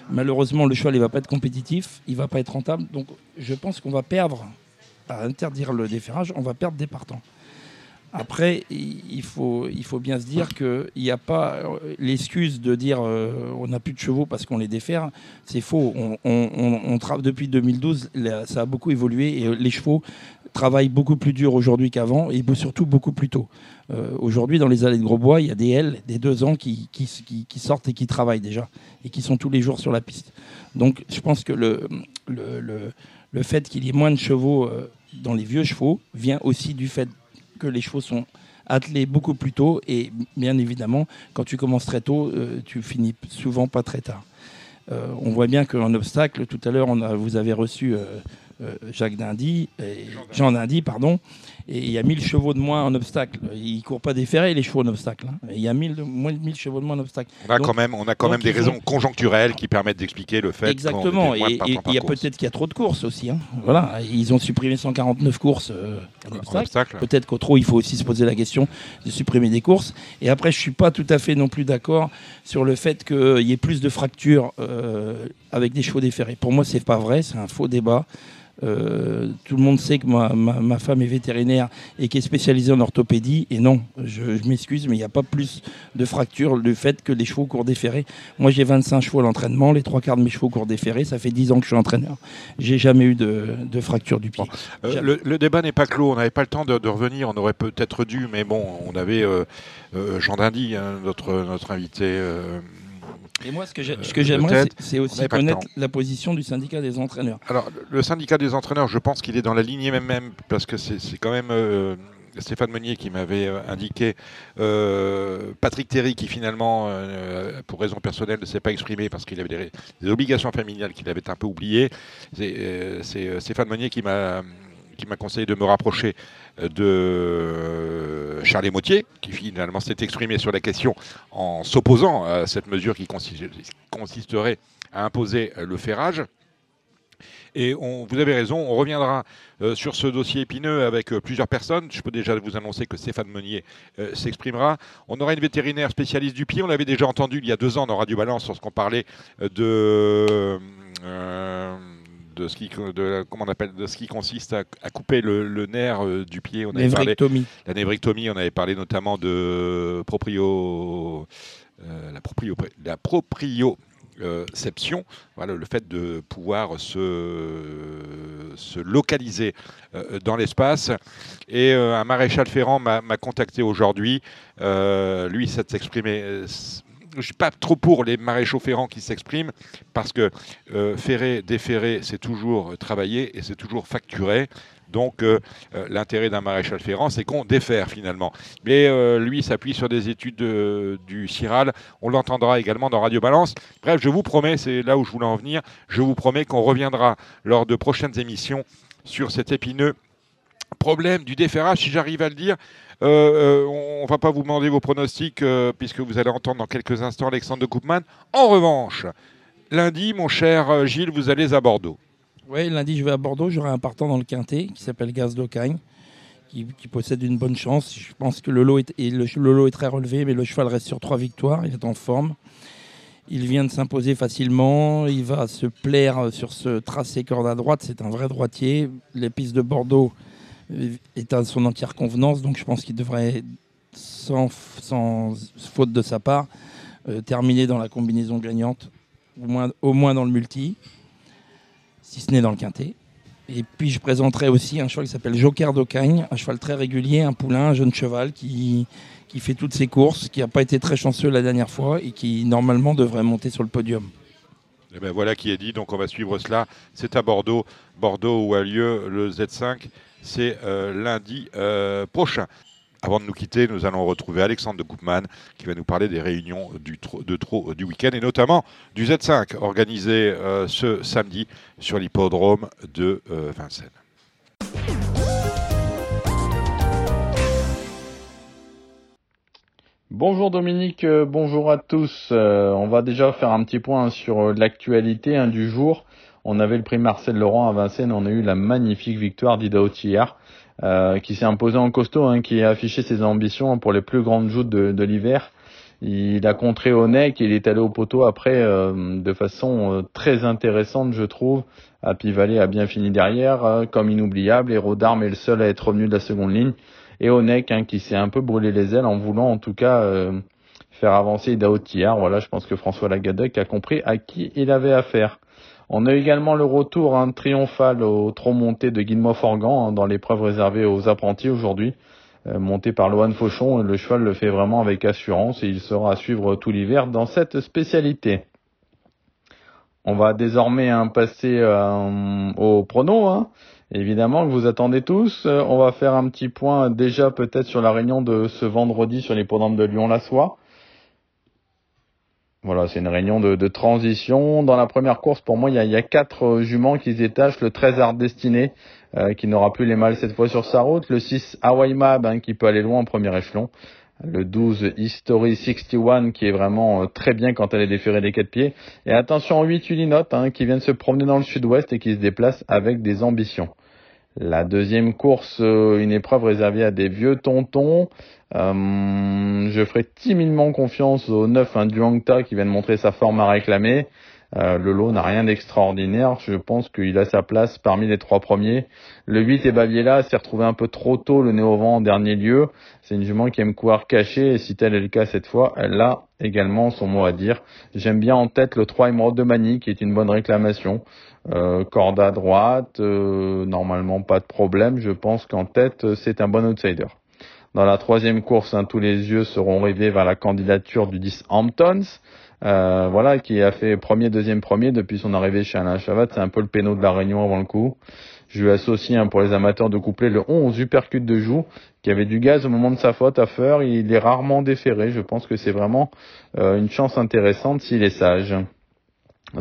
[0.09, 2.85] Malheureusement, le cheval ne va pas être compétitif, il ne va pas être rentable.
[2.91, 3.07] Donc
[3.37, 4.45] je pense qu'on va perdre,
[5.09, 7.21] à interdire le déferrage, on va perdre des partants.
[8.15, 9.67] Après, il faut,
[9.99, 13.93] bien se dire qu'il n'y a pas euh, l'excuse de dire euh, on n'a plus
[13.93, 15.09] de chevaux parce qu'on les défère.
[15.45, 15.93] C'est faux.
[15.95, 18.11] On, on, depuis 2012,
[18.45, 20.03] ça a beaucoup évolué et les chevaux
[20.53, 23.47] travaillent beaucoup plus dur aujourd'hui qu'avant et surtout beaucoup plus tôt.
[23.89, 26.55] Euh, aujourd'hui, dans les allées de Grosbois, il y a des L, des deux ans
[26.55, 26.87] qui,
[27.55, 28.69] sortent et qui travaillent déjà
[29.03, 30.33] et qui sont tous les jours sur la piste.
[30.75, 34.69] Donc, je pense que le fait qu'il y ait moins de chevaux
[35.13, 37.09] dans les vieux chevaux vient aussi du fait
[37.67, 38.25] les chevaux sont
[38.67, 43.15] attelés beaucoup plus tôt et bien évidemment, quand tu commences très tôt, euh, tu finis
[43.29, 44.23] souvent pas très tard.
[44.91, 49.69] Euh, on voit bien qu'en obstacle, tout à l'heure, vous avez reçu euh, Jacques Dindy,
[50.31, 51.19] Jean Dindy, pardon,
[51.67, 53.39] et il y a 1000 chevaux de moins en obstacle.
[53.53, 55.27] Ils ne courent pas déferrés, les chevaux en obstacle.
[55.29, 55.47] Hein.
[55.49, 57.31] Il y a 1000, moins de 1000 chevaux de moins en obstacle.
[57.47, 60.51] On a quand même, on a quand même des raisons conjoncturelles qui permettent d'expliquer le
[60.51, 61.33] fait Exactement.
[61.35, 63.29] Et il y a peut-être qu'il y a trop de courses aussi.
[63.29, 63.39] Hein.
[63.63, 63.99] Voilà.
[64.11, 65.99] Ils ont supprimé 149 courses euh,
[66.29, 66.97] en, obstacle.
[66.99, 68.67] Peut-être qu'au trop, il faut aussi se poser la question
[69.05, 69.93] de supprimer des courses.
[70.21, 72.09] Et après, je ne suis pas tout à fait non plus d'accord
[72.43, 76.35] sur le fait qu'il y ait plus de fractures euh, avec des chevaux déferrés.
[76.35, 77.21] Pour moi, ce n'est pas vrai.
[77.21, 78.05] C'est un faux débat.
[78.61, 82.71] Euh, tout le monde sait que ma, ma, femme est vétérinaire et qui est spécialisée
[82.71, 83.47] en orthopédie.
[83.49, 85.63] Et non, je, m'excuse, mais il n'y a pas plus
[85.95, 88.05] de fractures du fait que les chevaux courent déferrés.
[88.37, 89.71] Moi, j'ai 25 chevaux à l'entraînement.
[89.71, 91.03] Les trois quarts de mes chevaux courent déferrés.
[91.03, 92.17] Ça fait 10 ans que je suis entraîneur.
[92.59, 94.43] J'ai jamais eu de, de, fracture du pied.
[94.85, 96.11] Euh, le, débat n'est pas clos.
[96.11, 97.29] On n'avait pas le temps de, revenir.
[97.29, 99.45] On aurait peut-être dû, mais bon, on avait euh,
[100.19, 102.19] Jean Dindy, hein, notre, notre invité
[103.45, 107.39] et moi, ce que j'aimerais, c'est aussi connaître la position du syndicat des entraîneurs.
[107.47, 110.65] Alors, le syndicat des entraîneurs, je pense qu'il est dans la lignée même, même parce
[110.65, 111.51] que c'est quand même.
[111.51, 111.95] Euh,
[112.39, 114.15] Stéphane Meunier qui m'avait indiqué
[115.61, 116.89] Patrick Terry qui finalement,
[117.67, 119.69] pour raison personnelle, ne s'est pas exprimé parce qu'il avait
[120.01, 121.91] des, obligations familiales qu'il avait un peu oubliées.
[122.35, 124.41] C'est Stéphane Meunier qui m'a
[124.97, 126.15] qui m'a conseillé de me rapprocher
[126.61, 130.95] de Charles Motier, qui finalement s'est exprimé sur la question
[131.31, 133.07] en s'opposant à cette mesure qui
[133.89, 134.57] consisterait
[134.91, 136.23] à imposer le ferrage.
[137.55, 139.23] Et vous avez raison, on reviendra
[139.61, 141.87] euh, sur ce dossier épineux avec euh, plusieurs personnes.
[141.91, 143.63] Je peux déjà vous annoncer que Stéphane Meunier
[143.99, 144.77] euh, s'exprimera.
[145.07, 146.63] On aura une vétérinaire spécialiste du pied.
[146.63, 149.05] On l'avait déjà entendu il y a deux ans dans Radio Balance lorsqu'on parlait
[149.39, 150.59] de
[152.35, 156.05] de ce qui, de, comment on appelle, de ce qui consiste à, couper le, nerf
[156.25, 156.65] du pied.
[156.65, 157.45] On névrectomie.
[157.65, 161.27] la névrectomie, on avait parlé notamment de proprio,
[162.13, 163.77] la proprio, la proprio
[164.21, 164.45] euh,
[165.35, 169.53] voilà, le fait de pouvoir se, se localiser
[169.95, 170.91] euh, dans l'espace.
[171.47, 174.21] Et euh, un maréchal Ferrand m'a contacté aujourd'hui.
[174.59, 176.43] lui, ça s'exprimait
[177.15, 179.51] je suis pas trop pour les maréchaux ferrants qui s'expriment,
[179.93, 180.31] parce que
[180.97, 184.49] ferrer, déferrer, c'est toujours travailler et c'est toujours facturé.
[184.93, 185.39] Donc euh,
[185.75, 188.31] euh, l'intérêt d'un maréchal ferrant, c'est qu'on défère finalement.
[188.63, 190.35] Mais euh, lui s'appuie sur des études
[191.07, 191.73] du CIRAL.
[192.01, 193.55] On l'entendra également dans Radio Balance.
[193.81, 196.61] Bref, je vous promets, c'est là où je voulais en venir, je vous promets qu'on
[196.61, 198.63] reviendra lors de prochaines émissions
[199.03, 199.95] sur cet épineux
[200.83, 202.57] problème du déferrage, si j'arrive à le dire.
[203.01, 205.43] On ne va pas vous demander vos pronostics
[205.77, 208.01] puisque vous allez entendre dans quelques instants Alexandre de Koopman.
[208.33, 209.05] En revanche,
[209.71, 211.97] lundi, mon cher Gilles, vous allez à Bordeaux.
[212.49, 213.49] Oui, lundi, je vais à Bordeaux.
[213.49, 215.77] J'aurai un partant dans le Quintet qui s'appelle Gaz d'Ocagne,
[216.49, 217.95] qui, possède une bonne chance.
[217.97, 220.85] Je pense que le lot, est, le, lot est très relevé, mais le cheval reste
[220.85, 221.65] sur trois victoires.
[221.65, 222.35] Il est en forme.
[223.29, 225.07] Il vient de s'imposer facilement.
[225.07, 227.81] Il va se plaire sur ce tracé corde à droite.
[227.83, 228.89] C'est un vrai droitier.
[229.15, 230.11] Les pistes de Bordeaux
[231.15, 232.41] est à son entière convenance.
[232.41, 233.43] Donc je pense qu'il devrait,
[233.93, 236.47] sans, faute de sa part,
[237.07, 238.89] euh, terminer dans la combinaison gagnante,
[239.41, 240.75] au moins, au moins dans le multi
[242.13, 242.93] si ce n'est dans le quintet.
[243.49, 247.21] Et puis je présenterai aussi un cheval qui s'appelle Joker d'Ocagne, un cheval très régulier,
[247.21, 248.85] un poulain, un jeune cheval qui,
[249.27, 252.11] qui fait toutes ses courses, qui n'a pas été très chanceux la dernière fois et
[252.11, 254.07] qui normalement devrait monter sur le podium.
[254.95, 256.67] Eh ben voilà qui est dit, donc on va suivre cela.
[256.93, 257.65] C'est à Bordeaux,
[257.99, 259.87] Bordeaux où a lieu le Z5,
[260.23, 262.47] c'est euh, lundi euh, prochain.
[263.03, 264.85] Avant de nous quitter, nous allons retrouver Alexandre de
[265.57, 268.63] qui va nous parler des réunions du, de trop du week-end et notamment
[268.95, 271.45] du Z5 organisé euh, ce samedi
[271.79, 273.89] sur l'hippodrome de Vincennes.
[280.09, 282.27] Bonjour Dominique, bonjour à tous.
[282.31, 286.05] on va déjà faire un petit point sur l'actualité hein, du jour.
[286.45, 289.79] On avait le prix Marcel Laurent à Vincennes, on a eu la magnifique victoire d'Ida
[290.03, 290.35] hier.
[290.81, 294.23] Euh, qui s'est imposé en costaud, hein, qui a affiché ses ambitions pour les plus
[294.23, 295.51] grandes joutes de, l'hiver.
[296.01, 300.43] Il a contré au il est allé au poteau après euh, de façon euh, très
[300.43, 301.63] intéressante, je trouve.
[302.01, 305.87] Happy Valley a bien fini derrière, comme inoubliable, et Rodarm est le seul à être
[305.87, 306.73] revenu de la seconde ligne.
[307.21, 310.03] Et Onek, hein, qui s'est un peu brûlé les ailes en voulant en tout cas
[310.91, 311.77] faire avancer Dao
[312.17, 315.39] Voilà, je pense que François Lagadec a compris à qui il avait affaire.
[315.89, 320.05] On a également le retour hein, triomphal au trot monté de Guillemot Organ hein, dans
[320.05, 321.93] l'épreuve réservée aux apprentis aujourd'hui,
[322.47, 323.79] euh, monté par Lohan Fauchon.
[323.79, 327.25] Le cheval le fait vraiment avec assurance et il sera à suivre tout l'hiver dans
[327.25, 328.45] cette spécialité.
[330.05, 333.47] On va désormais hein, passer euh, au prono.
[333.91, 335.45] Évidemment que vous attendez tous.
[335.45, 339.21] Euh, on va faire un petit point déjà peut-être sur la réunion de ce vendredi
[339.21, 340.57] sur les programmes de Lyon-la-Soie.
[342.65, 344.63] Voilà, c'est une réunion de, transition.
[344.63, 347.59] Dans la première course, pour moi, il y a, quatre euh, juments qui se détachent.
[347.59, 348.71] Le 13 Art Destiné,
[349.17, 351.09] euh, qui n'aura plus les mâles cette fois sur sa route.
[351.09, 353.69] Le 6 Hawaii Mab, hein, qui peut aller loin en premier échelon.
[354.23, 358.31] Le 12 History 61, qui est vraiment euh, très bien quand elle est déférée des
[358.31, 358.73] quatre pieds.
[359.05, 362.19] Et attention, 8 Ulinote, hein, qui vient se promener dans le sud-ouest et qui se
[362.19, 363.67] déplace avec des ambitions.
[364.35, 368.09] La deuxième course, une épreuve réservée à des vieux tontons.
[368.55, 373.39] Euh, je ferai timidement confiance au 9 hein, Duangta qui vient de montrer sa forme
[373.39, 374.07] à réclamer.
[374.55, 376.37] Euh, le lot n'a rien d'extraordinaire.
[376.39, 378.85] Je pense qu'il a sa place parmi les trois premiers.
[379.25, 382.01] Le 8 et Baviera s'est retrouvé un peu trop tôt le nez au vent en
[382.01, 382.67] dernier lieu.
[383.01, 385.73] C'est une jument qui aime courir caché et si tel est le cas cette fois,
[385.75, 387.63] elle a également son mot à dire.
[387.95, 391.01] J'aime bien en tête le 3 Emerald de Mani qui est une bonne réclamation.
[391.51, 394.99] Euh, corde à droite, euh, normalement pas de problème.
[394.99, 397.07] Je pense qu'en tête c'est un bon outsider.
[397.73, 401.43] Dans la troisième course, hein, tous les yeux seront rivés vers la candidature du 10
[401.49, 402.03] Hamptons.
[402.63, 406.27] Euh, voilà, qui a fait premier, deuxième, premier depuis son arrivée chez Alain Chavat.
[406.31, 407.97] C'est un peu le péno de la Réunion avant le coup.
[408.47, 411.65] Je lui associe hein, pour les amateurs de couplet le 11 Uppercut de joue
[412.03, 413.83] qui avait du gaz au moment de sa faute à faire.
[413.83, 415.09] Il est rarement déféré.
[415.09, 416.11] Je pense que c'est vraiment
[416.57, 418.55] euh, une chance intéressante s'il est sage.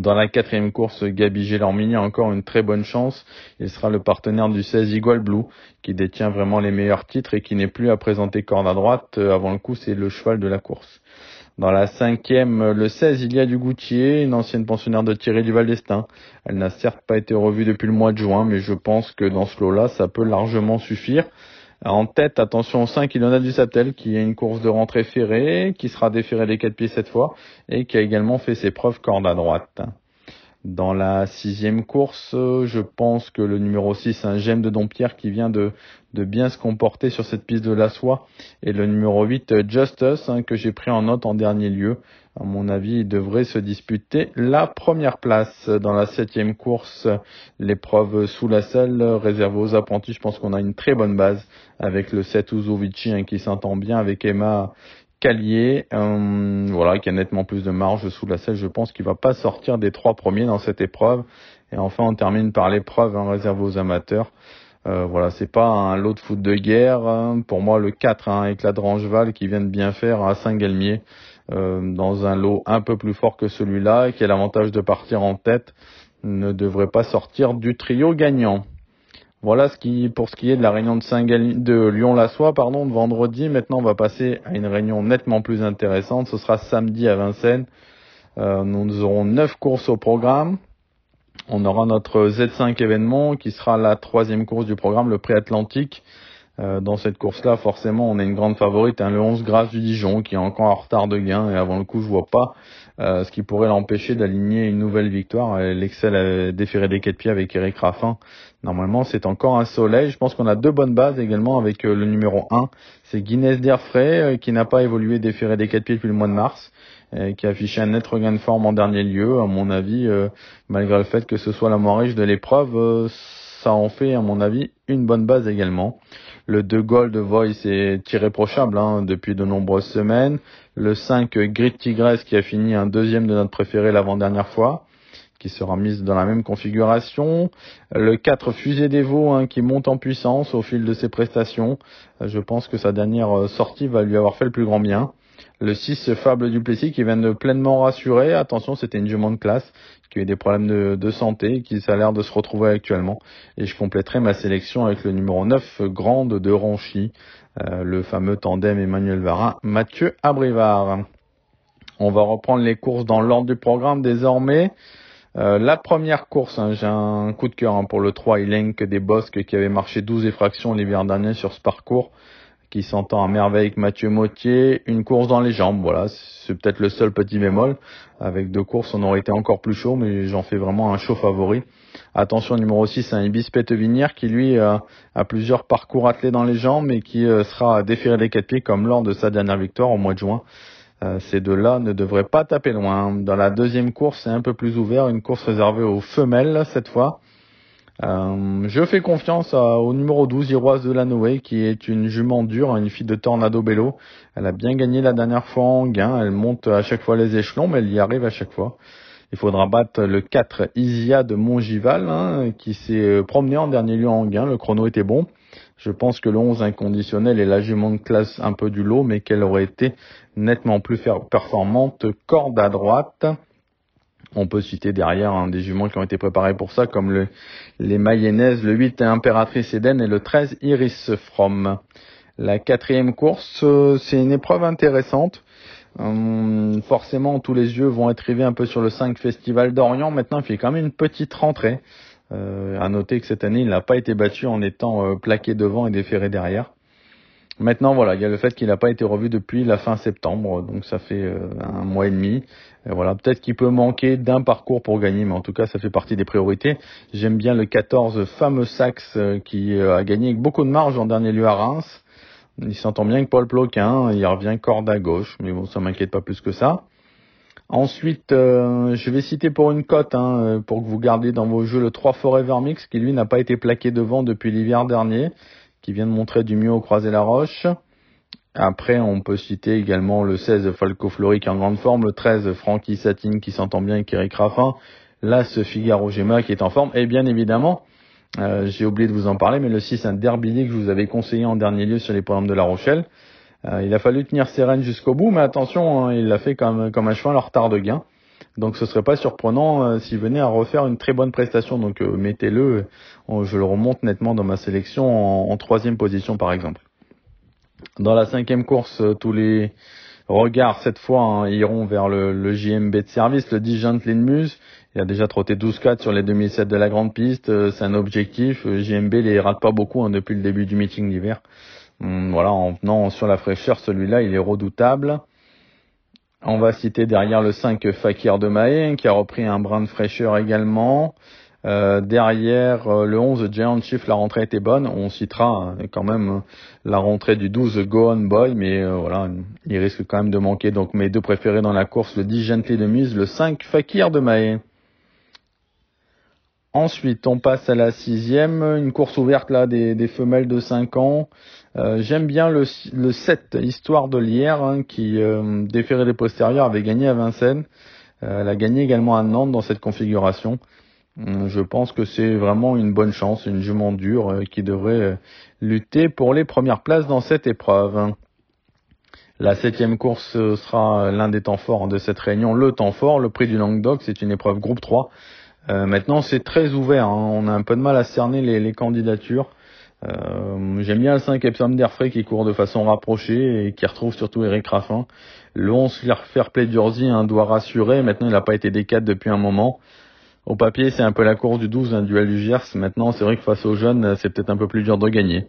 [0.00, 3.26] Dans la quatrième course, Gabi Gélormini a encore une très bonne chance.
[3.60, 5.44] Il sera le partenaire du 16 Igual Blue,
[5.82, 9.18] qui détient vraiment les meilleurs titres et qui n'est plus à présenter corde à droite.
[9.18, 11.02] Euh, avant le coup, c'est le cheval de la course.
[11.58, 15.42] Dans la cinquième, le 16, il y a du Goutier, une ancienne pensionnaire de Thierry
[15.42, 16.06] du Val d'Estaing.
[16.46, 19.26] Elle n'a certes pas été revue depuis le mois de juin, mais je pense que
[19.26, 21.26] dans ce lot-là, ça peut largement suffire.
[21.84, 24.68] En tête, attention au 5, il en a du Satel, qui a une course de
[24.68, 27.34] rentrée ferrée, qui sera déféré des quatre pieds cette fois,
[27.68, 29.80] et qui a également fait ses preuves corde à droite.
[30.64, 35.32] Dans la sixième course, je pense que le numéro 6, un Gemme de Dompierre qui
[35.32, 35.72] vient de,
[36.14, 38.28] de bien se comporter sur cette piste de la soie,
[38.62, 41.96] et le numéro 8, Justice, hein, que j'ai pris en note en dernier lieu.
[42.40, 45.68] À mon avis, il devrait se disputer la première place.
[45.68, 47.06] Dans la septième course,
[47.58, 51.46] l'épreuve sous la selle réservée aux apprentis, je pense qu'on a une très bonne base
[51.78, 54.72] avec le 7 Uzovici hein, qui s'entend bien avec Emma
[55.20, 58.56] Calier, euh, voilà, qui a nettement plus de marge sous la selle.
[58.56, 61.24] Je pense qu'il va pas sortir des trois premiers dans cette épreuve.
[61.70, 64.32] Et enfin, on termine par l'épreuve hein, réservée aux amateurs.
[64.86, 67.06] Euh, voilà, c'est pas un lot de foot de guerre.
[67.06, 67.42] Hein.
[67.46, 71.02] Pour moi, le 4 hein, avec la Drangeval qui vient de bien faire à Saint-Galmier
[71.50, 75.34] dans un lot un peu plus fort que celui-là qui a l'avantage de partir en
[75.34, 75.74] tête
[76.22, 78.64] ne devrait pas sortir du trio gagnant.
[79.44, 82.86] Voilà ce qui, pour ce qui est de la réunion de, Saint de Lyon-la-Soie, pardon,
[82.86, 83.48] de vendredi.
[83.48, 86.28] Maintenant, on va passer à une réunion nettement plus intéressante.
[86.28, 87.66] Ce sera samedi à Vincennes.
[88.38, 90.58] Euh, nous aurons neuf courses au programme.
[91.48, 96.04] On aura notre Z5 événement qui sera la troisième course du programme, le pré-atlantique.
[96.60, 99.80] Euh, dans cette course-là, forcément, on a une grande favorite, hein, le 11 Grâce du
[99.80, 101.50] Dijon, qui est encore en retard de gain.
[101.50, 102.54] Et avant le coup, je vois pas
[103.00, 105.58] euh, ce qui pourrait l'empêcher d'aligner une nouvelle victoire.
[105.58, 108.18] L'Excel a déféré des quatre pieds avec Eric Raffin.
[108.62, 110.10] Normalement, c'est encore un soleil.
[110.10, 112.68] Je pense qu'on a deux bonnes bases également avec euh, le numéro 1.
[113.04, 116.34] C'est Guinness Derfray, qui n'a pas évolué déféré des quatre pieds depuis le mois de
[116.34, 116.70] mars.
[117.36, 119.40] qui a affiché un net regain de forme en dernier lieu.
[119.40, 120.08] À mon avis,
[120.68, 123.10] malgré le fait que ce soit la moins riche de l'épreuve,
[123.62, 125.98] ça en fait, à mon avis, une bonne base également.
[126.52, 130.38] Le 2 Gold Voice est irréprochable hein, depuis de nombreuses semaines.
[130.74, 134.84] Le 5 Grid Tigress qui a fini un deuxième de notre préféré l'avant-dernière fois
[135.38, 137.50] qui sera mise dans la même configuration.
[137.94, 141.78] Le 4 Fusée des Vaux hein, qui monte en puissance au fil de ses prestations.
[142.20, 145.12] Je pense que sa dernière euh, sortie va lui avoir fait le plus grand bien.
[145.58, 148.34] Le 6 Fable du Plessis qui vient de pleinement rassurer.
[148.34, 149.72] Attention, c'était une jument de classe
[150.12, 150.66] qui a eu des problèmes
[150.96, 153.18] de, santé qui a l'air de se retrouver actuellement.
[153.56, 157.12] Et je compléterai ma sélection avec le numéro 9 Grande de Ranchy,
[157.62, 160.98] euh, le fameux tandem Emmanuel Varin, Mathieu Abrivard.
[161.98, 164.72] On va reprendre les courses dans l'ordre du programme désormais.
[165.38, 168.82] Euh, la première course, hein, j'ai un coup de cœur hein, pour le 3 Ilenk
[168.82, 172.10] des Bosques qui avait marché 12 effractions l'hiver dernier sur ce parcours
[172.72, 176.80] qui s'entend à merveille avec Mathieu Mautier, une course dans les jambes, voilà, c'est peut-être
[176.80, 177.76] le seul petit bémol.
[178.18, 181.14] Avec deux courses, on aurait été encore plus chaud, mais j'en fais vraiment un chaud
[181.14, 181.62] favori.
[182.14, 184.80] Attention, numéro 6, un Ibis Petevinière qui lui a
[185.28, 188.86] plusieurs parcours attelés dans les jambes et qui euh, sera déféré des quatre pieds comme
[188.86, 190.40] lors de sa dernière victoire au mois de juin.
[191.02, 193.12] Euh, ces deux-là ne devraient pas taper loin.
[193.12, 196.88] Dans la deuxième course, c'est un peu plus ouvert, une course réservée aux femelles cette
[196.88, 197.20] fois.
[198.02, 202.76] Euh, je fais confiance au numéro 12, Iroise de Lanoé, qui est une jument dure,
[202.76, 203.96] une fille de Tornado Bello.
[204.34, 206.20] Elle a bien gagné la dernière fois en gain.
[206.20, 208.76] Elle monte à chaque fois les échelons, mais elle y arrive à chaque fois.
[209.32, 214.08] Il faudra battre le 4 Isia de Montgival, hein, qui s'est promené en dernier lieu
[214.08, 214.46] en gain.
[214.46, 215.26] Le chrono était bon.
[215.76, 219.02] Je pense que le 11 inconditionnel est la jument de classe un peu du lot,
[219.04, 219.94] mais qu'elle aurait été
[220.36, 221.00] nettement plus
[221.30, 222.06] performante.
[222.26, 223.26] Corde à droite.
[224.34, 227.28] On peut citer derrière hein, des juments qui ont été préparés pour ça, comme le,
[227.78, 231.78] les Mayennaises, le 8 Impératrice Eden et le 13 Iris From.
[232.38, 235.42] La quatrième course, euh, c'est une épreuve intéressante.
[235.98, 240.10] Hum, forcément, tous les yeux vont être rivés un peu sur le 5 Festival d'Orient.
[240.10, 241.80] Maintenant, il fait quand même une petite rentrée.
[242.32, 245.54] Euh, à noter que cette année, il n'a pas été battu en étant euh, plaqué
[245.54, 246.72] devant et déféré derrière.
[247.58, 249.96] Maintenant, voilà, il y a le fait qu'il n'a pas été revu depuis la fin
[249.96, 252.42] septembre, donc ça fait euh, un mois et demi.
[252.86, 255.90] Voilà, peut-être qu'il peut manquer d'un parcours pour gagner, mais en tout cas, ça fait
[255.90, 256.78] partie des priorités.
[257.12, 260.98] J'aime bien le 14 fameux Saxe euh, qui euh, a gagné avec beaucoup de marge
[260.98, 262.04] en dernier lieu à Reims.
[262.58, 266.10] Il s'entend bien avec Paul Ploquin, il revient corde à gauche, mais bon, ça m'inquiète
[266.10, 266.82] pas plus que ça.
[267.70, 271.80] Ensuite, je vais citer pour une cote, hein, pour que vous gardiez dans vos jeux
[271.80, 275.30] le 3 Forever Mix, qui lui n'a pas été plaqué devant depuis l'hiver dernier
[275.82, 277.66] qui vient de montrer du mieux au croisé la roche.
[278.54, 282.12] Après, on peut citer également le 16 Falco Flori qui est en grande forme, le
[282.12, 284.74] 13 Frankie Satine qui s'entend bien avec Eric Raffin,
[285.22, 287.80] là ce Figaro Gemma qui est en forme, et bien évidemment
[288.36, 291.06] J'ai oublié de vous en parler, mais le 6, un derby que je vous avais
[291.06, 293.06] conseillé en dernier lieu sur les programmes de La Rochelle.
[293.64, 296.90] il a fallu tenir ses rênes jusqu'au bout, mais attention, hein, il l'a fait comme,
[296.92, 298.02] comme un cheval en retard de gain.
[298.58, 301.78] Donc ce serait pas surprenant s'il venait à refaire une très bonne prestation.
[301.78, 302.84] Donc mettez-le,
[303.44, 306.82] je le remonte nettement dans ma sélection en troisième position par exemple.
[307.98, 309.72] Dans la cinquième course, tous les
[310.28, 314.58] regards cette fois hein, iront vers le, JMB de service, le 10 Gentleman Muse.
[314.94, 317.48] Il a déjà trotté 12-4 sur les 2007 de la grande piste.
[317.48, 318.66] Euh, c'est un objectif.
[318.66, 321.40] Euh, JMB les rate pas beaucoup hein, depuis le début du meeting d'hiver.
[322.00, 325.20] Hum, voilà, en venant sur la fraîcheur, celui-là, il est redoutable.
[326.44, 329.86] On va citer derrière le 5 Fakir de Mahé, qui a repris un brin de
[329.86, 331.14] fraîcheur également.
[331.64, 334.86] Euh, derrière euh, le 11 Giant Chief, la rentrée était bonne.
[334.86, 336.42] On citera euh, quand même
[336.84, 339.28] la rentrée du 12 Go Boy, mais voilà,
[339.66, 340.70] il risque quand même de manquer.
[340.70, 344.10] Donc mes deux préférés dans la course, le 10 Gently de Mise, le 5 Fakir
[344.10, 344.58] de Mahé.
[346.74, 351.28] Ensuite, on passe à la sixième, une course ouverte là des, femelles de 5 ans.
[351.76, 352.64] J'aime bien le,
[352.94, 355.20] le 7, Histoire de Lierre, hein, qui
[355.68, 357.64] déféré des postérieurs avait gagné à Vincennes.
[358.22, 360.58] elle a gagné également à Nantes dans cette configuration.
[361.18, 364.92] Hum, je pense que c'est vraiment une bonne chance, une jument dure euh, qui devrait
[364.92, 365.16] euh,
[365.60, 368.14] lutter pour les premières places dans cette épreuve.
[369.38, 373.28] La septième course sera l'un des temps forts de cette réunion, le temps fort, le
[373.28, 375.10] prix du Languedoc, c'est une épreuve groupe 3.
[375.68, 377.30] Euh, maintenant c'est très ouvert, hein.
[377.32, 379.50] on a un peu de mal à cerner les, candidatures.
[380.80, 384.44] J'aime bien le 5 Epsom d'Airfray qui court de façon rapprochée et qui retrouve surtout
[384.44, 385.06] Eric Raffin.
[385.54, 386.00] Le 11
[386.32, 389.78] Fairplay d'Urzy hein, doit rassurer, maintenant il n'a pas été décade depuis un moment.
[390.44, 392.74] Au papier, c'est un peu la course du 12, un duel du Gers.
[392.74, 395.46] Maintenant, c'est vrai que face aux jeunes, c'est peut-être un peu plus dur de gagner.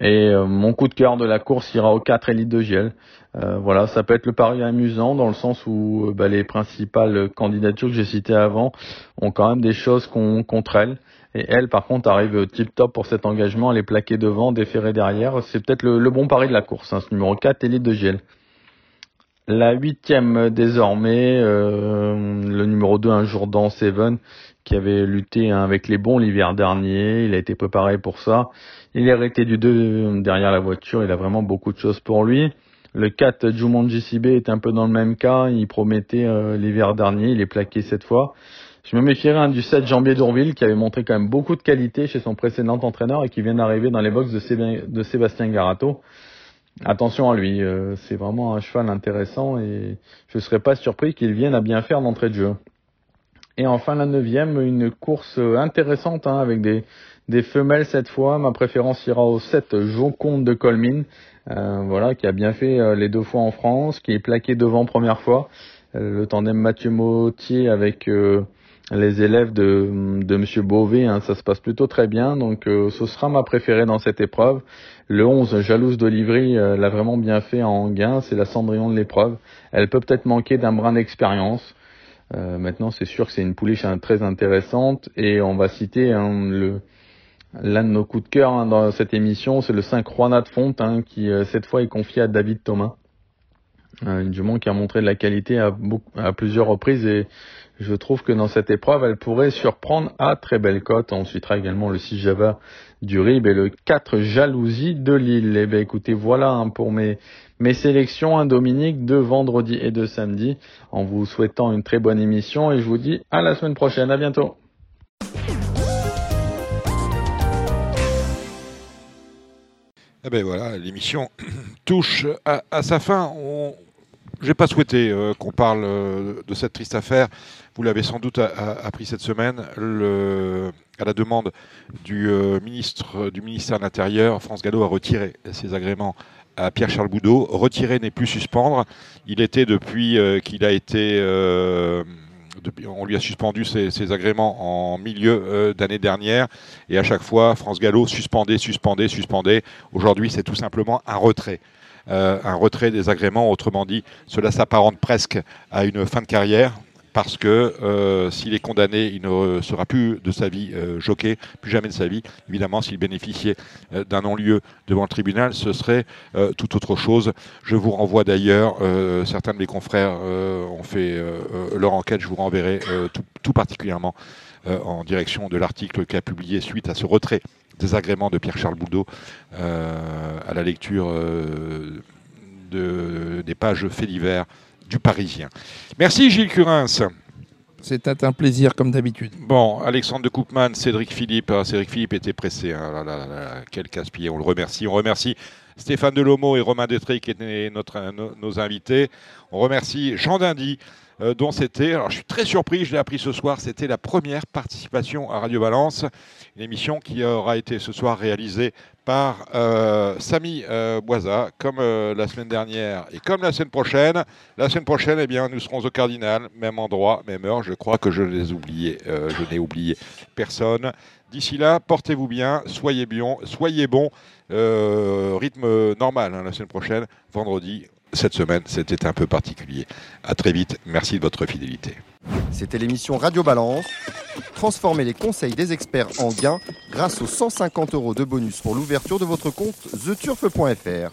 [0.00, 2.92] Et euh, mon coup de cœur de la course ira aux 4 élites de Giel.
[3.36, 6.44] Euh, voilà, ça peut être le pari amusant dans le sens où euh, bah, les
[6.44, 8.72] principales candidatures que j'ai citées avant
[9.20, 10.98] ont quand même des choses contre elles.
[11.34, 13.72] Et elle, par contre, arrive tip top pour cet engagement.
[13.72, 15.42] Elle est plaquée devant, déférée derrière.
[15.44, 16.92] C'est peut-être le, bon pari de la course.
[16.92, 18.20] Hein, ce numéro 4, élite de Giel.
[19.48, 24.18] La huitième désormais, euh, le numéro 2, un Jourdan Seven,
[24.64, 27.26] qui avait lutté hein, avec les bons l'hiver dernier.
[27.26, 28.48] Il a été préparé pour ça.
[28.94, 31.04] Il est arrêté du 2 derrière la voiture.
[31.04, 32.52] Il a vraiment beaucoup de choses pour lui.
[32.92, 35.48] Le 4, Jumanji CB est un peu dans le même cas.
[35.48, 37.28] Il promettait euh, l'hiver dernier.
[37.28, 38.34] Il est plaqué cette fois.
[38.82, 41.62] Je me méfierais hein, du 7 Jambier d'Ourville qui avait montré quand même beaucoup de
[41.62, 46.00] qualité chez son précédent entraîneur et qui vient d'arriver dans les box de, Sébastien Garato
[46.84, 47.62] attention à lui.
[47.62, 49.96] Euh, c'est vraiment un cheval intéressant et
[50.28, 52.54] je ne serais pas surpris qu'il vienne à bien faire l'entrée de jeu.
[53.56, 56.84] Et enfin la neuvième, une course intéressante hein, avec des,
[57.42, 58.38] femelles cette fois.
[58.38, 61.04] Ma préférence ira au 7 Joconde de Colmine,
[61.50, 64.54] euh, voilà, qui a bien fait euh, les deux fois en France, qui est plaqué
[64.56, 65.48] devant première fois.
[65.94, 68.10] le tandem Mathieu Mautier avec
[68.92, 73.06] les élèves de, de Monsieur Beauvais, hein, ça se passe plutôt très bien, donc ce
[73.06, 74.62] sera ma préférée dans cette épreuve.
[75.08, 78.96] Le 11, Jalouse d'Olivry, euh, l'a vraiment bien fait en gain, c'est la Cendrillon de
[78.96, 79.36] l'épreuve.
[79.70, 81.74] Elle peut peut-être manquer d'un brin d'expérience.
[82.34, 86.48] Euh, maintenant, c'est sûr que c'est une pouliche très intéressante et on va citer hein,
[86.50, 86.80] le
[87.62, 90.48] l'un de nos coups de cœur hein, dans cette émission, c'est le 5 Juana de
[90.48, 92.96] Fonte hein, qui euh, cette fois est confié à David Thomas.
[94.02, 95.74] une jument qui a montré de la qualité à,
[96.16, 97.28] à plusieurs reprises et
[97.78, 101.12] je trouve que dans cette épreuve, elle pourrait surprendre à très belle cote.
[101.12, 102.58] On citera également le 6 Java
[103.02, 105.56] du RIB et le 4 Jalousie de Lille.
[105.56, 107.18] Eh bien écoutez, voilà hein, pour mes,
[107.58, 110.56] mes sélections, hein, Dominique, de vendredi et de samedi,
[110.90, 114.10] en vous souhaitant une très bonne émission et je vous dis à la semaine prochaine.
[114.10, 114.56] À bientôt.
[120.24, 121.28] Eh ben voilà, l'émission
[121.84, 123.32] touche à, sa fin.
[124.42, 127.28] N'ai pas souhaité euh, qu'on parle euh, de cette triste affaire.
[127.74, 129.60] Vous l'avez sans doute appris cette semaine.
[130.98, 131.52] à la demande
[132.04, 136.16] du euh, ministre du ministère de l'Intérieur, France Gallo a retiré ses agréments
[136.56, 137.44] à Pierre-Charles Boudot.
[137.44, 138.86] Retirer n'est plus suspendre.
[139.26, 141.20] Il était depuis qu'il a été
[142.88, 146.48] on lui a suspendu ses, agréments en milieu d'année dernière.
[146.88, 149.62] Et à chaque fois, France Gallo suspendait, suspendait, suspendait.
[149.92, 151.60] Aujourd'hui, c'est tout simplement un retrait.
[152.08, 153.50] Euh, un retrait des agréments.
[153.50, 155.38] Autrement dit, cela s'apparente presque
[155.70, 156.78] à une fin de carrière
[157.12, 161.00] parce que euh, s'il est condamné, il ne sera plus de sa vie euh,
[161.62, 162.22] plus jamais de sa vie.
[162.48, 163.56] Évidemment, s'il bénéficiait
[163.90, 166.04] d'un non-lieu devant le tribunal, ce serait
[166.58, 167.32] tout autre chose.
[167.64, 168.76] Je vous renvoie d'ailleurs,
[169.24, 171.18] certains de mes confrères ont fait
[171.74, 172.80] leur enquête, je vous renverrai
[173.42, 174.14] tout, particulièrement
[174.66, 177.40] en direction de l'article qu'a publié suite à ce retrait
[177.78, 179.06] désagrément de Pierre-Charles Boudot
[179.54, 182.02] euh, à la lecture euh,
[182.70, 184.46] de, des pages faits divers
[184.88, 185.48] du Parisien.
[185.98, 186.86] Merci Gilles Curins.
[187.82, 189.32] C'était un plaisir comme d'habitude.
[189.38, 191.50] Bon, Alexandre de Koopman, Cédric Philippe.
[191.50, 192.72] Hein, Cédric Philippe était pressé.
[192.72, 193.04] Hein.
[193.70, 194.28] quel casse-pied.
[194.28, 194.86] On le remercie.
[194.86, 195.36] On remercie
[195.76, 199.08] Stéphane Delomo et Romain Détré qui étaient notre, nos invités.
[199.52, 200.78] On remercie Jean Dindy.
[201.22, 203.96] Euh, dont c'était, alors je suis très surpris, je l'ai appris ce soir, c'était la
[203.96, 206.04] première participation à Radio Balance,
[206.56, 208.74] une émission qui aura été ce soir réalisée
[209.06, 214.24] par euh, Samy euh, Boisa, comme la semaine dernière et comme la semaine prochaine.
[214.58, 217.62] La semaine prochaine, eh bien, nous serons au Cardinal, même endroit, même heure.
[217.62, 218.22] Je crois que je
[218.52, 219.96] oublié, je n'ai oublié
[220.34, 220.92] personne.
[221.30, 224.10] D'ici là, portez-vous bien, soyez bien, soyez bons.
[224.50, 229.86] rythme normal hein, la semaine prochaine, vendredi cette semaine, c'était un peu particulier.
[230.22, 230.78] À très vite.
[230.86, 231.96] Merci de votre fidélité.
[232.50, 233.84] C'était l'émission Radio Balance.
[234.54, 236.60] Transformez les conseils des experts en gains
[236.90, 241.10] grâce aux 150 euros de bonus pour l'ouverture de votre compte theturf.fr.